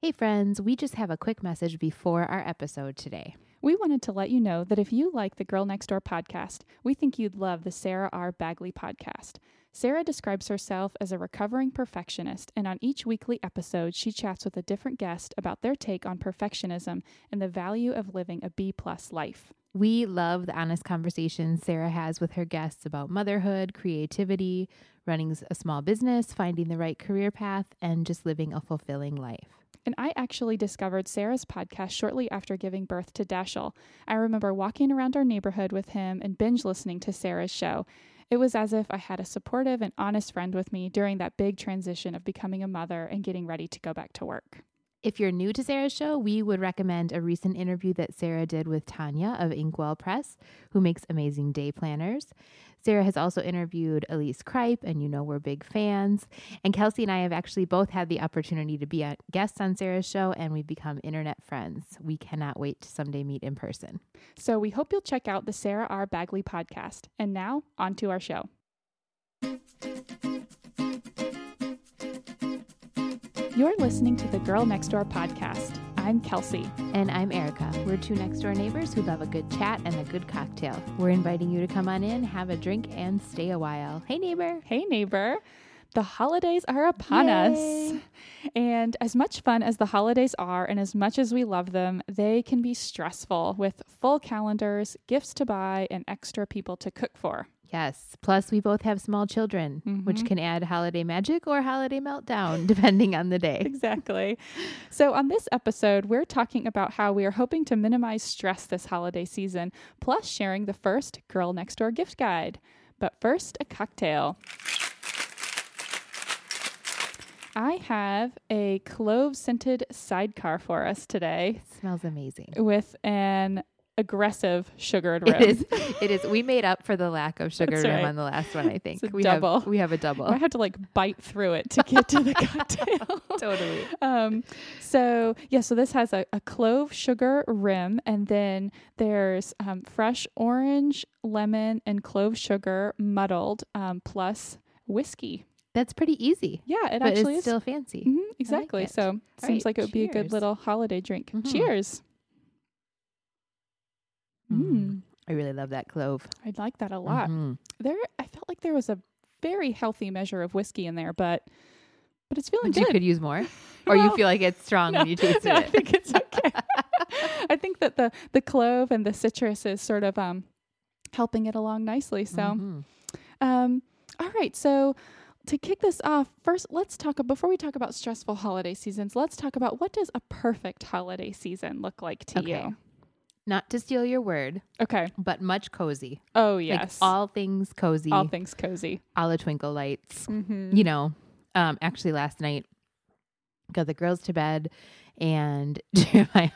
Hey, 0.00 0.12
friends, 0.12 0.60
we 0.60 0.76
just 0.76 0.94
have 0.94 1.10
a 1.10 1.16
quick 1.16 1.42
message 1.42 1.76
before 1.80 2.22
our 2.22 2.46
episode 2.46 2.96
today. 2.96 3.34
We 3.60 3.74
wanted 3.74 4.00
to 4.02 4.12
let 4.12 4.30
you 4.30 4.40
know 4.40 4.62
that 4.62 4.78
if 4.78 4.92
you 4.92 5.10
like 5.12 5.34
the 5.34 5.44
Girl 5.44 5.66
Next 5.66 5.88
Door 5.88 6.02
podcast, 6.02 6.60
we 6.84 6.94
think 6.94 7.18
you'd 7.18 7.34
love 7.34 7.64
the 7.64 7.72
Sarah 7.72 8.08
R. 8.12 8.30
Bagley 8.30 8.70
podcast. 8.70 9.38
Sarah 9.72 10.04
describes 10.04 10.46
herself 10.46 10.94
as 11.00 11.10
a 11.10 11.18
recovering 11.18 11.72
perfectionist, 11.72 12.52
and 12.54 12.68
on 12.68 12.78
each 12.80 13.06
weekly 13.06 13.40
episode, 13.42 13.96
she 13.96 14.12
chats 14.12 14.44
with 14.44 14.56
a 14.56 14.62
different 14.62 15.00
guest 15.00 15.34
about 15.36 15.62
their 15.62 15.74
take 15.74 16.06
on 16.06 16.18
perfectionism 16.18 17.02
and 17.32 17.42
the 17.42 17.48
value 17.48 17.90
of 17.90 18.14
living 18.14 18.38
a 18.44 18.50
B 18.50 18.70
plus 18.70 19.12
life. 19.12 19.52
We 19.74 20.06
love 20.06 20.46
the 20.46 20.56
honest 20.56 20.84
conversations 20.84 21.64
Sarah 21.64 21.90
has 21.90 22.20
with 22.20 22.34
her 22.34 22.44
guests 22.44 22.86
about 22.86 23.10
motherhood, 23.10 23.74
creativity, 23.74 24.68
running 25.06 25.36
a 25.50 25.56
small 25.56 25.82
business, 25.82 26.32
finding 26.32 26.68
the 26.68 26.78
right 26.78 27.00
career 27.00 27.32
path, 27.32 27.66
and 27.82 28.06
just 28.06 28.24
living 28.24 28.52
a 28.52 28.60
fulfilling 28.60 29.16
life. 29.16 29.57
And 29.84 29.94
I 29.96 30.12
actually 30.16 30.56
discovered 30.56 31.08
Sarah's 31.08 31.44
podcast 31.44 31.90
shortly 31.90 32.30
after 32.30 32.56
giving 32.56 32.84
birth 32.84 33.12
to 33.14 33.24
Dashel. 33.24 33.74
I 34.06 34.14
remember 34.14 34.52
walking 34.52 34.92
around 34.92 35.16
our 35.16 35.24
neighborhood 35.24 35.72
with 35.72 35.90
him 35.90 36.20
and 36.22 36.36
binge 36.36 36.64
listening 36.64 37.00
to 37.00 37.12
Sarah's 37.12 37.50
show. 37.50 37.86
It 38.30 38.36
was 38.36 38.54
as 38.54 38.72
if 38.72 38.86
I 38.90 38.98
had 38.98 39.20
a 39.20 39.24
supportive 39.24 39.80
and 39.80 39.92
honest 39.96 40.32
friend 40.32 40.54
with 40.54 40.72
me 40.72 40.88
during 40.88 41.18
that 41.18 41.36
big 41.36 41.56
transition 41.56 42.14
of 42.14 42.24
becoming 42.24 42.62
a 42.62 42.68
mother 42.68 43.04
and 43.04 43.24
getting 43.24 43.46
ready 43.46 43.66
to 43.68 43.80
go 43.80 43.94
back 43.94 44.12
to 44.14 44.26
work. 44.26 44.62
If 45.08 45.18
you're 45.18 45.32
new 45.32 45.54
to 45.54 45.64
Sarah's 45.64 45.94
show, 45.94 46.18
we 46.18 46.42
would 46.42 46.60
recommend 46.60 47.12
a 47.12 47.22
recent 47.22 47.56
interview 47.56 47.94
that 47.94 48.12
Sarah 48.12 48.44
did 48.44 48.68
with 48.68 48.84
Tanya 48.84 49.38
of 49.40 49.52
Inkwell 49.52 49.96
Press, 49.96 50.36
who 50.72 50.82
makes 50.82 51.06
amazing 51.08 51.52
day 51.52 51.72
planners. 51.72 52.26
Sarah 52.84 53.04
has 53.04 53.16
also 53.16 53.40
interviewed 53.40 54.04
Elise 54.10 54.42
Cripe, 54.42 54.80
and 54.82 55.02
you 55.02 55.08
know 55.08 55.22
we're 55.22 55.38
big 55.38 55.64
fans. 55.64 56.28
And 56.62 56.74
Kelsey 56.74 57.04
and 57.04 57.10
I 57.10 57.20
have 57.20 57.32
actually 57.32 57.64
both 57.64 57.88
had 57.88 58.10
the 58.10 58.20
opportunity 58.20 58.76
to 58.76 58.84
be 58.84 59.02
guests 59.30 59.62
on 59.62 59.76
Sarah's 59.76 60.04
show, 60.04 60.34
and 60.36 60.52
we've 60.52 60.66
become 60.66 61.00
internet 61.02 61.42
friends. 61.42 61.96
We 62.02 62.18
cannot 62.18 62.60
wait 62.60 62.82
to 62.82 62.88
someday 62.90 63.24
meet 63.24 63.42
in 63.42 63.54
person. 63.54 64.00
So 64.36 64.58
we 64.58 64.68
hope 64.68 64.92
you'll 64.92 65.00
check 65.00 65.26
out 65.26 65.46
the 65.46 65.54
Sarah 65.54 65.86
R. 65.88 66.06
Bagley 66.06 66.42
podcast. 66.42 67.06
And 67.18 67.32
now, 67.32 67.62
on 67.78 67.94
to 67.94 68.10
our 68.10 68.20
show. 68.20 68.50
You're 73.58 73.76
listening 73.78 74.14
to 74.18 74.28
the 74.28 74.38
Girl 74.38 74.64
Next 74.64 74.86
Door 74.86 75.06
podcast. 75.06 75.80
I'm 75.96 76.20
Kelsey. 76.20 76.70
And 76.94 77.10
I'm 77.10 77.32
Erica. 77.32 77.68
We're 77.84 77.96
two 77.96 78.14
next 78.14 78.38
door 78.38 78.54
neighbors 78.54 78.94
who 78.94 79.02
love 79.02 79.20
a 79.20 79.26
good 79.26 79.50
chat 79.50 79.80
and 79.84 79.96
a 79.96 80.04
good 80.04 80.28
cocktail. 80.28 80.80
We're 80.96 81.08
inviting 81.08 81.50
you 81.50 81.66
to 81.66 81.66
come 81.66 81.88
on 81.88 82.04
in, 82.04 82.22
have 82.22 82.50
a 82.50 82.56
drink, 82.56 82.86
and 82.92 83.20
stay 83.20 83.50
a 83.50 83.58
while. 83.58 84.00
Hey, 84.06 84.18
neighbor. 84.18 84.60
Hey, 84.64 84.84
neighbor. 84.84 85.38
The 85.92 86.02
holidays 86.02 86.64
are 86.68 86.86
upon 86.86 87.26
Yay. 87.26 87.96
us. 87.96 88.02
And 88.54 88.96
as 89.00 89.16
much 89.16 89.40
fun 89.40 89.64
as 89.64 89.78
the 89.78 89.86
holidays 89.86 90.36
are, 90.38 90.64
and 90.64 90.78
as 90.78 90.94
much 90.94 91.18
as 91.18 91.34
we 91.34 91.42
love 91.42 91.72
them, 91.72 92.00
they 92.06 92.44
can 92.44 92.62
be 92.62 92.74
stressful 92.74 93.56
with 93.58 93.82
full 93.88 94.20
calendars, 94.20 94.96
gifts 95.08 95.34
to 95.34 95.44
buy, 95.44 95.88
and 95.90 96.04
extra 96.06 96.46
people 96.46 96.76
to 96.76 96.92
cook 96.92 97.16
for. 97.16 97.48
Yes. 97.72 98.16
Plus, 98.22 98.50
we 98.50 98.60
both 98.60 98.82
have 98.82 99.00
small 99.00 99.26
children, 99.26 99.82
mm-hmm. 99.86 100.04
which 100.04 100.24
can 100.24 100.38
add 100.38 100.64
holiday 100.64 101.04
magic 101.04 101.46
or 101.46 101.62
holiday 101.62 102.00
meltdown, 102.00 102.66
depending 102.66 103.14
on 103.14 103.28
the 103.28 103.38
day. 103.38 103.62
exactly. 103.64 104.38
So, 104.90 105.12
on 105.12 105.28
this 105.28 105.48
episode, 105.52 106.06
we're 106.06 106.24
talking 106.24 106.66
about 106.66 106.94
how 106.94 107.12
we 107.12 107.24
are 107.24 107.32
hoping 107.32 107.64
to 107.66 107.76
minimize 107.76 108.22
stress 108.22 108.66
this 108.66 108.86
holiday 108.86 109.24
season, 109.24 109.72
plus 110.00 110.26
sharing 110.26 110.64
the 110.64 110.72
first 110.72 111.20
Girl 111.28 111.52
Next 111.52 111.76
Door 111.76 111.92
gift 111.92 112.16
guide. 112.16 112.58
But 112.98 113.14
first, 113.20 113.58
a 113.60 113.64
cocktail. 113.64 114.38
I 117.54 117.80
have 117.86 118.38
a 118.50 118.78
clove 118.80 119.36
scented 119.36 119.84
sidecar 119.90 120.58
for 120.58 120.86
us 120.86 121.06
today. 121.06 121.62
It 121.64 121.80
smells 121.80 122.04
amazing. 122.04 122.54
With 122.56 122.94
an 123.02 123.64
aggressive 123.98 124.70
sugared 124.76 125.28
rim. 125.28 125.42
It 125.42 125.48
is. 125.48 125.66
It 126.00 126.10
is. 126.10 126.24
We 126.24 126.42
made 126.42 126.64
up 126.64 126.84
for 126.84 126.96
the 126.96 127.10
lack 127.10 127.40
of 127.40 127.52
sugar 127.52 127.76
rim 127.76 127.90
right. 127.90 128.04
on 128.04 128.16
the 128.16 128.22
last 128.22 128.54
one. 128.54 128.70
I 128.70 128.78
think 128.78 129.02
we 129.12 129.22
double. 129.22 129.60
Have, 129.60 129.68
we 129.68 129.78
have 129.78 129.92
a 129.92 129.98
double. 129.98 130.24
I 130.24 130.38
had 130.38 130.52
to 130.52 130.58
like 130.58 130.76
bite 130.94 131.20
through 131.20 131.54
it 131.54 131.68
to 131.70 131.82
get 131.82 132.08
to 132.08 132.20
the 132.20 132.34
cocktail. 132.34 133.20
totally. 133.38 133.86
Um. 134.00 134.44
So 134.80 135.34
yeah. 135.50 135.60
So 135.60 135.74
this 135.74 135.92
has 135.92 136.12
a, 136.12 136.24
a 136.32 136.40
clove 136.40 136.92
sugar 136.92 137.44
rim, 137.46 138.00
and 138.06 138.28
then 138.28 138.72
there's 138.96 139.52
um, 139.60 139.82
fresh 139.82 140.26
orange, 140.36 141.04
lemon, 141.22 141.82
and 141.84 142.02
clove 142.02 142.38
sugar 142.38 142.94
muddled, 142.96 143.64
um, 143.74 144.00
plus 144.04 144.58
whiskey. 144.86 145.44
That's 145.74 145.92
pretty 145.92 146.24
easy. 146.24 146.62
Yeah, 146.64 146.86
it 146.92 147.00
but 147.00 147.08
actually 147.08 147.34
it's 147.34 147.38
is 147.38 147.44
still 147.44 147.60
fancy. 147.60 148.04
Mm-hmm, 148.06 148.32
exactly. 148.38 148.82
Like 148.82 148.90
so 148.90 149.20
seems 149.40 149.64
right, 149.64 149.64
like 149.64 149.78
it 149.78 149.82
would 149.82 149.92
cheers. 149.92 150.10
be 150.12 150.18
a 150.18 150.22
good 150.22 150.32
little 150.32 150.54
holiday 150.54 151.00
drink. 151.00 151.30
Mm-hmm. 151.32 151.50
Cheers. 151.50 152.02
Mm. 154.52 155.02
I 155.28 155.32
really 155.32 155.52
love 155.52 155.70
that 155.70 155.88
clove. 155.88 156.26
I 156.44 156.52
like 156.56 156.78
that 156.78 156.90
a 156.90 156.98
lot. 156.98 157.28
Mm-hmm. 157.28 157.52
There, 157.80 157.96
I 158.18 158.24
felt 158.24 158.48
like 158.48 158.62
there 158.62 158.72
was 158.72 158.88
a 158.88 158.98
very 159.42 159.72
healthy 159.72 160.10
measure 160.10 160.42
of 160.42 160.54
whiskey 160.54 160.86
in 160.86 160.94
there, 160.94 161.12
but 161.12 161.46
but 162.28 162.38
it's 162.38 162.48
feeling 162.48 162.72
but 162.72 162.74
good. 162.74 162.88
You 162.88 162.92
could 162.92 163.04
use 163.04 163.20
more, 163.20 163.38
or 163.86 163.96
well, 163.96 164.04
you 164.04 164.16
feel 164.16 164.26
like 164.26 164.40
it's 164.40 164.64
strong 164.64 164.92
no, 164.92 165.00
when 165.00 165.08
you 165.08 165.16
taste 165.16 165.44
no, 165.44 165.52
it. 165.52 165.58
I 165.58 165.62
think 165.62 165.92
it's 165.92 166.14
okay. 166.14 166.52
I 167.50 167.56
think 167.56 167.80
that 167.80 167.96
the 167.96 168.10
the 168.32 168.40
clove 168.40 168.90
and 168.90 169.04
the 169.04 169.12
citrus 169.12 169.66
is 169.66 169.80
sort 169.80 170.02
of 170.02 170.18
um 170.18 170.44
helping 171.12 171.46
it 171.46 171.54
along 171.54 171.84
nicely. 171.84 172.24
So, 172.24 172.42
mm-hmm. 172.42 172.80
um, 173.40 173.82
all 174.20 174.30
right, 174.30 174.54
so 174.54 174.96
to 175.46 175.56
kick 175.56 175.80
this 175.80 176.00
off, 176.04 176.28
first 176.42 176.66
let's 176.70 176.96
talk 176.96 177.18
before 177.26 177.48
we 177.48 177.56
talk 177.56 177.76
about 177.76 177.94
stressful 177.94 178.36
holiday 178.36 178.74
seasons. 178.74 179.14
Let's 179.14 179.36
talk 179.36 179.56
about 179.56 179.80
what 179.80 179.92
does 179.92 180.10
a 180.14 180.20
perfect 180.20 180.84
holiday 180.84 181.32
season 181.32 181.80
look 181.80 182.02
like 182.02 182.24
to 182.26 182.40
okay. 182.40 182.64
you 182.64 182.76
not 183.48 183.68
to 183.70 183.80
steal 183.80 184.04
your 184.04 184.20
word, 184.20 184.62
Okay. 184.80 185.10
but 185.18 185.40
much 185.40 185.72
cozy. 185.72 186.20
Oh 186.34 186.54
Like 186.56 186.62
yes. 186.66 186.98
all 187.02 187.26
things 187.26 187.72
cozy. 187.72 188.12
All 188.12 188.28
things 188.28 188.54
cozy. 188.54 189.00
all 189.16 189.28
the 189.28 189.38
twinkle 189.38 189.72
lights. 189.72 190.26
Mm-hmm. 190.26 190.76
You 190.76 190.84
know, 190.84 191.12
um, 191.54 191.78
actually 191.82 192.12
last 192.12 192.40
night 192.40 192.66
got 193.72 193.86
the 193.86 193.94
girls 193.94 194.20
to 194.22 194.32
bed 194.32 194.70
and 195.18 195.80
Jeremiah, 195.94 196.50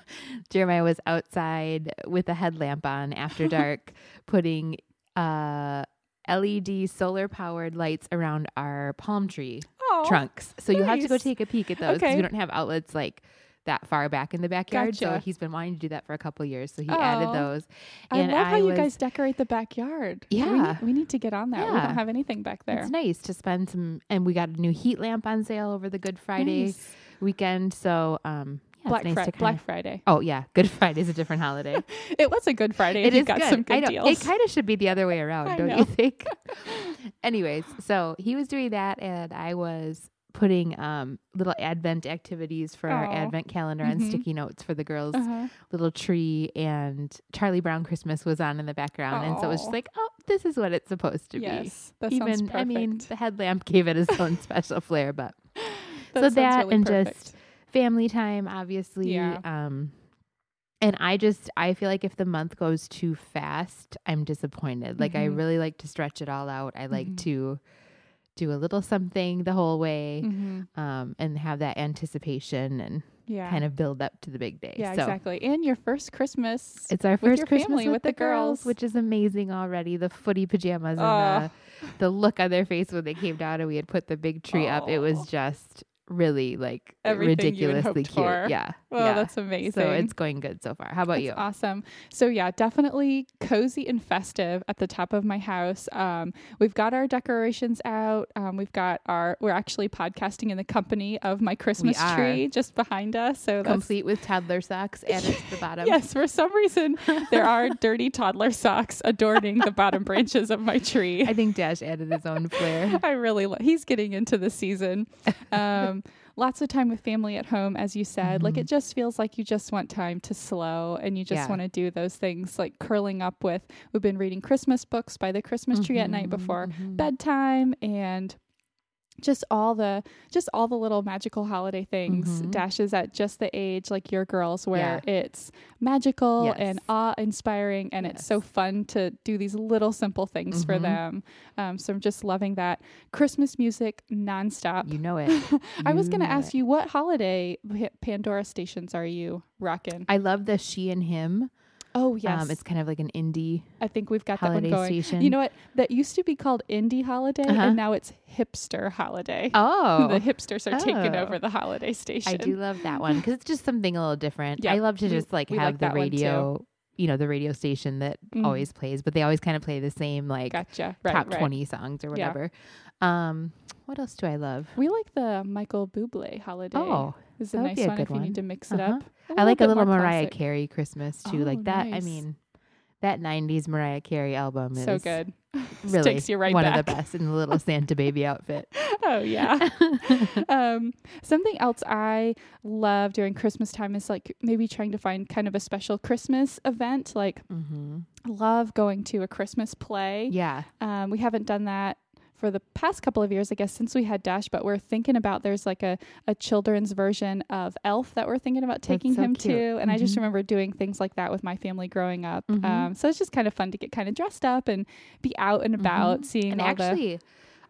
Jeremiah 0.50 0.84
was 0.84 1.00
outside 1.06 1.92
with 2.06 2.28
a 2.28 2.34
headlamp 2.34 2.86
on 2.86 3.12
after 3.12 3.48
dark, 3.58 3.92
putting 4.26 4.76
uh, 5.16 5.84
LED 6.28 6.88
solar 6.88 7.26
powered 7.28 7.74
lights 7.74 8.06
around 8.12 8.46
our 8.56 8.92
palm 8.94 9.26
tree 9.28 9.60
Oh, 9.94 10.04
trunks. 10.08 10.54
So 10.58 10.72
you 10.72 10.84
have 10.84 11.00
to 11.00 11.08
go 11.08 11.18
take 11.18 11.40
a 11.40 11.46
peek 11.46 11.70
at 11.70 11.78
those 11.78 11.94
because 11.94 12.06
Okay. 12.08 12.16
we 12.16 12.22
don't 12.22 12.34
have 12.34 12.48
outlets 12.52 12.94
like 12.94 13.22
that 13.64 13.86
far 13.88 14.08
back 14.08 14.34
in 14.34 14.42
the 14.42 14.48
backyard. 14.48 14.98
Gotcha. 14.98 15.14
So 15.14 15.18
he's 15.18 15.38
been 15.38 15.52
wanting 15.52 15.74
to 15.74 15.78
do 15.78 15.88
that 15.90 16.06
for 16.06 16.12
a 16.12 16.18
couple 16.18 16.44
years. 16.44 16.72
So 16.72 16.82
he 16.82 16.88
added 16.88 17.32
those. 17.32 17.66
And 18.10 18.32
I 18.32 18.34
love 18.34 18.46
I 18.46 18.50
how 18.50 18.56
was, 18.56 18.66
you 18.66 18.74
guys 18.74 18.96
decorate 18.96 19.36
the 19.36 19.44
backyard. 19.44 20.26
Yeah. 20.30 20.52
We 20.52 20.60
need, 20.60 20.82
we 20.82 20.92
need 20.92 21.08
to 21.10 21.18
get 21.18 21.32
on 21.32 21.50
that. 21.50 21.60
Yeah. 21.60 21.72
We 21.72 21.80
don't 21.80 21.94
have 21.94 22.08
anything 22.08 22.42
back 22.42 22.64
there. 22.64 22.80
It's 22.80 22.90
nice 22.90 23.18
to 23.18 23.34
spend 23.34 23.70
some, 23.70 24.00
and 24.10 24.26
we 24.26 24.32
got 24.32 24.48
a 24.48 24.60
new 24.60 24.72
heat 24.72 24.98
lamp 24.98 25.26
on 25.26 25.44
sale 25.44 25.70
over 25.70 25.88
the 25.88 25.98
Good 25.98 26.18
Friday 26.18 26.64
nice. 26.64 26.94
weekend. 27.20 27.74
So, 27.74 28.18
um, 28.24 28.60
yeah, 28.84 28.88
Black, 28.88 29.04
nice 29.04 29.14
Fri- 29.14 29.32
Black 29.38 29.64
Friday. 29.64 30.02
Oh 30.06 30.18
yeah, 30.20 30.44
Good 30.54 30.68
Friday 30.68 31.00
is 31.02 31.08
a 31.08 31.12
different 31.12 31.40
holiday. 31.40 31.76
it 32.18 32.30
was 32.30 32.46
a 32.48 32.52
Good 32.52 32.74
Friday. 32.74 33.04
It 33.04 33.14
is 33.14 33.24
got 33.24 33.38
good. 33.38 33.48
some 33.48 33.62
good 33.62 33.84
deals. 33.84 34.08
It 34.08 34.24
kind 34.24 34.40
of 34.44 34.50
should 34.50 34.66
be 34.66 34.74
the 34.74 34.88
other 34.88 35.06
way 35.06 35.20
around, 35.20 35.56
don't 35.56 35.68
know. 35.68 35.76
you 35.78 35.84
think? 35.84 36.26
Anyways, 37.22 37.64
so 37.80 38.16
he 38.18 38.34
was 38.34 38.48
doing 38.48 38.70
that, 38.70 39.00
and 39.00 39.32
I 39.32 39.54
was 39.54 40.10
putting 40.32 40.78
um, 40.78 41.18
little 41.34 41.54
advent 41.58 42.06
activities 42.06 42.74
for 42.74 42.88
our 42.88 43.10
advent 43.10 43.48
calendar 43.48 43.84
mm-hmm. 43.84 44.02
on 44.02 44.08
sticky 44.08 44.32
notes 44.32 44.62
for 44.62 44.74
the 44.74 44.84
girls 44.84 45.14
uh-huh. 45.14 45.48
little 45.70 45.90
tree 45.90 46.50
and 46.56 47.20
charlie 47.32 47.60
brown 47.60 47.84
christmas 47.84 48.24
was 48.24 48.40
on 48.40 48.58
in 48.58 48.66
the 48.66 48.74
background 48.74 49.24
Aww. 49.24 49.28
and 49.28 49.40
so 49.40 49.46
it 49.46 49.48
was 49.48 49.60
just 49.60 49.72
like 49.72 49.88
oh 49.96 50.08
this 50.26 50.44
is 50.44 50.56
what 50.56 50.72
it's 50.72 50.88
supposed 50.88 51.30
to 51.30 51.40
yes, 51.40 51.90
be 51.90 51.94
that 52.00 52.12
even 52.12 52.28
sounds 52.28 52.42
perfect. 52.42 52.56
i 52.56 52.64
mean 52.64 53.00
the 53.08 53.16
headlamp 53.16 53.64
gave 53.66 53.88
it 53.88 53.96
its 53.96 54.18
own 54.20 54.38
special 54.40 54.80
flair 54.80 55.12
but 55.12 55.34
that 56.14 56.22
so 56.22 56.30
that 56.30 56.58
really 56.64 56.74
and 56.74 56.86
perfect. 56.86 57.22
just 57.24 57.36
family 57.68 58.08
time 58.08 58.48
obviously 58.48 59.14
yeah. 59.14 59.38
um 59.44 59.92
and 60.82 60.96
I 60.98 61.16
just 61.16 61.48
I 61.56 61.74
feel 61.74 61.88
like 61.88 62.02
if 62.02 62.16
the 62.16 62.24
month 62.24 62.56
goes 62.56 62.88
too 62.88 63.14
fast, 63.14 63.96
I'm 64.04 64.24
disappointed. 64.24 64.98
Like 64.98 65.12
mm-hmm. 65.12 65.22
I 65.22 65.36
really 65.36 65.56
like 65.56 65.78
to 65.78 65.86
stretch 65.86 66.20
it 66.20 66.28
all 66.28 66.48
out. 66.48 66.74
I 66.76 66.86
like 66.86 67.06
mm-hmm. 67.06 67.14
to 67.16 67.60
do 68.36 68.52
a 68.52 68.54
little 68.54 68.82
something 68.82 69.44
the 69.44 69.52
whole 69.52 69.78
way 69.78 70.22
mm-hmm. 70.24 70.80
um, 70.80 71.14
and 71.18 71.38
have 71.38 71.58
that 71.58 71.78
anticipation 71.78 72.80
and 72.80 73.02
yeah. 73.26 73.50
kind 73.50 73.64
of 73.64 73.76
build 73.76 74.02
up 74.02 74.20
to 74.22 74.30
the 74.30 74.38
big 74.38 74.60
day. 74.60 74.74
Yeah, 74.76 74.94
so 74.94 75.02
exactly. 75.02 75.42
And 75.42 75.64
your 75.64 75.76
first 75.76 76.12
Christmas. 76.12 76.86
It's 76.90 77.04
our 77.04 77.16
first 77.16 77.46
Christmas 77.46 77.84
with, 77.84 77.92
with, 77.92 78.02
the 78.02 78.12
girls, 78.12 78.60
girls, 78.60 78.64
which 78.64 78.82
is 78.82 78.94
amazing 78.94 79.50
already. 79.50 79.96
The 79.96 80.08
footy 80.08 80.46
pajamas 80.46 80.98
and 80.98 81.50
the, 81.80 81.88
the 81.98 82.10
look 82.10 82.40
on 82.40 82.50
their 82.50 82.64
face 82.64 82.90
when 82.90 83.04
they 83.04 83.14
came 83.14 83.36
down 83.36 83.60
and 83.60 83.68
we 83.68 83.76
had 83.76 83.88
put 83.88 84.06
the 84.08 84.16
big 84.16 84.42
tree 84.42 84.66
oh. 84.66 84.72
up. 84.72 84.88
It 84.88 84.98
was 84.98 85.26
just 85.26 85.84
really 86.12 86.56
like 86.56 86.94
Everything 87.04 87.30
ridiculously 87.54 88.04
cute. 88.04 88.14
for. 88.14 88.46
Yeah. 88.48 88.72
Oh, 88.90 88.98
yeah. 88.98 89.14
that's 89.14 89.36
amazing. 89.36 89.72
so 89.72 89.90
it's 89.90 90.12
going 90.12 90.40
good 90.40 90.62
so 90.62 90.74
far. 90.74 90.88
How 90.92 91.02
about 91.04 91.14
That's 91.14 91.24
you? 91.24 91.32
awesome. 91.32 91.82
So 92.10 92.26
yeah, 92.26 92.50
definitely 92.50 93.26
cozy 93.40 93.86
and 93.88 94.02
festive 94.02 94.62
at 94.68 94.76
the 94.76 94.86
top 94.86 95.12
of 95.14 95.24
my 95.24 95.38
house. 95.38 95.88
Um, 95.92 96.34
we've 96.58 96.74
got 96.74 96.92
our 96.92 97.06
decorations 97.06 97.80
out. 97.86 98.30
Um, 98.36 98.56
we've 98.56 98.72
got 98.72 99.00
our. 99.06 99.36
We're 99.40 99.50
actually 99.50 99.88
podcasting 99.88 100.50
in 100.50 100.56
the 100.58 100.64
company 100.64 101.18
of 101.22 101.40
my 101.40 101.54
Christmas 101.54 101.98
tree 102.14 102.48
just 102.48 102.74
behind 102.74 103.16
us. 103.16 103.40
So 103.40 103.62
that's 103.62 103.72
Complete 103.72 104.04
with 104.04 104.20
toddler 104.22 104.60
socks 104.60 105.04
added 105.08 105.36
to 105.36 105.50
the 105.50 105.56
bottom. 105.60 105.86
Yes, 105.86 106.12
for 106.12 106.26
some 106.26 106.54
reason 106.54 106.98
there 107.30 107.44
are 107.44 107.68
dirty 107.80 108.10
toddler 108.10 108.50
socks 108.50 109.00
adorning 109.04 109.58
the 109.60 109.70
bottom 109.70 110.04
branches 110.04 110.50
of 110.50 110.60
my 110.60 110.78
tree. 110.78 111.22
I 111.24 111.32
think 111.32 111.56
Dash 111.56 111.80
added 111.82 112.12
his 112.12 112.26
own 112.26 112.48
flair. 112.50 113.00
I 113.02 113.12
really 113.12 113.46
lo- 113.46 113.56
he's 113.60 113.84
getting 113.86 114.12
into 114.12 114.36
the 114.36 114.50
season. 114.50 115.06
Um, 115.50 116.01
lots 116.36 116.62
of 116.62 116.68
time 116.68 116.88
with 116.88 117.00
family 117.00 117.36
at 117.36 117.46
home, 117.46 117.76
as 117.76 117.94
you 117.94 118.04
said. 118.04 118.42
Like 118.42 118.56
it 118.56 118.60
mm-hmm. 118.60 118.66
just 118.66 118.94
feels 118.94 119.18
like 119.18 119.38
you 119.38 119.44
just 119.44 119.72
want 119.72 119.90
time 119.90 120.20
to 120.20 120.34
slow 120.34 120.98
and 121.00 121.18
you 121.18 121.24
just 121.24 121.42
Yeah. 121.42 121.48
want 121.48 121.60
to 121.62 121.68
do 121.68 121.90
those 121.90 122.16
things 122.16 122.58
like 122.58 122.78
curling 122.78 123.22
up 123.22 123.44
with. 123.44 123.66
We've 123.92 124.02
been 124.02 124.18
reading 124.18 124.40
Christmas 124.40 124.84
books 124.84 125.16
by 125.16 125.32
the 125.32 125.42
Christmas 125.42 125.80
tree 125.80 125.98
at 125.98 126.10
night 126.10 126.28
mm-hmm, 126.28 126.36
before 126.36 126.66
mm-hmm. 126.68 126.96
bedtime 126.96 127.74
and 127.82 128.34
just 129.22 129.44
all 129.50 129.74
the 129.74 130.02
just 130.30 130.48
all 130.52 130.68
the 130.68 130.76
little 130.76 131.02
magical 131.02 131.46
holiday 131.46 131.84
things 131.84 132.42
Mhm. 132.42 132.50
dash 132.50 132.78
is 132.80 132.92
at 132.92 133.14
just 133.14 133.38
the 133.38 133.48
age 133.54 133.90
like 133.90 134.12
your 134.12 134.24
girls 134.24 134.66
where 134.66 135.00
it's 135.06 135.50
magical 135.80 136.44
Yes. 136.46 136.56
and 136.58 136.80
awe 136.88 137.14
inspiring 137.16 137.88
and 137.92 138.06
it's 138.06 138.24
so 138.26 138.40
fun 138.40 138.84
to 138.86 139.10
do 139.24 139.38
these 139.38 139.54
little 139.54 139.92
simple 139.92 140.26
things 140.26 140.64
for 140.64 140.74
Mhm. 140.78 140.82
them 140.82 141.22
um, 141.58 141.78
so 141.78 141.92
i'm 141.92 142.00
just 142.00 142.24
loving 142.24 142.54
that 142.56 142.80
christmas 143.12 143.58
music 143.58 144.02
nonstop 144.10 144.90
You 144.92 144.98
know 144.98 145.16
it. 145.16 145.30
i 145.86 145.92
was 145.92 146.08
going 146.08 146.20
to 146.20 146.30
ask 146.30 146.54
it. 146.54 146.58
you 146.58 146.66
what 146.66 146.88
holiday 146.88 147.56
pandora 148.00 148.44
stations 148.44 148.94
are 148.94 149.06
you 149.06 149.42
rocking 149.60 150.04
I 150.08 150.16
love 150.18 150.44
the 150.46 150.58
she 150.58 150.90
and 150.90 151.04
him. 151.04 151.50
Oh 151.94 152.16
yes 152.16 152.42
Um, 152.42 152.50
it's 152.50 152.62
kind 152.62 152.80
of 152.80 152.86
like 152.86 152.98
an 152.98 153.10
indie 153.14 153.62
i 153.80 153.86
think 153.88 154.08
we've 154.10 154.24
got 154.24 154.40
that 154.40 154.52
one 154.54 154.68
going 154.70 155.02
station. 155.02 155.20
you 155.22 155.30
know 155.30 155.38
what 155.38 155.52
that 155.74 155.90
used 155.90 156.14
to 156.16 156.24
be 156.24 156.34
called 156.36 156.62
indie 156.68 157.04
holiday 157.04 157.44
Uh-huh. 157.46 157.60
and 157.68 157.76
now 157.76 157.92
it's 157.92 158.12
hipster 158.36 158.90
holiday 158.90 159.50
Oh, 159.54 160.08
the 160.08 160.20
hipsters 160.20 160.66
are 160.72 160.78
taking 160.78 161.14
Oh. 161.16 161.20
over 161.22 161.38
the 161.38 161.50
holiday 161.50 161.92
station. 161.92 162.32
I 162.32 162.36
do 162.36 162.56
love 162.56 162.82
that 162.82 163.00
one 163.00 163.16
because 163.16 163.34
it's 163.34 163.44
just 163.44 163.64
something 163.64 163.96
a 163.96 164.00
little 164.00 164.16
different. 164.16 164.64
Yeah, 164.64 164.72
I 164.74 164.78
love 164.78 164.96
to 164.98 165.08
just 165.08 165.32
like 165.32 165.50
we 165.50 165.58
have 165.58 165.66
like 165.66 165.74
the 165.74 165.78
that 165.80 165.94
one, 165.94 166.10
too. 166.10 166.16
radio, 166.16 166.66
you 166.96 167.06
know, 167.08 167.16
the 167.16 167.28
radio 167.28 167.52
station 167.52 167.98
that 167.98 168.18
Mhm. 168.34 168.44
always 168.46 168.72
plays, 168.72 169.02
but 169.02 169.12
they 169.14 169.22
always 169.22 169.40
kind 169.40 169.56
of 169.56 169.62
play 169.62 169.80
the 169.80 169.90
same 169.90 170.28
like 170.28 170.52
Gotcha. 170.52 170.96
Right, 171.02 171.12
top 171.12 171.28
right. 171.30 171.38
20 171.38 171.64
songs 171.66 172.04
or 172.04 172.08
Yeah. 172.08 172.28
whatever. 172.28 172.50
Um, 173.00 173.52
what 173.86 173.98
else 173.98 174.14
do 174.14 174.26
I 174.26 174.36
love? 174.36 174.68
We 174.76 174.88
like 174.88 175.12
the 175.14 175.42
Michael 175.44 175.86
Bublé 175.88 176.40
holiday. 176.40 176.78
Oh, 176.78 177.14
is 177.42 177.54
a 177.54 177.58
nice 177.58 177.76
be 177.76 177.82
a 177.82 177.88
one 177.88 177.96
good 177.96 178.02
if 178.04 178.08
you 178.10 178.14
one. 178.14 178.22
need 178.22 178.34
to 178.36 178.42
mix 178.42 178.72
it 178.72 178.80
Uh-huh. 178.80 178.94
up. 178.94 179.04
I 179.36 179.44
like 179.44 179.60
a 179.60 179.66
little 179.66 179.84
Mariah 179.84 180.22
classic. 180.26 180.30
Carey 180.32 180.66
Christmas 180.66 181.22
too. 181.22 181.42
Oh, 181.42 181.44
like 181.44 181.64
that. 181.64 181.86
I 181.92 182.00
mean, 182.00 182.36
that 183.00 183.20
90s 183.20 183.66
Mariah 183.68 184.00
Carey 184.00 184.34
album 184.34 184.76
is 184.78 184.84
So 184.84 184.98
good. 184.98 185.32
really 185.84 186.14
Takes 186.14 186.28
you 186.28 186.38
right 186.38 186.54
one 186.54 186.64
back. 186.64 186.78
of 186.78 186.86
the 186.86 186.92
best 186.94 187.14
in 187.14 187.26
the 187.26 187.32
little 187.32 187.58
Santa 187.58 187.94
baby 187.96 188.24
outfit. 188.32 188.68
oh 189.02 189.18
yeah. 189.18 189.68
um, 190.48 190.92
something 191.22 191.58
else 191.60 191.82
I 191.86 192.34
love 192.62 193.12
during 193.12 193.34
Christmas 193.34 193.72
time 193.72 193.94
is 193.94 194.08
like 194.08 194.34
maybe 194.42 194.66
trying 194.68 194.92
to 194.92 194.98
find 194.98 195.28
kind 195.28 195.48
of 195.48 195.54
a 195.54 195.60
special 195.60 195.98
Christmas 195.98 196.58
event. 196.64 197.12
Like 197.14 197.42
hmm 197.48 197.98
love 198.26 198.72
going 198.74 199.02
to 199.04 199.22
a 199.22 199.28
Christmas 199.28 199.74
play. 199.74 200.28
Yeah. 200.30 200.62
Um, 200.80 201.10
we 201.10 201.18
haven't 201.18 201.44
done 201.46 201.64
that 201.64 201.98
for 202.42 202.50
the 202.50 202.58
past 202.74 203.02
couple 203.02 203.22
of 203.22 203.30
years, 203.30 203.52
I 203.52 203.54
guess, 203.54 203.70
since 203.72 203.94
we 203.94 204.02
had 204.02 204.20
Dash, 204.20 204.48
but 204.48 204.64
we're 204.64 204.76
thinking 204.76 205.14
about 205.14 205.44
there's 205.44 205.64
like 205.64 205.84
a, 205.84 205.96
a 206.26 206.34
children's 206.34 206.90
version 206.90 207.42
of 207.48 207.76
Elf 207.84 208.14
that 208.16 208.26
we're 208.26 208.36
thinking 208.40 208.64
about 208.64 208.82
taking 208.82 209.14
so 209.14 209.22
him 209.22 209.36
cute. 209.36 209.54
to. 209.54 209.78
And 209.78 209.92
I 209.92 209.96
just 209.96 210.14
Mhm. 210.14 210.16
remember 210.16 210.42
doing 210.42 210.72
things 210.72 210.98
like 210.98 211.14
that 211.14 211.30
with 211.30 211.44
my 211.44 211.54
family 211.54 211.86
growing 211.86 212.24
up. 212.24 212.44
Mhm. 212.48 212.64
Um, 212.64 212.94
so 212.96 213.08
it's 213.08 213.16
just 213.16 213.30
kind 213.30 213.46
of 213.46 213.54
fun 213.54 213.70
to 213.70 213.78
get 213.78 213.92
kind 213.92 214.08
of 214.08 214.16
dressed 214.16 214.44
up 214.44 214.66
and 214.66 214.86
be 215.22 215.32
out 215.38 215.64
and 215.64 215.72
about, 215.72 216.24
seeing 216.26 216.50
And 216.50 216.60
all 216.60 216.66
actually, 216.66 217.20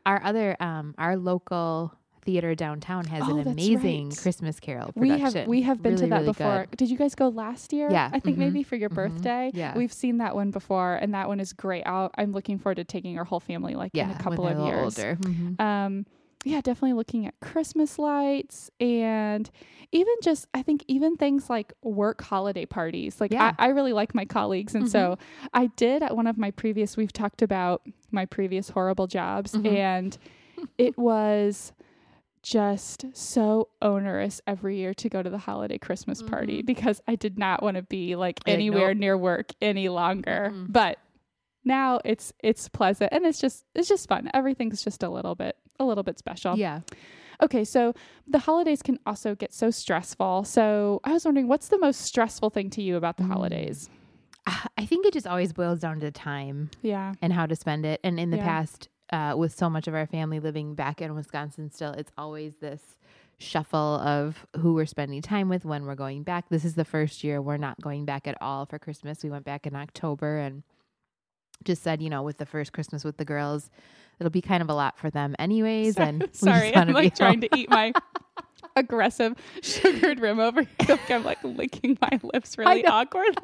our 0.07 0.23
other, 0.25 0.57
um, 0.59 0.95
our 0.97 1.19
local 1.19 1.93
theater 2.25 2.55
downtown 2.55 3.05
has 3.07 3.23
Oh, 3.27 3.37
an 3.39 3.49
amazing 3.49 4.09
right. 4.11 4.19
Christmas 4.19 4.61
Carol 4.61 4.93
the. 4.95 5.01
We 5.01 5.19
have 5.19 5.47
we 5.47 5.63
have 5.63 5.83
been 5.83 5.93
Really, 5.95 6.05
to 6.05 6.11
that 6.11 6.17
really 6.21 6.27
before. 6.33 6.67
good. 6.71 6.77
Did 6.79 6.91
you 6.91 6.97
guys 6.97 7.15
go 7.15 7.29
last 7.29 7.73
year? 7.73 7.91
Yeah. 7.91 8.11
I 8.13 8.21
think 8.21 8.37
Mhm. 8.37 8.41
maybe 8.41 8.63
for 8.63 8.77
your 8.77 8.91
Mhm. 8.91 8.95
birthday. 8.95 9.51
Yeah. 9.55 9.77
We've 9.77 9.93
seen 9.93 10.19
that 10.19 10.35
one 10.35 10.51
before, 10.51 10.95
and 10.95 11.13
that 11.15 11.29
one 11.29 11.41
is 11.41 11.53
great. 11.53 11.83
I'll, 11.87 12.11
I'm 12.17 12.33
looking 12.33 12.59
forward 12.59 12.77
to 12.77 12.85
taking 12.85 13.19
our 13.19 13.25
whole 13.25 13.41
family 13.41 13.75
like 13.75 13.91
yeah, 13.95 14.05
in 14.05 14.11
a 14.17 14.19
couple 14.19 14.47
of 14.47 14.59
years. 14.67 14.95
Mhm. 14.97 15.61
um 15.61 16.07
yeah 16.45 16.61
definitely 16.61 16.93
looking 16.95 17.25
at 17.25 17.39
christmas 17.39 18.01
lights 18.01 18.69
and 18.81 19.49
even 19.93 20.13
just 20.25 20.45
i 20.53 20.61
think 20.61 20.85
even 20.89 21.17
things 21.17 21.49
like 21.49 21.73
work 21.85 22.21
holiday 22.21 22.67
parties 22.67 23.21
like 23.21 23.33
Yeah. 23.33 23.53
I, 23.61 23.67
I 23.67 23.69
really 23.69 23.93
like 23.93 24.13
my 24.13 24.25
colleagues 24.25 24.75
and 24.75 24.91
so 24.91 25.19
i 25.55 25.67
did 25.77 26.03
at 26.03 26.17
one 26.17 26.27
of 26.27 26.37
my 26.39 26.51
previous 26.51 26.97
we've 26.97 27.13
talked 27.13 27.43
about 27.43 27.87
my 28.11 28.27
previous 28.27 28.71
horrible 28.71 29.07
jobs 29.07 29.53
Mhm. 29.53 29.67
and 29.73 30.19
it 30.79 30.99
was 30.99 31.73
just 32.43 33.05
so 33.15 33.69
onerous 33.81 34.41
every 34.47 34.77
year 34.79 34.93
to 34.95 35.09
go 35.09 35.23
to 35.23 35.31
the 35.31 35.39
holiday 35.39 35.79
christmas 35.79 36.23
party 36.23 36.63
Mhm. 36.63 36.67
because 36.67 37.01
i 37.07 37.15
did 37.15 37.39
not 37.39 37.63
want 37.63 37.77
to 37.77 37.83
be 37.83 38.17
like 38.17 38.41
Like, 38.47 38.55
anywhere 38.55 38.95
nope. 38.95 39.01
near 39.01 39.17
work 39.17 39.53
any 39.61 39.89
longer 39.89 40.51
Mm-mm. 40.53 40.67
but 40.73 40.99
now 41.65 42.01
it's 42.05 42.33
it's 42.43 42.69
pleasant 42.69 43.13
and 43.13 43.25
it's 43.25 43.41
just 43.41 43.65
it's 43.75 43.89
just 43.89 44.09
fun 44.09 44.29
everything's 44.35 44.83
just 44.83 45.03
a 45.03 45.09
little 45.09 45.35
bit 45.37 45.57
a 45.79 45.85
little 45.85 46.03
bit 46.03 46.19
special 46.19 46.57
Yeah. 46.59 46.81
okay 47.41 47.65
so 47.65 47.95
the 48.27 48.41
holidays 48.41 48.83
can 48.83 48.99
also 49.07 49.35
get 49.37 49.53
so 49.55 49.71
stressful 49.71 50.43
so 50.45 51.01
i 51.05 51.13
was 51.13 51.25
wondering 51.25 51.47
what's 51.49 51.69
the 51.69 51.79
most 51.79 52.01
stressful 52.01 52.51
thing 52.51 52.71
to 52.71 52.83
you 52.83 52.97
about 52.97 53.17
the 53.17 53.23
Mm. 53.25 53.29
holidays 53.33 53.89
Ah, 54.45 54.67
I 54.77 54.87
think 54.87 55.07
it 55.07 55.13
just 55.13 55.29
always 55.29 55.53
boils 55.53 55.79
down 55.79 56.01
to 56.01 56.11
time 56.11 56.71
yeah 56.83 57.15
and 57.23 57.33
how 57.33 57.47
to 57.47 57.55
spend 57.55 57.87
it. 57.87 58.01
And 58.03 58.19
in 58.19 58.31
the 58.31 58.39
Yeah. 58.39 58.45
past, 58.45 58.89
uh, 59.13 59.35
with 59.37 59.55
so 59.55 59.69
much 59.69 59.87
of 59.87 59.95
our 59.95 60.07
family 60.07 60.41
living 60.41 60.75
back 60.75 61.01
in 61.01 61.15
Wisconsin 61.15 61.71
still, 61.71 61.93
it's 61.93 62.11
always 62.17 62.57
this 62.57 62.97
shuffle 63.39 63.97
of 64.01 64.47
who 64.59 64.75
we're 64.75 64.87
spending 64.87 65.21
time 65.21 65.49
with 65.49 65.65
when 65.65 65.85
we're 65.85 65.95
going 65.95 66.23
back. 66.23 66.49
This 66.49 66.65
is 66.65 66.75
the 66.75 66.85
first 66.85 67.23
year 67.23 67.43
we're 67.43 67.57
not 67.57 67.81
going 67.81 68.05
back 68.05 68.27
at 68.27 68.39
all 68.41 68.67
for 68.67 68.79
Christmas. 68.79 69.23
We 69.23 69.31
went 69.31 69.45
back 69.45 69.67
in 69.67 69.77
October 69.77 70.39
and 70.39 70.63
just 71.65 71.83
said, 71.83 72.01
you 72.01 72.11
know, 72.11 72.23
with 72.23 72.39
the 72.39 72.47
first 72.47 72.73
Christmas 72.73 73.05
with 73.05 73.19
the 73.19 73.25
girls, 73.25 73.71
it'll 74.21 74.31
be 74.31 74.43
kind 74.43 74.63
of 74.63 74.71
a 74.71 74.75
lot 74.75 74.99
for 74.99 75.11
them 75.11 75.35
anyways. 75.39 75.97
And 75.99 76.29
sorry 76.33 76.75
i'm 76.77 76.89
like 76.93 77.15
trying 77.15 77.41
to 77.41 77.49
eat 77.57 77.71
my 77.71 77.93
aggressive 78.77 79.35
sugared 79.63 80.19
rim 80.19 80.41
over 80.41 80.63
here 80.63 80.99
i'm 81.11 81.25
like 81.25 81.43
licking 81.45 81.99
my 82.01 82.19
lips 82.23 82.57
really 82.57 82.87
awkwardly 82.87 83.35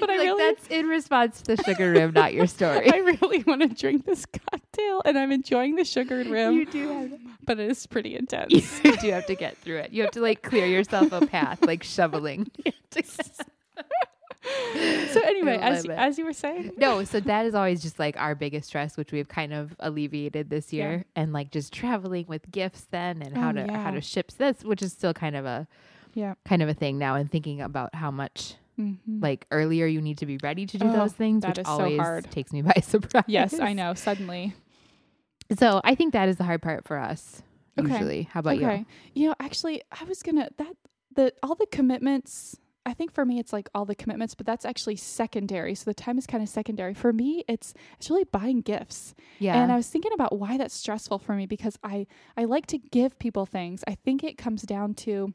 but 0.00 0.08
i 0.08 0.16
like 0.16 0.20
really 0.20 0.42
that's 0.42 0.66
in 0.68 0.86
response 0.86 1.42
to 1.42 1.56
the 1.56 1.62
sugar 1.64 1.90
rim, 1.92 2.12
not 2.12 2.32
your 2.32 2.46
story. 2.46 2.90
I 2.90 2.98
really 2.98 3.42
want 3.42 3.62
to 3.62 3.68
drink 3.68 4.06
this 4.06 4.24
cocktail 4.24 5.02
and 5.04 5.18
I'm 5.18 5.32
enjoying 5.32 5.74
the 5.74 5.84
sugared 5.84 6.28
rim, 6.28 6.54
you 6.54 6.64
do 6.64 6.88
have 6.88 7.12
but 7.44 7.58
it 7.58 7.70
is 7.70 7.86
pretty 7.86 8.14
intense. 8.14 8.52
you 8.84 8.96
do 8.96 9.10
have 9.10 9.26
to 9.26 9.34
get 9.34 9.56
through 9.58 9.78
it. 9.78 9.90
You 9.90 10.02
have 10.02 10.12
to 10.12 10.20
like 10.20 10.42
clear 10.42 10.66
yourself 10.66 11.12
a 11.12 11.26
path, 11.26 11.62
like 11.62 11.82
shoveling. 11.82 12.50
so 15.12 15.20
anyway, 15.22 15.58
as 15.60 15.84
love 15.86 15.96
it. 15.96 15.98
as 16.00 16.18
you 16.18 16.24
were 16.24 16.32
saying, 16.32 16.72
no, 16.76 17.04
so 17.04 17.20
that 17.20 17.46
is 17.46 17.54
always 17.54 17.82
just 17.82 17.98
like 17.98 18.16
our 18.18 18.34
biggest 18.34 18.68
stress, 18.68 18.96
which 18.96 19.12
we've 19.12 19.28
kind 19.28 19.52
of 19.52 19.74
alleviated 19.80 20.50
this 20.50 20.72
Yeah. 20.72 20.84
year, 20.84 21.04
and 21.16 21.32
like 21.32 21.50
just 21.50 21.72
traveling 21.72 22.26
with 22.28 22.50
gifts 22.50 22.86
then, 22.90 23.22
and 23.22 23.36
how 23.36 23.50
Oh, 23.50 23.52
to 23.52 23.66
yeah. 23.66 23.78
how 23.84 23.90
to 23.90 24.00
ship 24.00 24.32
this, 24.32 24.62
which 24.62 24.82
is 24.82 24.92
still 24.92 25.14
kind 25.14 25.36
of 25.36 25.44
a 25.44 25.66
yeah, 26.14 26.34
kind 26.44 26.62
of 26.62 26.68
a 26.68 26.74
thing 26.74 26.98
now, 26.98 27.14
and 27.14 27.30
thinking 27.30 27.60
about 27.60 27.94
how 27.94 28.10
much 28.10 28.54
Mhm. 28.78 29.20
like 29.22 29.46
earlier 29.50 29.86
you 29.86 30.00
need 30.00 30.18
to 30.18 30.26
be 30.26 30.38
ready 30.42 30.64
to 30.66 30.78
do 30.78 30.86
Oh, 30.88 30.92
those 30.92 31.12
things, 31.12 31.42
that 31.42 31.50
which 31.50 31.58
is 31.58 31.66
so 31.66 31.72
always 31.72 31.98
hard. 31.98 32.30
takes 32.30 32.52
me 32.52 32.62
by 32.70 32.80
surprise. 32.80 33.24
yes, 33.26 33.58
I 33.58 33.72
know. 33.72 33.94
Suddenly, 33.94 34.54
So 35.58 35.80
I 35.84 35.94
think 35.94 36.12
that 36.12 36.28
is 36.28 36.36
the 36.36 36.44
hard 36.44 36.62
part 36.62 36.86
for 36.86 36.98
us. 36.98 37.42
Okay. 37.78 37.92
Usually, 37.92 38.22
how 38.24 38.40
about 38.40 38.58
you? 38.58 38.84
You 39.14 39.28
know, 39.28 39.34
actually, 39.40 39.82
I 39.92 40.04
was 40.04 40.22
gonna 40.22 40.48
that 40.58 40.74
the 41.14 41.32
all 41.42 41.54
the 41.54 41.66
commitments. 41.66 42.56
I 42.88 42.94
think 42.94 43.12
for 43.12 43.24
me, 43.24 43.38
it's 43.38 43.52
like 43.52 43.68
all 43.74 43.84
the 43.84 43.94
commitments, 43.94 44.34
but 44.34 44.46
that's 44.46 44.64
actually 44.64 44.96
secondary. 44.96 45.74
So 45.74 45.84
the 45.84 45.94
time 45.94 46.18
is 46.18 46.26
kind 46.26 46.42
of 46.42 46.48
secondary. 46.48 46.94
For 46.94 47.12
me, 47.12 47.44
it's 47.48 47.74
it's 47.98 48.10
really 48.10 48.24
buying 48.24 48.60
gifts. 48.60 49.14
Yeah, 49.38 49.60
And 49.62 49.70
I 49.70 49.76
was 49.76 49.88
thinking 49.88 50.12
about 50.12 50.38
why 50.38 50.56
that's 50.56 50.74
stressful 50.74 51.18
for 51.18 51.34
me 51.34 51.46
because 51.46 51.78
I 51.84 52.06
I 52.36 52.44
like 52.44 52.66
to 52.68 52.78
give 52.78 53.18
people 53.18 53.46
things. 53.46 53.84
I 53.86 53.94
think 53.94 54.24
it 54.24 54.38
comes 54.38 54.62
down 54.62 54.94
to 54.94 55.34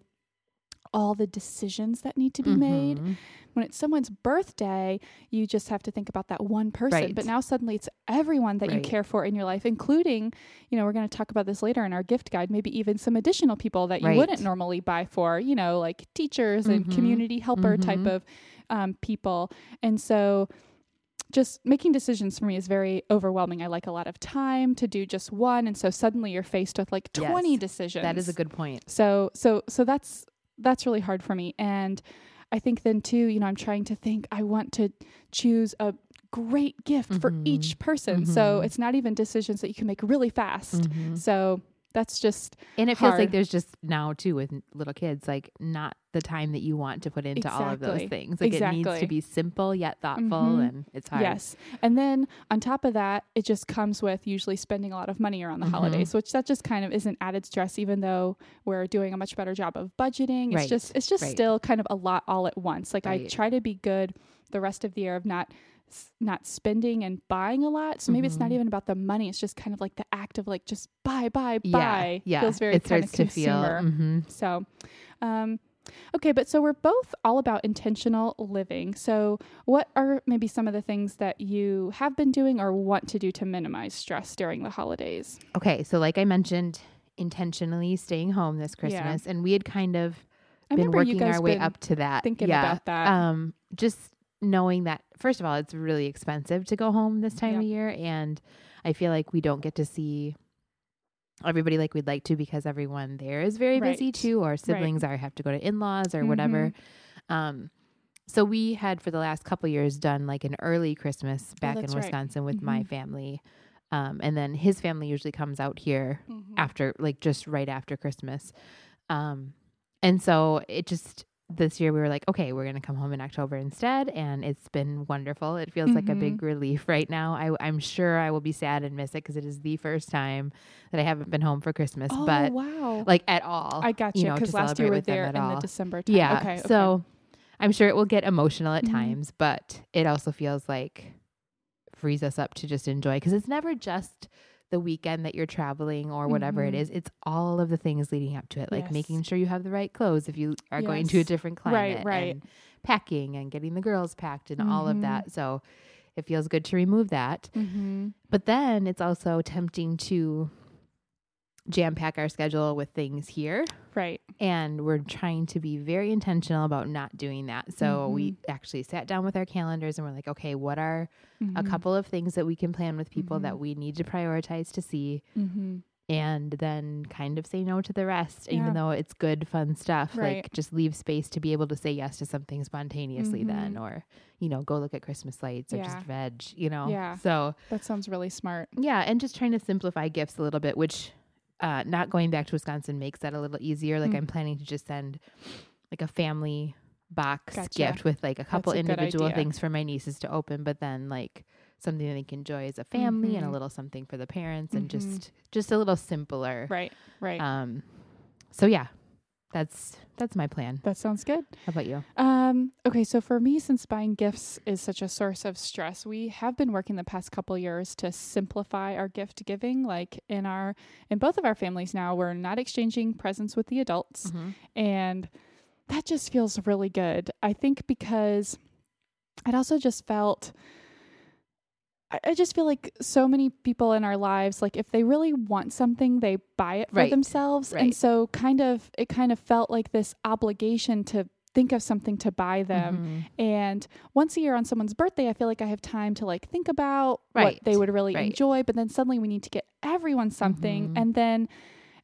all 0.94 1.16
the 1.16 1.28
decisions 1.28 2.02
that 2.02 2.16
need 2.18 2.34
to 2.36 2.44
be 2.44 2.56
made. 2.56 3.00
Mhm. 3.00 3.18
When 3.54 3.66
it's 3.66 3.78
someone's 3.78 4.10
birthday, 4.10 5.00
you 5.30 5.46
just 5.48 5.70
have 5.70 5.84
to 5.84 5.92
think 5.92 6.10
about 6.10 6.28
that 6.28 6.44
one 6.44 6.72
person. 6.72 7.00
Right. 7.00 7.16
But 7.16 7.26
now 7.26 7.40
suddenly 7.40 7.76
it's 7.76 7.90
everyone 8.08 8.58
that 8.60 8.72
you 8.74 8.80
care 8.82 9.04
for 9.04 9.26
in 9.26 9.36
your 9.36 9.46
life, 9.46 9.66
including, 9.66 10.34
you 10.70 10.78
know, 10.78 10.86
we're 10.86 10.92
going 10.94 11.08
to 11.08 11.18
talk 11.18 11.30
about 11.32 11.46
this 11.46 11.62
later 11.62 11.84
in 11.86 11.94
our 11.94 12.04
gift 12.04 12.32
guide, 12.32 12.50
maybe 12.52 12.76
even 12.78 12.98
some 12.98 13.16
additional 13.16 13.56
people 13.56 13.88
that 13.88 14.02
you 14.02 14.08
Right. 14.08 14.18
wouldn't 14.18 14.42
normally 14.42 14.80
buy 14.80 15.06
for, 15.06 15.40
you 15.40 15.56
know, 15.56 15.80
like 15.80 16.06
teachers 16.16 16.66
and 16.68 16.86
Mhm. 16.86 16.92
community 16.96 17.40
helper 17.40 17.78
type 17.78 18.00
Mhm. 18.02 18.16
of 18.16 18.26
um, 18.70 18.96
people. 19.02 19.52
And 19.84 20.00
so 20.02 20.48
just 21.32 21.60
making 21.66 21.92
decisions 21.92 22.40
for 22.40 22.46
me 22.46 22.56
is 22.56 22.68
very 22.68 23.04
overwhelming. 23.12 23.62
I 23.62 23.68
like 23.68 23.88
a 23.88 23.92
lot 23.92 24.08
of 24.08 24.20
time 24.20 24.74
to 24.76 24.88
do 24.88 25.06
just 25.06 25.32
one, 25.32 25.68
and 25.68 25.76
so 25.78 25.90
suddenly 25.90 26.32
you're 26.32 26.44
faced 26.44 26.78
with 26.78 26.92
like 26.92 27.10
Yes. 27.18 27.30
20 27.30 27.58
decisions. 27.58 28.04
That 28.04 28.18
is 28.18 28.30
a 28.30 28.34
good 28.34 28.50
point. 28.52 28.90
So 28.90 29.32
so 29.34 29.64
so 29.68 29.84
that's 29.84 30.26
that's 30.58 30.86
really 30.86 31.00
hard 31.02 31.24
for 31.24 31.36
me. 31.36 31.54
And 31.58 32.02
I 32.52 32.60
think 32.60 32.84
then 32.84 33.02
too, 33.02 33.18
you 33.28 33.40
know, 33.40 33.48
I'm 33.48 33.56
trying 33.56 33.84
to 33.86 33.96
think 33.96 34.28
I 34.32 34.44
want 34.44 34.72
to 34.74 34.90
choose 35.32 35.74
a 35.80 35.94
great 36.32 36.84
gift 36.84 37.14
for 37.14 37.32
Mhm. 37.32 37.42
each 37.46 37.80
person. 37.80 38.26
So 38.26 38.60
Mhm. 38.60 38.66
it's 38.66 38.78
not 38.80 38.96
even 38.96 39.14
decisions 39.14 39.62
that 39.62 39.68
you 39.68 39.74
can 39.76 39.88
make 39.88 40.02
really 40.04 40.30
fast. 40.30 40.90
Mhm. 40.90 41.18
So 41.18 41.62
that's 41.94 42.20
just 42.20 42.56
And 42.78 42.90
it 42.90 42.98
feels 42.98 43.18
like 43.18 43.32
there's 43.32 43.50
just 43.50 43.76
now 43.84 44.14
too 44.14 44.36
with 44.36 44.52
little 44.74 44.94
kids, 44.94 45.28
like 45.28 45.52
not 45.60 45.96
the 46.12 46.22
time 46.22 46.52
that 46.52 46.62
you 46.62 46.76
want 46.78 47.02
to 47.04 47.12
put 47.12 47.26
into 47.26 47.52
all 47.52 47.70
of 47.72 47.80
those 47.80 48.04
things. 48.10 48.40
Like 48.42 48.54
it 48.54 48.72
needs 48.72 49.00
to 49.00 49.08
be 49.08 49.22
simple 49.22 49.74
yet 49.74 50.00
thoughtful, 50.02 50.28
Mhm. 50.44 50.70
and 50.70 50.86
it's 50.94 51.10
hard. 51.10 51.22
Yes. 51.24 51.56
And 51.82 51.98
then 51.98 52.28
on 52.52 52.60
top 52.60 52.86
of 52.86 52.94
that, 52.94 53.24
it 53.36 53.46
just 53.46 53.68
comes 53.68 54.02
with 54.04 54.28
usually 54.28 54.56
spending 54.56 54.92
a 54.92 54.96
lot 54.96 55.10
of 55.10 55.20
money 55.20 55.42
around 55.44 55.60
the 55.62 55.66
Mhm. 55.68 55.72
holidays, 55.72 56.14
which 56.14 56.32
that 56.34 56.46
just 56.46 56.64
kind 56.64 56.84
of 56.86 56.92
is 56.92 57.06
an 57.06 57.18
added 57.22 57.46
stress 57.46 57.80
even 57.80 58.02
though 58.02 58.38
we're 58.66 58.86
doing 58.88 59.14
a 59.14 59.18
much 59.18 59.36
better 59.36 59.54
job 59.54 59.76
of 59.76 59.92
budgeting. 59.98 60.48
It's 60.48 60.56
Right, 60.56 60.70
just 60.70 60.92
it's 60.96 61.08
just 61.08 61.24
right. 61.24 61.32
still 61.32 61.60
kind 61.60 61.80
of 61.80 61.88
a 61.90 61.96
lot 61.96 62.24
all 62.28 62.46
at 62.48 62.58
once. 62.58 62.94
Like 62.94 63.06
I 63.08 63.26
try 63.26 63.50
to 63.50 63.62
be 63.62 63.76
good 63.76 64.14
the 64.52 64.62
rest 64.62 64.84
of 64.84 64.94
the 64.94 65.02
year 65.02 65.16
of 65.16 65.26
not 65.26 65.52
not 66.20 66.46
spending 66.48 67.04
and 67.04 67.22
buying 67.28 67.64
a 67.64 67.70
lot. 67.70 68.02
So 68.02 68.12
maybe 68.12 68.26
it's 68.28 68.40
not 68.40 68.50
Mhm. 68.50 68.54
even 68.56 68.68
about 68.68 68.86
the 68.88 68.96
money. 68.96 69.30
It's 69.30 69.40
just 69.40 69.56
kind 69.56 69.74
of 69.74 69.82
like 69.82 69.96
the 69.96 70.06
act 70.12 70.38
of 70.38 70.48
like 70.48 70.66
just 70.66 70.90
buy, 71.04 71.30
buy, 71.30 71.60
Yeah, 71.64 71.72
buy. 71.72 72.22
yeah. 72.26 72.42
Feels 72.42 72.60
very 72.60 72.76
it 72.76 72.84
kind 72.84 73.08
starts 73.08 73.20
of 73.20 73.28
to 73.28 73.34
feel. 73.34 73.62
consumer. 73.62 73.82
mhm. 73.84 74.30
So, 74.32 74.66
um, 75.22 75.60
okay, 76.16 76.32
but 76.32 76.48
so 76.50 76.62
we're 76.62 76.74
both 76.74 77.14
all 77.24 77.38
about 77.38 77.64
intentional 77.64 78.36
living. 78.40 78.96
So, 78.96 79.38
what 79.66 79.90
are 79.96 80.24
maybe 80.26 80.48
some 80.48 80.68
of 80.68 80.74
the 80.74 80.82
things 80.82 81.16
that 81.18 81.40
you 81.40 81.92
have 81.96 82.16
been 82.16 82.32
doing 82.32 82.60
or 82.60 82.74
want 82.74 83.08
to 83.10 83.20
do 83.20 83.32
to 83.34 83.46
minimize 83.46 83.94
stress 83.94 84.36
during 84.36 84.64
the 84.64 84.70
holidays? 84.72 85.40
Okay, 85.56 85.84
so 85.84 86.00
like 86.00 86.18
I 86.18 86.26
mentioned, 86.26 86.80
intentionally 87.18 87.96
staying 87.96 88.32
home 88.32 88.58
this 88.58 88.72
Yeah. 88.76 88.80
Christmas, 88.80 89.28
and 89.28 89.44
we 89.44 89.52
had 89.54 89.64
kind 89.66 89.96
of 89.96 90.26
I 90.72 90.76
been 90.76 90.90
working 90.92 91.22
our 91.22 91.42
way 91.42 91.58
up 91.60 91.78
to 91.82 91.96
that. 91.98 92.24
thinking 92.24 92.48
yeah. 92.50 92.64
about 92.72 92.86
that. 92.86 93.08
Um, 93.08 93.54
just 93.76 94.00
knowing 94.42 94.84
that 94.86 95.02
first 95.24 95.40
of 95.40 95.46
all, 95.46 95.56
it's 95.56 95.74
really 95.74 96.06
expensive 96.06 96.66
to 96.66 96.76
go 96.76 96.92
home 96.92 97.22
this 97.22 97.34
time 97.34 97.54
Yep. 97.54 97.60
of 97.62 97.66
year, 97.66 97.90
and 97.98 98.42
I 98.84 98.92
feel 98.94 99.10
like 99.12 99.32
we 99.32 99.40
don't 99.42 99.62
get 99.62 99.76
to 99.76 99.86
see 99.86 100.36
everybody 101.46 101.78
like 101.78 101.94
we'd 101.94 102.08
like 102.08 102.24
to 102.26 102.36
because 102.36 102.66
everyone 102.66 103.18
there 103.18 103.42
is 103.42 103.58
very 103.58 103.80
busy 103.80 104.12
too, 104.12 104.42
or 104.44 104.58
siblings 104.58 105.04
are 105.04 105.18
have 105.18 105.34
to 105.36 105.44
go 105.44 105.52
to 105.52 105.66
in 105.68 105.80
laws 105.80 106.14
or 106.14 106.26
whatever. 106.26 106.72
Mm-hmm. 106.72 107.34
Um, 107.34 107.70
so 108.28 108.44
we 108.44 108.74
had 108.76 109.02
for 109.02 109.12
the 109.12 109.18
last 109.20 109.44
couple 109.44 109.68
years 109.70 109.98
done 109.98 110.28
like 110.28 110.44
an 110.44 110.56
early 110.62 110.94
Christmas 110.96 111.54
back 111.62 111.78
in 111.78 111.86
Oh, 111.90 111.94
right. 111.94 111.96
Wisconsin 111.96 112.44
with 112.46 112.62
my 112.62 112.84
Mhm. 112.84 112.88
family. 112.88 113.42
Um, 113.92 114.20
and 114.24 114.36
then 114.38 114.54
his 114.54 114.80
family 114.82 115.08
usually 115.08 115.32
comes 115.32 115.60
out 115.60 115.80
here 115.80 116.22
Mhm. 116.30 116.54
after 116.58 116.94
like 117.00 117.20
just 117.20 117.48
right 117.48 117.70
after 117.70 117.96
Christmas. 117.98 118.52
Um 119.10 119.54
and 120.02 120.22
so 120.22 120.62
it 120.68 120.86
just 120.86 121.26
this 121.56 121.80
year 121.80 121.94
we 121.94 122.00
were 122.00 122.10
like, 122.10 122.24
okay, 122.28 122.54
we're 122.54 122.66
gonna 122.66 122.82
come 122.82 122.96
home 122.96 123.14
in 123.14 123.22
October 123.22 123.56
instead, 123.56 124.10
and 124.10 124.44
it's 124.44 124.68
been 124.70 125.06
wonderful. 125.08 125.58
It 125.58 125.72
feels 125.74 125.92
like 125.92 126.10
a 126.10 126.16
big 126.16 126.42
relief 126.42 126.88
right 126.88 127.10
now. 127.10 127.34
I, 127.34 127.66
I'm 127.66 127.80
sure 127.80 128.18
I 128.20 128.32
will 128.32 128.42
be 128.42 128.52
sad 128.52 128.84
and 128.84 128.96
miss 128.96 129.12
it 129.12 129.24
because 129.24 129.38
it 129.38 129.46
is 129.46 129.62
the 129.62 129.78
first 129.78 130.10
time 130.10 130.52
that 130.92 131.00
I 131.00 131.04
haven't 131.04 131.30
been 131.30 131.42
home 131.42 131.62
for 131.62 131.74
Christmas, 131.74 132.12
oh, 132.14 132.26
but 132.26 132.52
wow. 132.52 133.04
like 133.06 133.24
at 133.28 133.44
all. 133.44 133.82
I 133.84 133.92
got 133.92 134.16
you 134.16 134.26
know, 134.26 134.36
to 134.36 134.40
because 134.42 134.54
last 134.54 134.80
year 134.80 134.88
you 134.88 134.94
were 134.94 135.02
there 135.02 135.26
in 135.26 135.36
all. 135.36 135.56
the 135.56 135.62
December 135.62 136.02
time. 136.02 136.16
Yeah. 136.16 136.38
Okay. 136.40 136.54
okay. 136.54 136.62
So 136.68 137.04
I'm 137.60 137.72
sure 137.72 137.88
it 137.88 137.96
will 137.96 138.06
get 138.06 138.24
emotional 138.24 138.74
at 138.74 138.84
Mhm. 138.86 138.92
times, 138.92 139.32
but 139.38 139.82
it 139.94 140.06
also 140.06 140.32
feels 140.32 140.68
like 140.68 141.14
frees 141.96 142.24
us 142.24 142.38
up 142.38 142.54
to 142.56 142.68
just 142.68 142.88
enjoy 142.88 143.16
because 143.18 143.34
it's 143.34 143.48
never 143.48 143.74
just 143.76 144.28
the 144.74 144.80
weekend 144.80 145.24
that 145.24 145.36
you're 145.36 145.46
traveling 145.46 146.10
or 146.10 146.28
whatever 146.28 146.64
it 146.64 146.74
Mhm. 146.74 146.78
is. 146.80 146.90
It's 146.90 147.12
all 147.22 147.60
of 147.60 147.70
the 147.70 147.78
things 147.78 148.12
leading 148.12 148.36
up 148.36 148.50
to 148.50 148.60
it, 148.60 148.72
like 148.72 148.86
Yes. 148.86 148.92
making 148.94 149.22
sure 149.22 149.38
you 149.38 149.46
have 149.46 149.64
the 149.64 149.70
right 149.70 149.94
clothes 149.94 150.28
if 150.28 150.36
you 150.36 150.56
are 150.72 150.82
going 150.82 151.06
to 151.10 151.18
a 151.18 151.20
Yes. 151.20 151.28
different 151.28 151.60
Right, 151.64 152.02
climate, 152.02 152.06
right. 152.06 152.34
and 152.34 152.44
packing 152.82 153.36
and 153.36 153.52
getting 153.52 153.76
the 153.76 153.82
girls 153.82 154.16
packed 154.16 154.50
and 154.50 154.60
all 154.60 154.88
of 154.88 154.98
Mhm. 154.98 155.02
that. 155.02 155.32
So 155.32 155.62
it 156.16 156.26
feels 156.26 156.48
good 156.48 156.66
to 156.66 156.76
remove 156.76 157.10
that. 157.10 157.52
mm-hmm. 157.56 158.08
But 158.32 158.46
then 158.46 158.88
it's 158.88 159.00
also 159.00 159.42
tempting 159.44 159.96
to 160.10 160.50
jam 161.70 161.96
pack 161.96 162.18
our 162.18 162.28
schedule 162.30 162.76
with 162.76 162.90
things 162.90 163.28
here 163.30 163.64
right. 163.96 164.20
and 164.40 164.82
we're 164.86 164.98
trying 165.00 165.46
to 165.46 165.60
be 165.60 165.78
very 165.78 166.12
intentional 166.12 166.66
about 166.66 166.90
not 166.90 167.16
doing 167.16 167.46
that. 167.46 167.78
So 167.78 168.10
we 168.10 168.32
Mm-hmm. 168.32 168.52
actually 168.52 168.84
sat 168.84 169.08
down 169.08 169.24
with 169.24 169.36
our 169.38 169.46
calendars 169.46 169.98
and 169.98 170.06
we're 170.06 170.14
like, 170.14 170.28
okay, 170.28 170.56
what 170.56 170.78
are 170.78 171.10
a 171.42 171.46
Mhm. 171.46 171.66
couple 171.70 171.96
of 171.96 172.06
things 172.06 172.36
that 172.36 172.46
we 172.46 172.56
can 172.56 172.74
plan 172.74 172.98
with 172.98 173.10
people 173.10 173.40
that 173.42 173.54
Mhm. 173.54 173.60
we 173.60 173.76
need 173.76 173.96
to 173.98 174.04
prioritize 174.04 174.72
to 174.74 174.82
see 174.82 175.22
Mm-hmm. 175.38 175.78
and 176.10 176.52
then 176.60 177.06
kind 177.06 177.40
of 177.40 177.48
say 177.48 177.64
no 177.64 177.82
to 177.82 177.94
the 177.94 178.06
rest 178.06 178.50
Yeah. 178.52 178.60
even 178.60 178.74
though 178.74 178.90
it's 178.92 179.14
good 179.14 179.48
fun 179.48 179.76
stuff. 179.76 180.18
Right. 180.18 180.44
Like 180.44 180.52
just 180.52 180.74
leave 180.74 180.96
space 180.96 181.30
to 181.30 181.40
be 181.40 181.54
able 181.54 181.68
to 181.68 181.78
say 181.78 181.92
yes 181.94 182.18
to 182.18 182.26
something 182.26 182.64
spontaneously 182.66 183.46
then 183.46 183.76
Mhm. 183.76 183.82
or 183.82 184.04
you 184.40 184.50
know, 184.50 184.62
go 184.64 184.78
look 184.78 184.94
at 184.94 185.02
Christmas 185.02 185.42
lights 185.42 185.72
or 185.72 185.78
Yeah. 185.78 185.84
just 185.86 186.00
veg, 186.06 186.44
you 186.58 186.70
know. 186.70 186.90
Yeah. 186.90 187.16
So 187.16 187.56
That 187.70 187.86
sounds 187.86 188.10
really 188.10 188.28
smart. 188.28 188.68
yeah, 188.78 189.00
and 189.08 189.22
just 189.22 189.38
trying 189.38 189.54
to 189.54 189.60
simplify 189.60 190.10
gifts 190.10 190.38
a 190.38 190.42
little 190.42 190.60
bit, 190.60 190.76
which 190.76 191.14
uh, 191.64 191.84
not 191.88 192.10
going 192.10 192.30
back 192.30 192.46
to 192.48 192.54
Wisconsin 192.54 193.00
makes 193.00 193.20
that 193.20 193.34
a 193.34 193.40
little 193.40 193.58
easier. 193.62 194.00
Like 194.00 194.12
Mm. 194.12 194.18
I'm 194.18 194.28
planning 194.28 194.58
to 194.60 194.66
just 194.66 194.86
send 194.86 195.20
like 195.92 196.02
a 196.02 196.08
family 196.08 196.76
box 197.10 197.56
Gotcha. 197.56 197.78
gift 197.78 198.04
with 198.04 198.22
like 198.24 198.40
a 198.40 198.44
couple 198.46 198.74
a 198.74 198.76
individual 198.76 199.30
things 199.32 199.58
for 199.60 199.70
my 199.70 199.84
nieces 199.84 200.20
to 200.20 200.32
open, 200.32 200.64
but 200.64 200.80
then 200.80 201.10
like 201.10 201.46
something 201.80 202.08
that 202.08 202.14
they 202.14 202.24
can 202.24 202.40
enjoy 202.40 202.68
as 202.68 202.78
a 202.80 202.84
family 202.84 203.36
and 203.36 203.46
a 203.46 203.50
Mhm. 203.50 203.54
little 203.54 203.70
something 203.70 204.06
for 204.06 204.18
the 204.18 204.28
parents 204.28 204.74
and 204.74 204.86
Mhm. 204.86 204.92
just 204.92 205.32
just 205.52 205.72
a 205.72 205.78
little 205.78 205.96
simpler. 205.96 206.68
Right. 206.70 206.92
Right. 207.20 207.40
Um 207.40 207.84
so 208.52 208.66
yeah, 208.66 208.88
that's 209.54 209.96
that's 210.18 210.36
my 210.36 210.46
plan. 210.48 210.80
that 210.84 210.98
sounds 210.98 211.24
good. 211.24 211.46
How 211.66 211.70
about 211.72 211.86
you? 211.86 212.04
Um, 212.18 212.72
okay, 212.86 213.04
so 213.04 213.22
for 213.22 213.40
me, 213.40 213.58
since 213.60 213.86
buying 213.86 214.14
gifts 214.16 214.60
is 214.66 214.82
such 214.82 215.02
a 215.02 215.08
source 215.08 215.46
of 215.46 215.58
stress, 215.58 216.06
we 216.06 216.28
have 216.28 216.58
been 216.58 216.72
working 216.72 216.98
the 216.98 217.04
past 217.04 217.32
couple 217.32 217.58
years 217.58 217.96
to 217.96 218.12
simplify 218.12 218.96
our 218.96 219.08
gift 219.08 219.46
giving. 219.46 219.84
Like 219.84 220.22
in 220.28 220.46
our 220.46 220.76
in 221.10 221.18
both 221.20 221.38
of 221.38 221.46
our 221.46 221.56
families 221.56 221.94
now, 221.94 222.14
we're 222.16 222.34
not 222.34 222.60
exchanging 222.60 223.14
presents 223.14 223.56
with 223.56 223.68
the 223.68 223.80
adults, 223.80 224.32
and 224.76 225.30
that 225.88 226.06
just 226.06 226.32
feels 226.32 226.60
really 226.68 226.90
good. 226.90 227.32
I 227.42 227.54
think 227.54 227.88
because 227.88 228.58
it 229.48 229.56
also 229.56 229.78
just 229.80 230.06
felt 230.06 230.52
I- 232.24 232.34
just 232.34 232.56
feel 232.56 232.66
like 232.66 232.92
so 233.02 233.28
many 233.28 233.50
people 233.50 233.94
in 233.94 234.04
our 234.04 234.18
lives, 234.18 234.62
like 234.62 234.76
if 234.78 234.90
they 234.92 235.04
really 235.04 235.34
want 235.34 235.74
something, 235.74 236.20
they 236.20 236.38
buy 236.58 236.76
it 236.76 236.90
for 236.92 236.98
Right, 236.98 237.10
themselves. 237.12 237.74
And 237.74 237.94
so 237.96 238.28
kind 238.28 238.62
of 238.62 238.92
it 238.98 239.10
kind 239.10 239.32
of 239.32 239.40
felt 239.40 239.70
like 239.70 239.92
this 239.92 240.14
obligation 240.26 241.04
to 241.06 241.28
think 241.54 241.72
of 241.72 241.84
something 241.84 242.18
to 242.18 242.32
buy 242.32 242.64
them. 242.64 243.26
Mhm. 243.40 243.44
And 243.46 243.88
once 244.16 244.36
a 244.38 244.42
year 244.42 244.56
on 244.56 244.66
someone's 244.66 244.96
birthday, 244.96 245.30
I 245.30 245.34
feel 245.34 245.48
like 245.48 245.62
I 245.62 245.68
have 245.68 245.82
time 245.82 246.16
to 246.16 246.26
like 246.26 246.48
think 246.50 246.68
about 246.68 247.22
Right, 247.36 247.46
what 247.56 247.64
they 247.64 247.78
would 247.78 247.90
really 247.90 248.16
right. 248.16 248.26
enjoy. 248.26 248.64
But 248.64 248.76
then 248.76 248.90
suddenly 248.90 249.20
we 249.20 249.28
need 249.28 249.44
to 249.44 249.52
get 249.52 249.66
everyone 249.84 250.32
something. 250.32 250.90
Mhm. 250.90 250.98
And 251.02 251.14
then, 251.14 251.48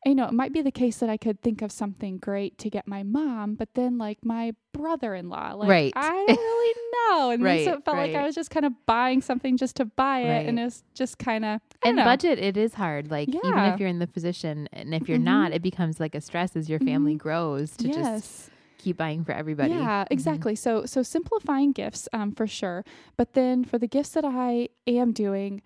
you 0.05 0.15
know, 0.15 0.25
it 0.27 0.33
might 0.33 0.53
be 0.53 0.61
the 0.61 0.71
case 0.71 0.97
that 0.99 1.09
I 1.09 1.17
could 1.17 1.41
think 1.41 1.61
of 1.61 1.71
something 1.71 2.17
great 2.17 2.57
to 2.59 2.69
get 2.69 2.87
my 2.87 3.03
mom, 3.03 3.55
but 3.55 3.73
then 3.73 3.97
like 3.97 4.23
my 4.23 4.53
brother 4.73 5.13
in 5.13 5.29
law, 5.29 5.53
like 5.53 5.69
Right. 5.69 5.91
I 5.95 6.11
don't 6.11 6.27
really 6.37 6.73
know. 6.93 7.29
And 7.31 7.45
then 7.45 7.65
so 7.65 7.73
it 7.73 7.85
felt 7.85 7.97
like 7.97 8.15
I 8.15 8.23
was 8.23 8.33
just 8.35 8.49
kind 8.49 8.65
of 8.65 8.73
buying 8.85 9.21
something 9.21 9.57
just 9.57 9.75
to 9.77 9.85
buy 9.85 10.19
it. 10.21 10.47
And 10.47 10.57
Right. 10.57 10.61
it 10.63 10.65
was 10.65 10.83
just 10.93 11.17
kind 11.19 11.43
of, 11.43 11.59
I 11.59 11.59
don't 11.83 11.89
and 11.89 11.97
know. 11.97 12.03
budget 12.05 12.39
it 12.39 12.55
is 12.57 12.73
hard 12.75 13.09
like 13.11 13.29
even 13.29 13.65
if 13.65 13.79
you're 13.79 13.89
in 13.89 13.99
the 13.99 14.07
position 14.07 14.67
and 14.73 14.93
if 14.93 15.07
you're 15.07 15.17
Mhm. 15.17 15.23
not 15.23 15.51
it 15.53 15.61
becomes 15.61 15.99
like 15.99 16.13
a 16.15 16.19
stress 16.21 16.55
as 16.55 16.69
your 16.69 16.79
family 16.79 17.15
Mhm. 17.15 17.19
grows 17.19 17.75
to 17.77 17.87
just 17.89 18.49
keep 18.77 18.97
buying 18.97 19.23
for 19.25 19.31
everybody 19.33 19.73
Yeah, 19.73 20.03
Mhm. 20.03 20.11
exactly. 20.11 20.55
So 20.55 20.85
so 20.85 21.03
simplifying 21.03 21.71
gifts 21.73 22.07
um 22.13 22.31
for 22.33 22.47
sure. 22.47 22.83
But 23.17 23.33
then 23.33 23.63
for 23.65 23.77
the 23.77 23.87
gifts 23.87 24.09
that 24.11 24.23
I 24.25 24.69
am 24.87 25.11
doing, 25.13 25.61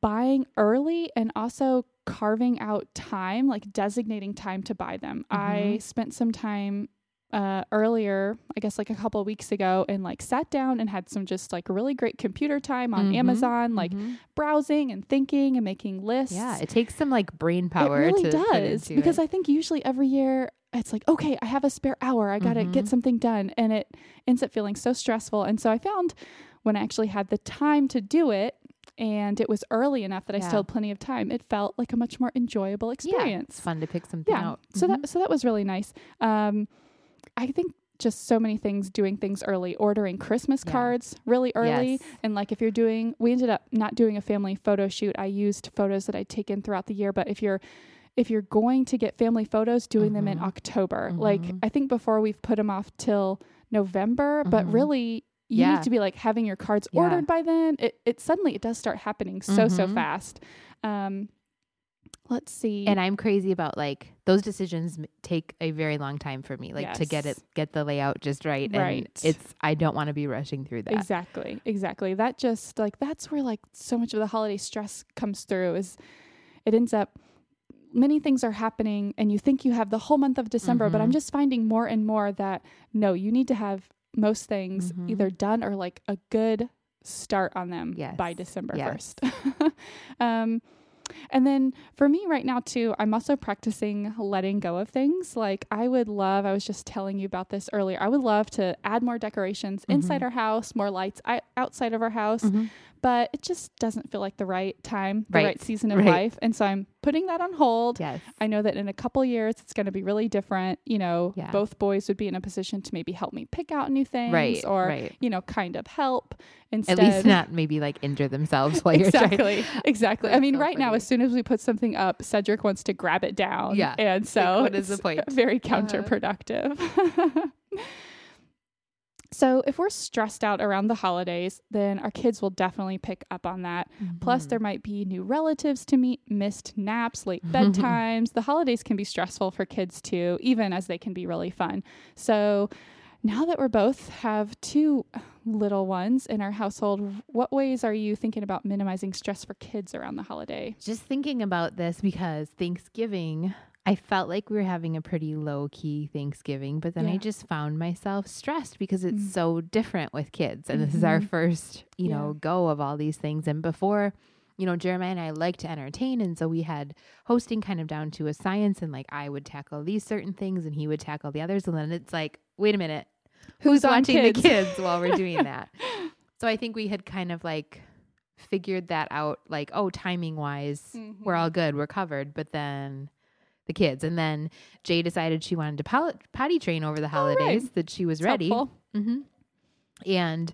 buying 0.00 0.46
early 0.56 1.10
and 1.16 1.32
also 1.36 1.84
carving 2.06 2.58
out 2.60 2.86
time, 2.94 3.46
like 3.48 3.70
designating 3.72 4.32
time 4.32 4.62
to 4.64 4.74
buy 4.74 4.96
them. 4.96 5.24
I 5.30 5.76
Mhm. 5.78 5.82
spent 5.82 6.14
some 6.14 6.32
time 6.32 6.88
uh 7.32 7.64
earlier, 7.72 8.38
I 8.56 8.60
guess 8.60 8.78
like 8.78 8.88
a 8.88 8.94
couple 8.94 9.20
of 9.20 9.26
weeks 9.26 9.50
ago 9.50 9.84
and 9.88 10.04
like 10.04 10.22
sat 10.22 10.48
down 10.48 10.78
and 10.78 10.88
had 10.88 11.10
some 11.10 11.26
just 11.26 11.52
like 11.52 11.68
really 11.68 11.92
great 11.92 12.18
computer 12.18 12.60
time 12.60 12.94
on 12.94 13.10
Mhm, 13.10 13.16
Amazon, 13.16 13.74
like 13.74 13.90
mhm. 13.92 14.18
browsing 14.36 14.92
and 14.92 15.06
thinking 15.06 15.56
and 15.56 15.64
making 15.64 16.04
lists. 16.04 16.34
yeah 16.36 16.56
it 16.58 16.68
takes 16.68 16.94
some 16.94 17.10
like 17.10 17.36
brain 17.36 17.68
power 17.68 18.00
It 18.00 18.06
really 18.06 18.30
does 18.30 18.88
because 18.88 19.18
it. 19.18 19.22
I 19.22 19.26
think 19.26 19.48
usually 19.48 19.84
every 19.84 20.06
year 20.06 20.50
it's 20.72 20.92
like, 20.92 21.06
okay, 21.08 21.36
I 21.42 21.46
have 21.46 21.64
a 21.64 21.70
spare 21.70 21.96
hour. 22.00 22.30
I 22.30 22.38
got 22.38 22.54
to 22.54 22.64
get 22.64 22.86
something 22.86 23.18
done. 23.18 23.50
And 23.56 23.72
it 23.72 23.88
ends 24.28 24.42
up 24.42 24.52
feeling 24.52 24.76
so 24.76 24.92
stressful. 24.92 25.42
And 25.42 25.58
so 25.58 25.70
I 25.70 25.78
found 25.78 26.12
when 26.64 26.76
I 26.76 26.80
actually 26.82 27.06
had 27.08 27.28
the 27.28 27.38
time 27.38 27.88
to 27.88 28.00
do 28.00 28.30
it 28.30 28.54
and 28.98 29.40
it 29.40 29.48
was 29.48 29.62
early 29.70 30.04
enough 30.04 30.26
that 30.26 30.36
I 30.36 30.40
still 30.40 30.60
had 30.60 30.68
plenty 30.68 30.90
of 30.90 30.98
time, 30.98 31.30
it 31.30 31.42
felt 31.48 31.74
like 31.78 31.92
a 31.92 31.96
much 31.96 32.18
more 32.20 32.32
enjoyable 32.34 32.90
experience. 32.90 33.30
yeah, 33.30 33.40
it's 33.40 33.60
fun 33.60 33.80
to 33.80 33.86
pick 33.86 34.06
something 34.06 34.34
Yeah. 34.34 34.48
out 34.50 34.60
So 34.74 34.86
Mhm. 34.86 35.02
that 35.02 35.08
so 35.08 35.18
that 35.18 35.30
was 35.30 35.44
really 35.44 35.64
nice. 35.64 35.92
Um 36.20 36.68
I 37.36 37.46
think 37.48 37.74
just 37.98 38.26
so 38.26 38.38
many 38.38 38.58
things 38.58 38.90
doing 38.90 39.16
things 39.16 39.42
early 39.44 39.74
ordering 39.76 40.18
christmas 40.18 40.62
Yeah. 40.66 40.72
cards 40.72 41.16
really 41.24 41.50
early 41.54 41.92
Yes. 41.92 42.02
and 42.22 42.34
like 42.34 42.52
if 42.52 42.60
you're 42.60 42.70
doing 42.70 43.14
we 43.18 43.32
ended 43.32 43.48
up 43.48 43.62
not 43.72 43.94
doing 43.94 44.18
a 44.18 44.20
family 44.20 44.54
photo 44.54 44.86
shoot 44.86 45.16
i 45.18 45.24
used 45.24 45.70
photos 45.74 46.04
that 46.04 46.14
i'd 46.14 46.28
taken 46.28 46.60
throughout 46.60 46.86
the 46.88 46.94
year 46.94 47.10
but 47.10 47.26
if 47.26 47.40
you're 47.40 47.58
if 48.14 48.28
you're 48.28 48.42
going 48.42 48.84
to 48.84 48.98
get 48.98 49.16
family 49.16 49.46
photos 49.46 49.86
doing 49.86 50.12
them 50.12 50.28
in 50.28 50.38
Mhm. 50.38 50.42
october 50.42 51.10
like 51.16 51.40
Mhm. 51.40 51.58
i 51.62 51.70
think 51.70 51.88
before 51.88 52.20
we've 52.20 52.40
put 52.42 52.56
them 52.56 52.68
off 52.68 52.94
till 52.98 53.40
november 53.70 54.44
but 54.44 54.66
Mhm. 54.66 54.72
really 54.74 55.24
you 55.48 55.58
Yeah. 55.64 55.74
need 55.74 55.82
to 55.82 55.90
be 55.90 55.98
like 56.00 56.16
having 56.16 56.44
your 56.46 56.56
cards 56.56 56.88
Yeah. 56.92 57.02
ordered 57.02 57.26
by 57.26 57.42
then 57.42 57.76
it, 57.78 58.00
it 58.04 58.20
suddenly 58.20 58.54
it 58.54 58.60
does 58.62 58.78
start 58.78 58.98
happening 58.98 59.42
so 59.42 59.68
so 59.68 59.86
Mhm. 59.86 59.94
fast 59.94 60.40
um 60.82 61.28
let's 62.28 62.50
see 62.50 62.86
And 62.88 62.98
I'm 62.98 63.16
crazy 63.16 63.52
about 63.52 63.76
like 63.76 64.12
those 64.24 64.42
decisions 64.42 64.98
m- 64.98 65.06
take 65.22 65.54
a 65.60 65.70
very 65.70 65.98
long 65.98 66.18
time 66.18 66.42
for 66.42 66.56
me, 66.56 66.72
like 66.74 66.94
to 66.94 67.06
get 67.06 67.24
it, 67.26 67.38
get 67.54 67.72
the 67.72 67.84
layout 67.84 68.20
just 68.20 68.44
right. 68.44 68.68
Right. 68.72 69.06
And 69.06 69.08
it's, 69.22 69.54
I 69.60 69.74
don't 69.74 69.94
want 69.94 70.08
to 70.08 70.12
be 70.14 70.26
rushing 70.26 70.64
through 70.64 70.82
that. 70.82 70.92
Exactly. 70.94 71.60
Exactly. 71.64 72.14
That 72.14 72.36
just 72.38 72.78
like 72.80 72.98
that's 72.98 73.30
where 73.30 73.42
like 73.42 73.60
so 73.72 73.96
much 73.96 74.12
of 74.14 74.18
the 74.20 74.26
holiday 74.26 74.56
stress 74.56 75.04
comes 75.14 75.44
through 75.44 75.76
is 75.76 75.96
it 76.64 76.74
ends 76.74 76.92
up 76.92 77.18
many 77.92 78.18
things 78.18 78.42
are 78.42 78.52
happening 78.52 79.14
and 79.16 79.30
you 79.30 79.38
think 79.38 79.64
you 79.64 79.72
have 79.72 79.90
the 79.90 79.98
whole 79.98 80.18
month 80.18 80.38
of 80.38 80.50
December, 80.50 80.90
but 80.90 81.00
I'm 81.00 81.10
Mhm. 81.10 81.12
just 81.20 81.30
finding 81.30 81.66
more 81.68 81.86
and 81.86 82.04
more 82.04 82.32
that 82.32 82.62
no, 82.92 83.12
you 83.12 83.30
need 83.30 83.46
to 83.48 83.54
have 83.54 83.88
most 84.16 84.46
things 84.46 84.92
Mhm. 84.92 85.10
either 85.10 85.30
done 85.30 85.62
or 85.62 85.76
like 85.76 86.02
a 86.08 86.16
good 86.30 86.68
start 87.02 87.52
on 87.54 87.70
them 87.70 87.94
by 88.16 88.32
December 88.32 88.74
Yes. 88.76 89.14
1st. 89.22 89.72
um 90.20 90.60
and 91.30 91.46
then 91.46 91.72
for 91.96 92.08
me 92.08 92.24
right 92.26 92.44
now 92.44 92.58
too, 92.58 92.92
I'm 92.98 93.14
also 93.14 93.36
practicing 93.36 94.12
letting 94.18 94.58
go 94.58 94.78
of 94.78 94.88
things. 94.88 95.36
Like 95.36 95.64
I 95.70 95.86
would 95.86 96.08
love, 96.08 96.44
I 96.44 96.52
was 96.52 96.64
just 96.64 96.84
telling 96.84 97.20
you 97.20 97.26
about 97.26 97.50
this 97.50 97.70
earlier. 97.72 97.96
I 98.00 98.08
would 98.08 98.20
love 98.22 98.50
to 98.50 98.76
add 98.82 99.04
more 99.04 99.16
decorations 99.18 99.84
inside 99.88 100.20
Mhm. 100.20 100.24
our 100.24 100.30
house, 100.30 100.74
more 100.74 100.90
lights 100.90 101.20
I- 101.24 101.42
outside 101.56 101.92
of 101.92 102.02
our 102.02 102.10
house, 102.10 102.42
Mhm. 102.42 102.70
But 103.06 103.30
it 103.32 103.40
just 103.40 103.70
doesn't 103.76 104.10
feel 104.10 104.20
like 104.20 104.36
the 104.36 104.44
right 104.46 104.74
time, 104.82 105.26
the 105.30 105.36
right, 105.38 105.44
Right. 105.44 105.62
season 105.62 105.92
of 105.92 105.98
Right. 105.98 106.06
life. 106.08 106.36
And 106.42 106.56
so 106.56 106.64
I'm 106.64 106.88
putting 107.02 107.26
that 107.26 107.40
on 107.40 107.52
hold. 107.52 108.00
Yes. 108.00 108.20
I 108.40 108.48
know 108.48 108.62
that 108.62 108.74
in 108.76 108.88
a 108.88 108.92
couple 108.92 109.24
years 109.24 109.54
it's 109.60 109.72
going 109.72 109.86
to 109.86 109.92
be 109.92 110.02
really 110.02 110.28
different. 110.28 110.80
You 110.84 110.98
know, 110.98 111.32
Yeah. 111.36 111.52
both 111.52 111.78
boys 111.78 112.08
would 112.08 112.16
be 112.16 112.26
in 112.26 112.34
a 112.34 112.40
position 112.40 112.82
to 112.82 112.90
maybe 112.92 113.12
help 113.12 113.32
me 113.32 113.44
pick 113.44 113.70
out 113.70 113.92
new 113.92 114.04
things 114.04 114.32
Right. 114.32 114.64
or 114.66 114.86
right. 114.88 115.14
you 115.20 115.30
know, 115.30 115.40
kind 115.42 115.76
of 115.76 115.86
help 115.86 116.34
instead. 116.72 116.98
At 116.98 117.04
least 117.04 117.26
not 117.26 117.52
maybe 117.52 117.78
like 117.78 117.98
injure 118.02 118.26
themselves 118.26 118.84
while 118.84 118.96
you're 118.96 119.08
trying. 119.12 119.32
exactly 119.34 119.64
exactly 119.84 120.30
i 120.32 120.40
mean 120.40 120.54
so 120.54 120.60
right 120.60 120.76
now 120.76 120.94
as 120.94 121.06
soon 121.06 121.20
as 121.20 121.30
we 121.32 121.44
put 121.44 121.60
something 121.60 121.94
up 121.94 122.24
cedric 122.24 122.64
wants 122.64 122.82
to 122.82 122.92
grab 122.92 123.22
it 123.22 123.36
down 123.36 123.76
Yeah. 123.76 123.94
and 123.98 124.26
so 124.26 124.62
what 124.62 124.74
is 124.74 124.88
the 124.88 124.94
it's 124.94 125.00
point? 125.00 125.20
very 125.30 125.60
Uh-huh. 125.62 125.86
so 129.36 129.62
if 129.66 129.78
we're 129.78 129.90
stressed 129.90 130.42
out 130.42 130.60
around 130.60 130.86
the 130.88 130.94
holidays 131.06 131.60
then 131.70 131.98
our 131.98 132.10
kids 132.10 132.40
will 132.40 132.50
definitely 132.64 132.98
pick 132.98 133.24
up 133.30 133.44
on 133.46 133.62
that 133.62 133.88
plus 134.20 134.46
Mhm. 134.46 134.48
there 134.50 134.58
might 134.68 134.82
be 134.82 135.04
new 135.04 135.22
relatives 135.22 135.84
to 135.86 135.96
meet 135.96 136.20
missed 136.28 136.72
naps 136.76 137.26
late 137.26 137.44
bedtimes 137.56 138.32
the 138.32 138.42
holidays 138.42 138.82
can 138.82 138.96
be 138.96 139.04
stressful 139.04 139.50
for 139.50 139.64
kids 139.66 140.00
too 140.00 140.38
even 140.40 140.72
as 140.72 140.86
they 140.86 140.98
can 140.98 141.12
be 141.12 141.26
really 141.26 141.50
fun 141.50 141.82
so 142.14 142.68
now 143.22 143.44
that 143.44 143.58
we're 143.58 143.68
both 143.84 144.08
have 144.10 144.60
two 144.60 145.04
little 145.44 145.86
ones 145.86 146.26
in 146.26 146.40
our 146.40 146.52
household, 146.52 147.00
what 147.26 147.50
ways 147.50 147.82
are 147.82 147.94
you 147.94 148.14
thinking 148.14 148.42
about 148.44 148.64
minimizing 148.64 149.12
stress 149.12 149.44
for 149.44 149.54
kids 149.54 149.94
around 149.96 150.14
the 150.16 150.22
holiday? 150.22 150.76
just 150.80 151.02
thinking 151.02 151.42
about 151.42 151.76
this 151.76 152.00
because 152.00 152.48
Thanksgiving, 152.56 153.52
I 153.86 153.94
felt 153.94 154.28
like 154.28 154.50
we 154.50 154.56
were 154.56 154.62
having 154.64 154.96
a 154.96 155.00
pretty 155.02 155.36
low 155.36 155.68
key 155.70 156.10
Thanksgiving, 156.12 156.80
but 156.80 156.94
then 156.94 157.06
I 157.06 157.18
just 157.18 157.46
found 157.46 157.78
myself 157.78 158.26
stressed 158.26 158.78
because 158.80 159.04
it's 159.04 159.22
Mm. 159.22 159.30
so 159.32 159.60
different 159.60 160.12
with 160.12 160.32
kids. 160.32 160.68
And 160.68 160.82
this 160.82 160.94
is 160.94 161.04
our 161.04 161.20
Mhm. 161.20 161.28
first, 161.28 161.84
you 161.96 162.08
Yeah. 162.08 162.16
know, 162.18 162.32
go 162.34 162.68
of 162.68 162.80
all 162.80 162.96
these 162.96 163.16
things. 163.16 163.46
And 163.46 163.62
before, 163.62 164.12
you 164.56 164.66
know, 164.66 164.74
Jeremiah 164.74 165.10
and 165.12 165.20
I 165.20 165.30
like 165.30 165.56
to 165.58 165.70
entertain. 165.70 166.20
And 166.20 166.36
so 166.36 166.48
we 166.48 166.62
had 166.62 166.94
hosting 167.26 167.60
kind 167.60 167.80
of 167.80 167.86
down 167.86 168.10
to 168.12 168.26
a 168.26 168.34
science. 168.34 168.82
And 168.82 168.90
like 168.90 169.06
I 169.10 169.28
would 169.28 169.44
tackle 169.46 169.84
these 169.84 170.02
certain 170.02 170.32
things 170.32 170.66
and 170.66 170.74
he 170.74 170.88
would 170.88 170.98
tackle 171.00 171.30
the 171.30 171.40
others. 171.42 171.68
And 171.68 171.76
then 171.76 171.92
it's 171.92 172.12
like, 172.12 172.40
wait 172.56 172.74
a 172.74 172.78
minute, 172.78 173.06
who's, 173.60 173.82
Who's 173.82 173.84
watching 173.84 174.16
kids? 174.16 174.42
the 174.42 174.48
kids 174.48 174.80
while 174.80 174.98
we're 174.98 175.14
doing 175.14 175.36
that? 175.44 175.68
So 176.40 176.48
I 176.48 176.56
think 176.56 176.74
we 176.74 176.88
had 176.88 177.06
kind 177.06 177.30
of 177.30 177.44
like 177.44 177.82
figured 178.36 178.88
that 178.88 179.08
out, 179.12 179.40
like, 179.48 179.70
oh, 179.72 179.90
timing 179.90 180.34
wise, 180.36 180.90
we're 180.94 181.00
Mm-hmm. 181.00 181.28
all 181.28 181.50
good, 181.50 181.76
we're 181.76 181.86
covered. 181.86 182.34
But 182.34 182.50
then 182.52 183.10
the 183.66 183.72
kids, 183.72 184.04
and 184.04 184.18
then 184.18 184.50
Jay 184.84 185.02
decided 185.02 185.42
she 185.44 185.56
wanted 185.56 185.78
to 185.78 185.84
pol- 185.84 186.12
potty 186.32 186.58
train 186.58 186.84
over 186.84 187.00
the 187.00 187.08
holidays, 187.08 187.70
that 187.70 187.90
she 187.90 188.06
was 188.06 188.22
ready. 188.22 188.48
helpful. 188.48 188.76
hmm 188.94 189.20
And 190.04 190.52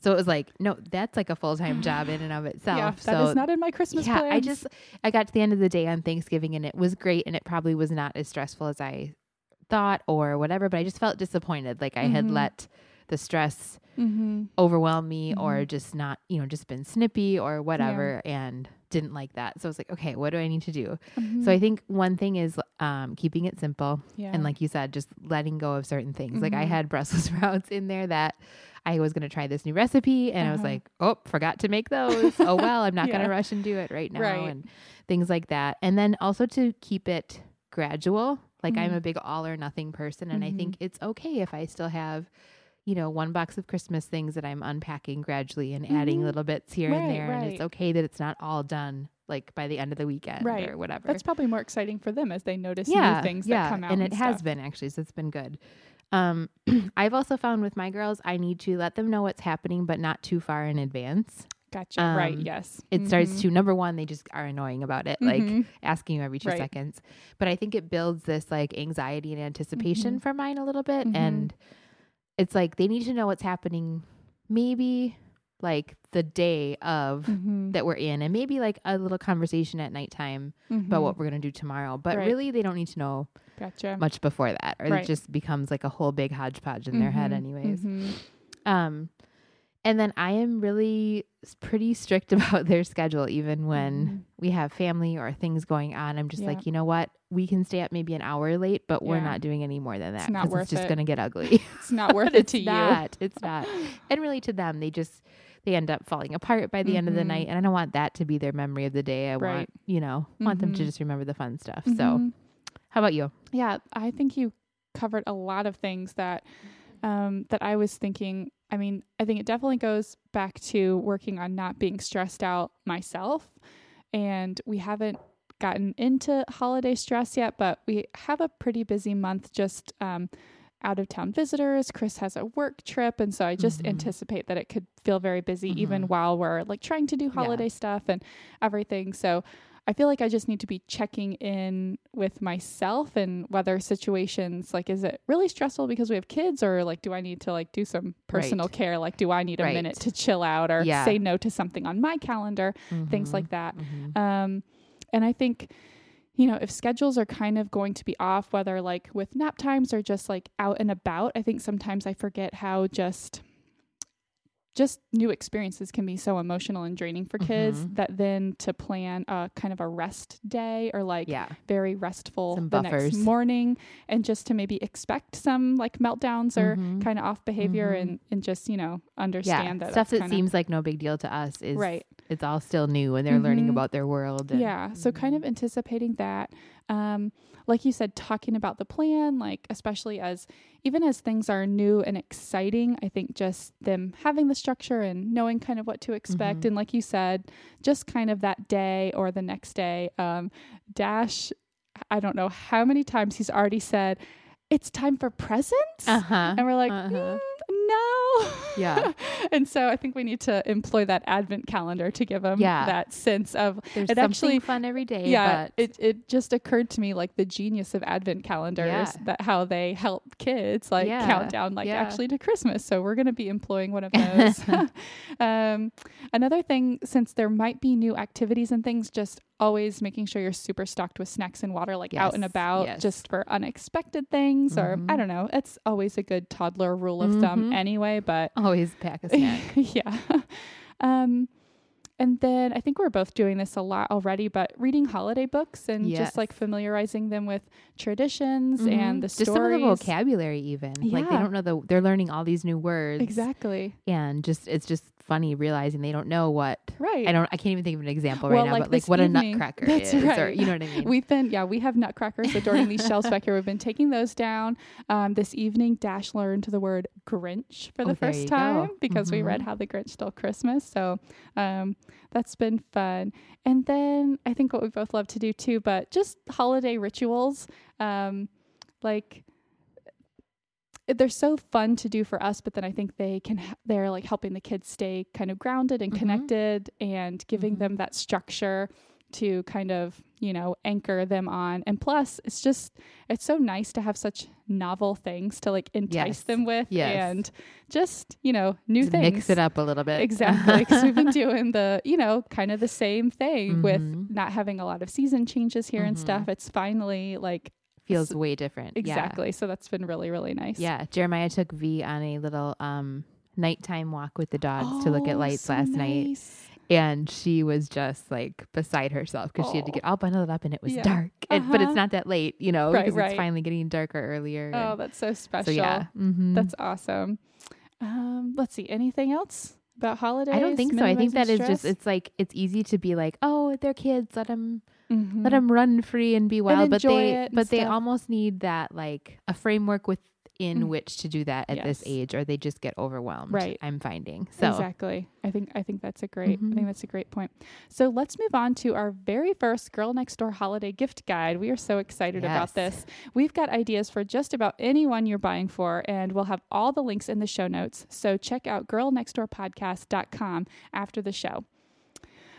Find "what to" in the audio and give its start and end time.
195.86-196.12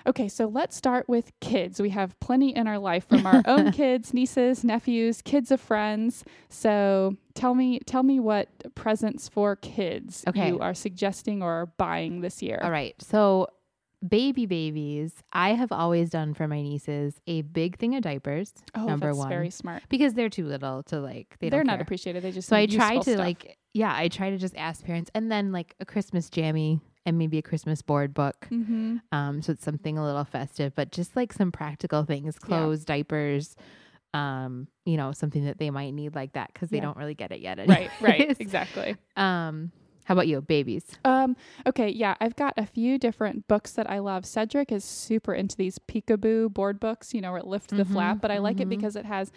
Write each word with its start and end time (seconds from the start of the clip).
Okay, 0.08 0.28
so 0.28 0.46
let's 0.48 0.76
start 0.76 1.08
with 1.10 1.32
kids. 1.42 1.82
We 1.82 1.90
have 1.90 2.20
plenty 2.20 2.56
in 2.56 2.68
our 2.68 2.80
life 2.80 3.06
from 3.10 3.26
our 3.26 3.42
own 3.46 3.72
kids, 3.72 4.14
nieces, 4.14 4.64
nephews, 4.64 5.22
kids 5.22 5.52
of 5.52 5.60
friends. 5.62 6.24
So 6.50 7.16
tell 7.36 7.56
me 7.56 7.80
tell 7.86 8.04
me 8.04 8.20
what 8.20 8.48
presents 8.76 9.28
for 9.30 9.56
kids 9.56 10.24
Okay. 10.28 10.48
you 10.50 10.60
are 10.60 10.74
suggesting 10.74 11.42
or 11.44 11.68
buying 11.78 12.22
this 12.22 12.42
year. 12.42 12.60
All 12.62 12.72
right. 12.72 12.96
So, 13.02 13.48
baby 14.08 14.46
babies, 14.46 15.14
I 15.34 15.54
have 15.56 15.72
always 15.74 16.10
done 16.10 16.34
for 16.34 16.48
my 16.48 16.62
nieces 16.62 17.20
a 17.28 17.42
big 17.42 17.78
thing 17.78 17.96
of 17.96 18.02
diapers. 18.02 18.54
Oh, 18.76 18.86
number 18.86 19.08
that's 19.08 19.18
one, 19.20 19.30
very 19.30 19.50
smart. 19.50 19.84
because 19.90 20.14
they're 20.14 20.30
too 20.30 20.46
little 20.46 20.84
to 20.84 21.00
like. 21.02 21.36
They 21.40 21.48
are 21.48 21.52
don't 21.52 21.68
not 21.68 21.74
care. 21.78 21.82
appreciated. 21.82 22.24
They 22.24 22.32
just 22.32 22.48
So 22.48 22.56
I 22.56 22.66
try 22.66 22.96
to 22.96 23.04
stuff. 23.04 23.18
like, 23.18 23.58
yeah, 23.74 23.94
I 23.96 24.08
try 24.08 24.30
to 24.30 24.38
just 24.38 24.56
ask 24.56 24.84
parents, 24.86 25.12
and 25.14 25.30
then 25.32 25.52
like 25.52 25.76
a 25.80 25.86
Christmas 25.86 26.30
jammy 26.30 26.80
and 27.10 27.18
maybe 27.18 27.38
a 27.38 27.42
Christmas 27.42 27.82
board 27.82 28.14
book. 28.14 28.48
Mm-hmm. 28.52 28.98
Um, 29.12 29.42
so 29.42 29.52
it's 29.52 29.64
something 29.66 29.98
a 29.98 30.06
little 30.06 30.24
festive, 30.24 30.74
but 30.76 30.92
just 30.92 31.16
like 31.16 31.34
some 31.34 31.52
practical 31.52 32.06
things, 32.06 32.38
clothes, 32.40 32.86
diapers. 32.86 33.56
Um, 34.14 34.68
you 34.86 34.98
know, 34.98 35.12
something 35.12 35.46
that 35.46 35.60
they 35.60 35.70
might 35.70 35.92
need 35.92 36.16
like 36.16 36.34
that 36.34 36.52
because 36.54 36.70
they 36.70 36.78
Yeah. 36.78 36.84
don't 36.84 36.98
really 36.98 37.14
get 37.14 37.32
it 37.32 37.42
yet. 37.42 37.60
Right, 37.68 37.92
right, 38.00 38.36
exactly. 38.40 38.96
Um, 39.16 39.72
how 40.06 40.14
about 40.14 40.28
you, 40.28 40.42
babies? 40.42 40.86
Um, 41.06 41.36
okay, 41.68 41.90
yeah, 41.90 42.16
I've 42.22 42.36
got 42.36 42.54
a 42.58 42.66
few 42.66 42.98
different 42.98 43.48
books 43.48 43.74
that 43.74 43.88
I 43.90 44.00
love. 44.00 44.26
Cedric 44.26 44.72
is 44.72 44.84
super 44.86 45.34
into 45.34 45.56
these 45.58 45.78
peekaboo 45.78 46.54
board 46.54 46.80
books, 46.80 47.14
you 47.14 47.22
know, 47.22 47.32
where 47.32 47.42
it 47.42 47.46
lifts 47.48 47.74
the 47.74 47.84
Mhm, 47.84 47.92
flap, 47.92 48.18
but 48.22 48.32
I 48.32 48.40
like 48.40 48.60
it 48.62 48.66
mhm. 48.68 48.70
because 48.70 48.96
it 48.96 49.06
has 49.06 49.32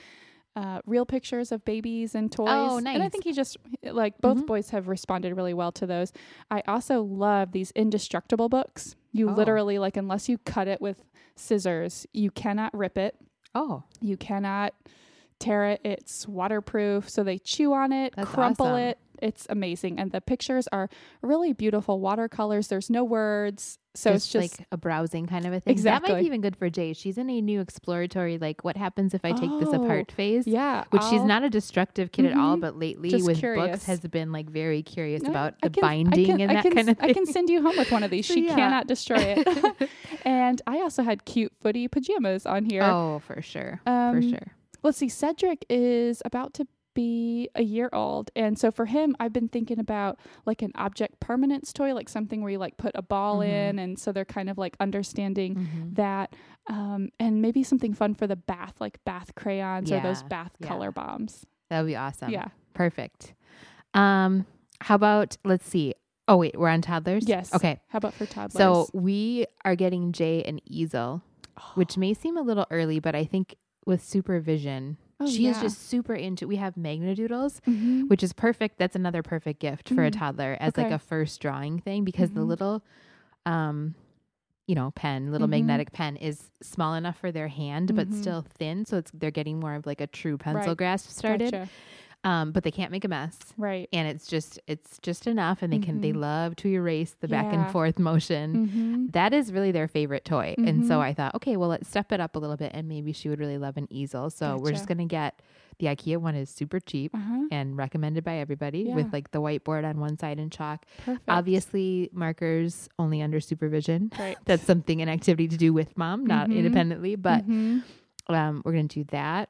uh, 0.55 0.81
real 0.87 1.07
pictures 1.07 1.51
of 1.53 1.65
babies 1.65 2.15
and 2.15 2.31
toys. 2.31 2.49
Oh, 2.51 2.79
nice. 2.79 2.95
And 2.95 3.03
I 3.03 3.09
think 3.09 3.25
he 3.25 3.33
just, 3.33 3.57
like, 3.83 4.21
both 4.21 4.39
Mhm. 4.39 4.47
boys 4.47 4.71
have 4.71 4.87
responded 4.89 5.35
really 5.35 5.55
well 5.55 5.73
to 5.73 5.87
those. 5.87 6.13
I 6.51 6.63
also 6.69 7.03
love 7.03 7.53
these 7.53 7.71
indestructible 7.73 8.49
books. 8.49 8.95
You 9.13 9.31
Oh. 9.31 9.33
literally, 9.35 9.79
like, 9.79 9.97
unless 9.97 10.29
you 10.29 10.39
cut 10.39 10.69
it 10.69 10.81
with 10.81 11.05
scissors, 11.37 12.07
you 12.13 12.31
cannot 12.31 12.75
rip 12.77 12.99
it. 12.99 13.17
Oh, 13.55 13.85
You 14.01 14.17
cannot 14.17 14.75
tear 15.39 15.65
it. 15.67 15.81
It's 15.85 16.27
waterproof. 16.29 17.09
So 17.09 17.23
they 17.25 17.39
chew 17.39 17.73
on 17.73 17.93
it, 17.93 18.15
That's 18.17 18.31
crumple 18.31 18.67
awesome. 18.67 18.79
it, 18.79 18.99
It's 19.23 19.47
amazing. 19.49 19.99
And 19.99 20.11
the 20.11 20.21
pictures 20.21 20.69
are 20.73 20.89
really 21.23 21.53
beautiful 21.53 22.01
watercolors. 22.01 22.69
There's 22.69 22.91
no 22.91 23.05
words. 23.05 23.79
So 23.95 24.11
just 24.13 24.25
it's 24.27 24.33
just 24.33 24.59
like 24.61 24.67
a 24.73 24.79
browsing 24.79 25.27
kind 25.27 25.45
of 25.47 25.53
a 25.53 25.61
thing. 25.61 25.77
That 25.83 26.03
might 26.03 26.19
be 26.21 26.25
even 26.27 26.41
good 26.41 26.57
for 26.57 26.71
Jay. 26.71 26.95
She's 26.95 27.19
in 27.19 27.29
a 27.29 27.41
new 27.43 27.61
exploratory, 27.61 28.39
like 28.39 28.65
what 28.65 28.77
happens 28.77 29.13
if 29.13 29.23
I 29.23 29.33
take 29.33 29.51
this 29.61 29.69
Oh, 29.71 29.85
apart 29.85 30.11
phase. 30.11 30.47
yeah. 30.47 30.85
Which 30.91 31.03
she's 31.05 31.21
I'll- 31.21 31.27
not 31.27 31.45
a 31.45 31.51
destructive 31.51 32.11
kid 32.11 32.25
at 32.25 32.37
all, 32.37 32.57
Mhm. 32.57 32.61
but 32.63 32.79
lately 32.79 33.11
with 33.23 33.37
curious. 33.39 33.71
books 33.71 33.85
has 33.85 34.01
been 34.01 34.33
like 34.33 34.49
very 34.49 34.83
curious 34.83 35.23
No, 35.23 35.31
about 35.31 35.55
I 35.63 35.69
the 35.69 35.75
can- 35.75 35.81
binding 35.83 36.25
can- 36.27 36.41
and 36.41 36.51
I 36.51 36.55
that 36.55 36.63
can, 36.63 36.73
kind 36.73 36.89
of 36.89 36.99
thing. 36.99 37.11
I 37.11 37.13
can 37.13 37.27
send 37.27 37.51
you 37.51 37.61
home 37.63 37.77
with 37.77 37.93
one 37.93 38.03
of 38.03 38.11
these. 38.11 38.25
She 38.33 38.47
yeah. 38.47 38.55
cannot 38.57 38.87
destroy 38.87 39.35
it. 39.37 39.89
and 40.25 40.63
I 40.67 40.79
also 40.81 41.03
had 41.03 41.27
cute 41.27 41.53
footy 41.61 41.87
pajamas 41.87 42.47
on 42.47 42.65
here. 42.65 42.83
Oh, 42.83 43.19
for 43.27 43.43
sure. 43.43 43.81
for 43.85 43.91
Um, 43.91 44.23
sure. 44.31 44.55
Let's 44.83 44.97
see. 44.99 45.09
Cedric 45.11 45.65
is 45.69 46.23
about 46.25 46.55
to 46.55 46.67
be 46.95 47.49
a 47.55 47.63
year 47.63 47.89
old. 47.93 48.31
And 48.37 48.59
so 48.59 48.71
for 48.71 48.87
him, 48.87 49.17
I've 49.21 49.33
been 49.33 49.49
thinking 49.49 49.79
about 49.79 50.19
like 50.47 50.63
an 50.63 50.73
object 50.75 51.21
permanence 51.21 51.73
toy, 51.73 51.95
like 51.95 52.09
something 52.09 52.43
where 52.43 52.51
you 52.53 52.59
like 52.59 52.77
put 52.77 52.93
a 52.95 53.03
ball 53.03 53.39
Mhm. 53.41 53.47
in. 53.49 53.79
And 53.79 53.99
so 53.99 54.13
they're 54.13 54.25
kind 54.25 54.49
of 54.51 54.59
like 54.59 54.77
understanding 54.81 55.55
Mhm. 55.57 55.95
that. 55.97 56.35
Um, 56.69 57.09
and 57.19 57.43
maybe 57.43 57.63
something 57.63 57.93
fun 57.95 58.15
for 58.15 58.27
the 58.27 58.37
bath, 58.37 58.75
like 58.81 59.05
bath 59.05 59.35
crayons 59.35 59.91
or 59.91 60.01
those 60.01 60.23
bath 60.23 60.53
yeah. 60.61 60.67
color 60.69 60.93
bombs. 60.93 61.47
That 61.71 61.81
would 61.81 61.87
be 61.89 61.97
awesome. 61.97 62.31
Yeah. 62.31 62.49
Perfect. 62.75 63.35
Um, 63.95 64.47
how 64.81 64.95
about 64.95 65.37
let's 65.45 65.67
see. 65.67 65.95
Oh 66.29 66.37
wait, 66.37 66.57
we're 66.59 66.69
on 66.69 66.83
toddlers? 66.83 67.29
Yes. 67.29 67.53
Okay. 67.55 67.81
How 67.89 67.97
about 67.99 68.15
for 68.15 68.27
toddlers? 68.27 68.53
So 68.53 68.89
we 68.93 69.47
are 69.65 69.75
getting 69.77 70.13
Jay 70.13 70.43
an 70.45 70.61
easel, 70.65 71.23
which 71.75 71.97
may 71.97 72.15
seem 72.15 72.37
a 72.37 72.43
little 72.43 72.67
early, 72.71 73.01
but 73.01 73.15
I 73.15 73.25
think 73.25 73.57
with 73.87 74.03
supervision, 74.03 74.97
Oh, 75.23 75.31
she 75.31 75.47
is 75.47 75.61
just 75.61 75.89
super 75.89 76.15
into. 76.15 76.47
We 76.49 76.57
have 76.57 76.77
Magna 76.77 77.15
Doodles, 77.15 77.61
Mhm. 77.67 78.09
which 78.09 78.23
is 78.23 78.33
perfect. 78.33 78.79
That's 78.79 78.97
another 78.97 79.23
perfect 79.23 79.61
gift 79.61 79.89
for 79.89 80.05
a 80.05 80.11
Mm. 80.11 80.19
toddler 80.19 80.57
as 80.61 80.77
like 80.77 80.91
a 80.91 80.99
first 80.99 81.41
drawing 81.41 81.79
thing 81.79 82.05
because 82.05 82.31
the 82.31 82.41
Mhm. 82.41 82.47
little, 82.49 82.83
um, 83.47 83.95
you 84.67 84.75
know, 84.75 84.91
pen, 84.93 85.31
little 85.33 85.47
Mhm. 85.49 85.51
magnetic 85.51 85.93
pen 85.93 86.17
is 86.17 86.51
small 86.63 86.95
enough 86.95 87.17
for 87.19 87.31
their 87.33 87.49
hand, 87.49 87.95
but 87.95 88.09
Mhm. 88.11 88.15
still 88.15 88.43
thin. 88.43 88.85
So 88.85 88.99
it's 88.99 89.11
they're 89.13 89.31
getting 89.31 89.59
more 89.61 89.75
of 89.75 89.87
like 89.87 90.01
a 90.01 90.07
true 90.07 90.39
pencil 90.39 90.71
Right. 90.71 90.77
grasp 90.77 91.11
started. 91.11 91.53
Gotcha. 91.53 91.69
Um, 92.25 92.53
but 92.53 92.63
they 92.63 92.71
can't 92.71 92.93
make 92.93 93.05
a 93.05 93.09
mess 93.09 93.37
Right. 93.57 93.89
and 93.93 94.07
it's 94.07 94.29
just 94.29 94.61
it's 94.69 94.99
just 95.01 95.27
enough 95.27 95.61
and 95.61 95.73
they 95.73 95.81
can 95.81 96.01
they 96.03 96.13
Mhm. 96.13 96.21
love 96.21 96.55
to 96.57 96.69
erase 96.69 97.17
the 97.21 97.27
back 97.27 97.53
and 97.53 97.69
forth 97.73 97.99
motion 97.99 98.69
Mm-hmm. 98.69 99.07
that 99.11 99.35
is 99.35 99.53
really 99.53 99.73
their 99.73 99.89
favorite 99.89 100.25
toy 100.25 100.55
and 100.57 100.87
so 100.87 100.99
Mhm. 100.99 101.03
i 101.03 101.15
thought 101.15 101.35
okay 101.35 101.57
well 101.57 101.69
let's 101.69 101.89
step 101.89 102.13
it 102.13 102.21
up 102.21 102.37
a 102.37 102.39
little 102.39 102.57
bit 102.57 102.71
and 102.75 102.87
maybe 102.89 103.13
she 103.13 103.29
would 103.29 103.41
really 103.41 103.59
love 103.59 103.77
an 103.77 103.89
easel 103.91 104.31
so 104.31 104.57
we're 104.57 104.71
just 104.71 104.87
gonna 104.87 105.05
get 105.05 105.43
the 105.81 105.87
ikea 105.87 106.17
one 106.17 106.37
is 106.37 106.49
super 106.49 106.79
cheap 106.79 107.13
Uh-huh. 107.13 107.49
and 107.51 107.77
recommended 107.77 108.23
by 108.23 108.37
everybody 108.37 108.83
Yeah. 108.83 108.95
with 108.95 109.13
like 109.13 109.33
the 109.33 109.41
whiteboard 109.41 109.85
on 109.85 109.99
one 109.99 110.17
side 110.17 110.39
and 110.39 110.53
chalk 110.53 110.87
Perfect. 111.05 111.25
obviously 111.29 112.09
markers 112.13 112.89
only 113.01 113.21
under 113.21 113.41
supervision 113.41 114.13
Right. 114.17 114.39
that's 114.45 114.63
something 114.63 115.03
an 115.03 115.09
activity 115.09 115.49
to 115.49 115.57
do 115.57 115.73
with 115.73 115.99
mom 115.99 116.25
not 116.25 116.51
Mhm. 116.51 116.57
independently 116.59 117.17
but 117.17 117.45
um, 118.29 118.63
we're 118.65 118.73
gonna 118.73 118.85
do 118.85 119.03
that 119.11 119.49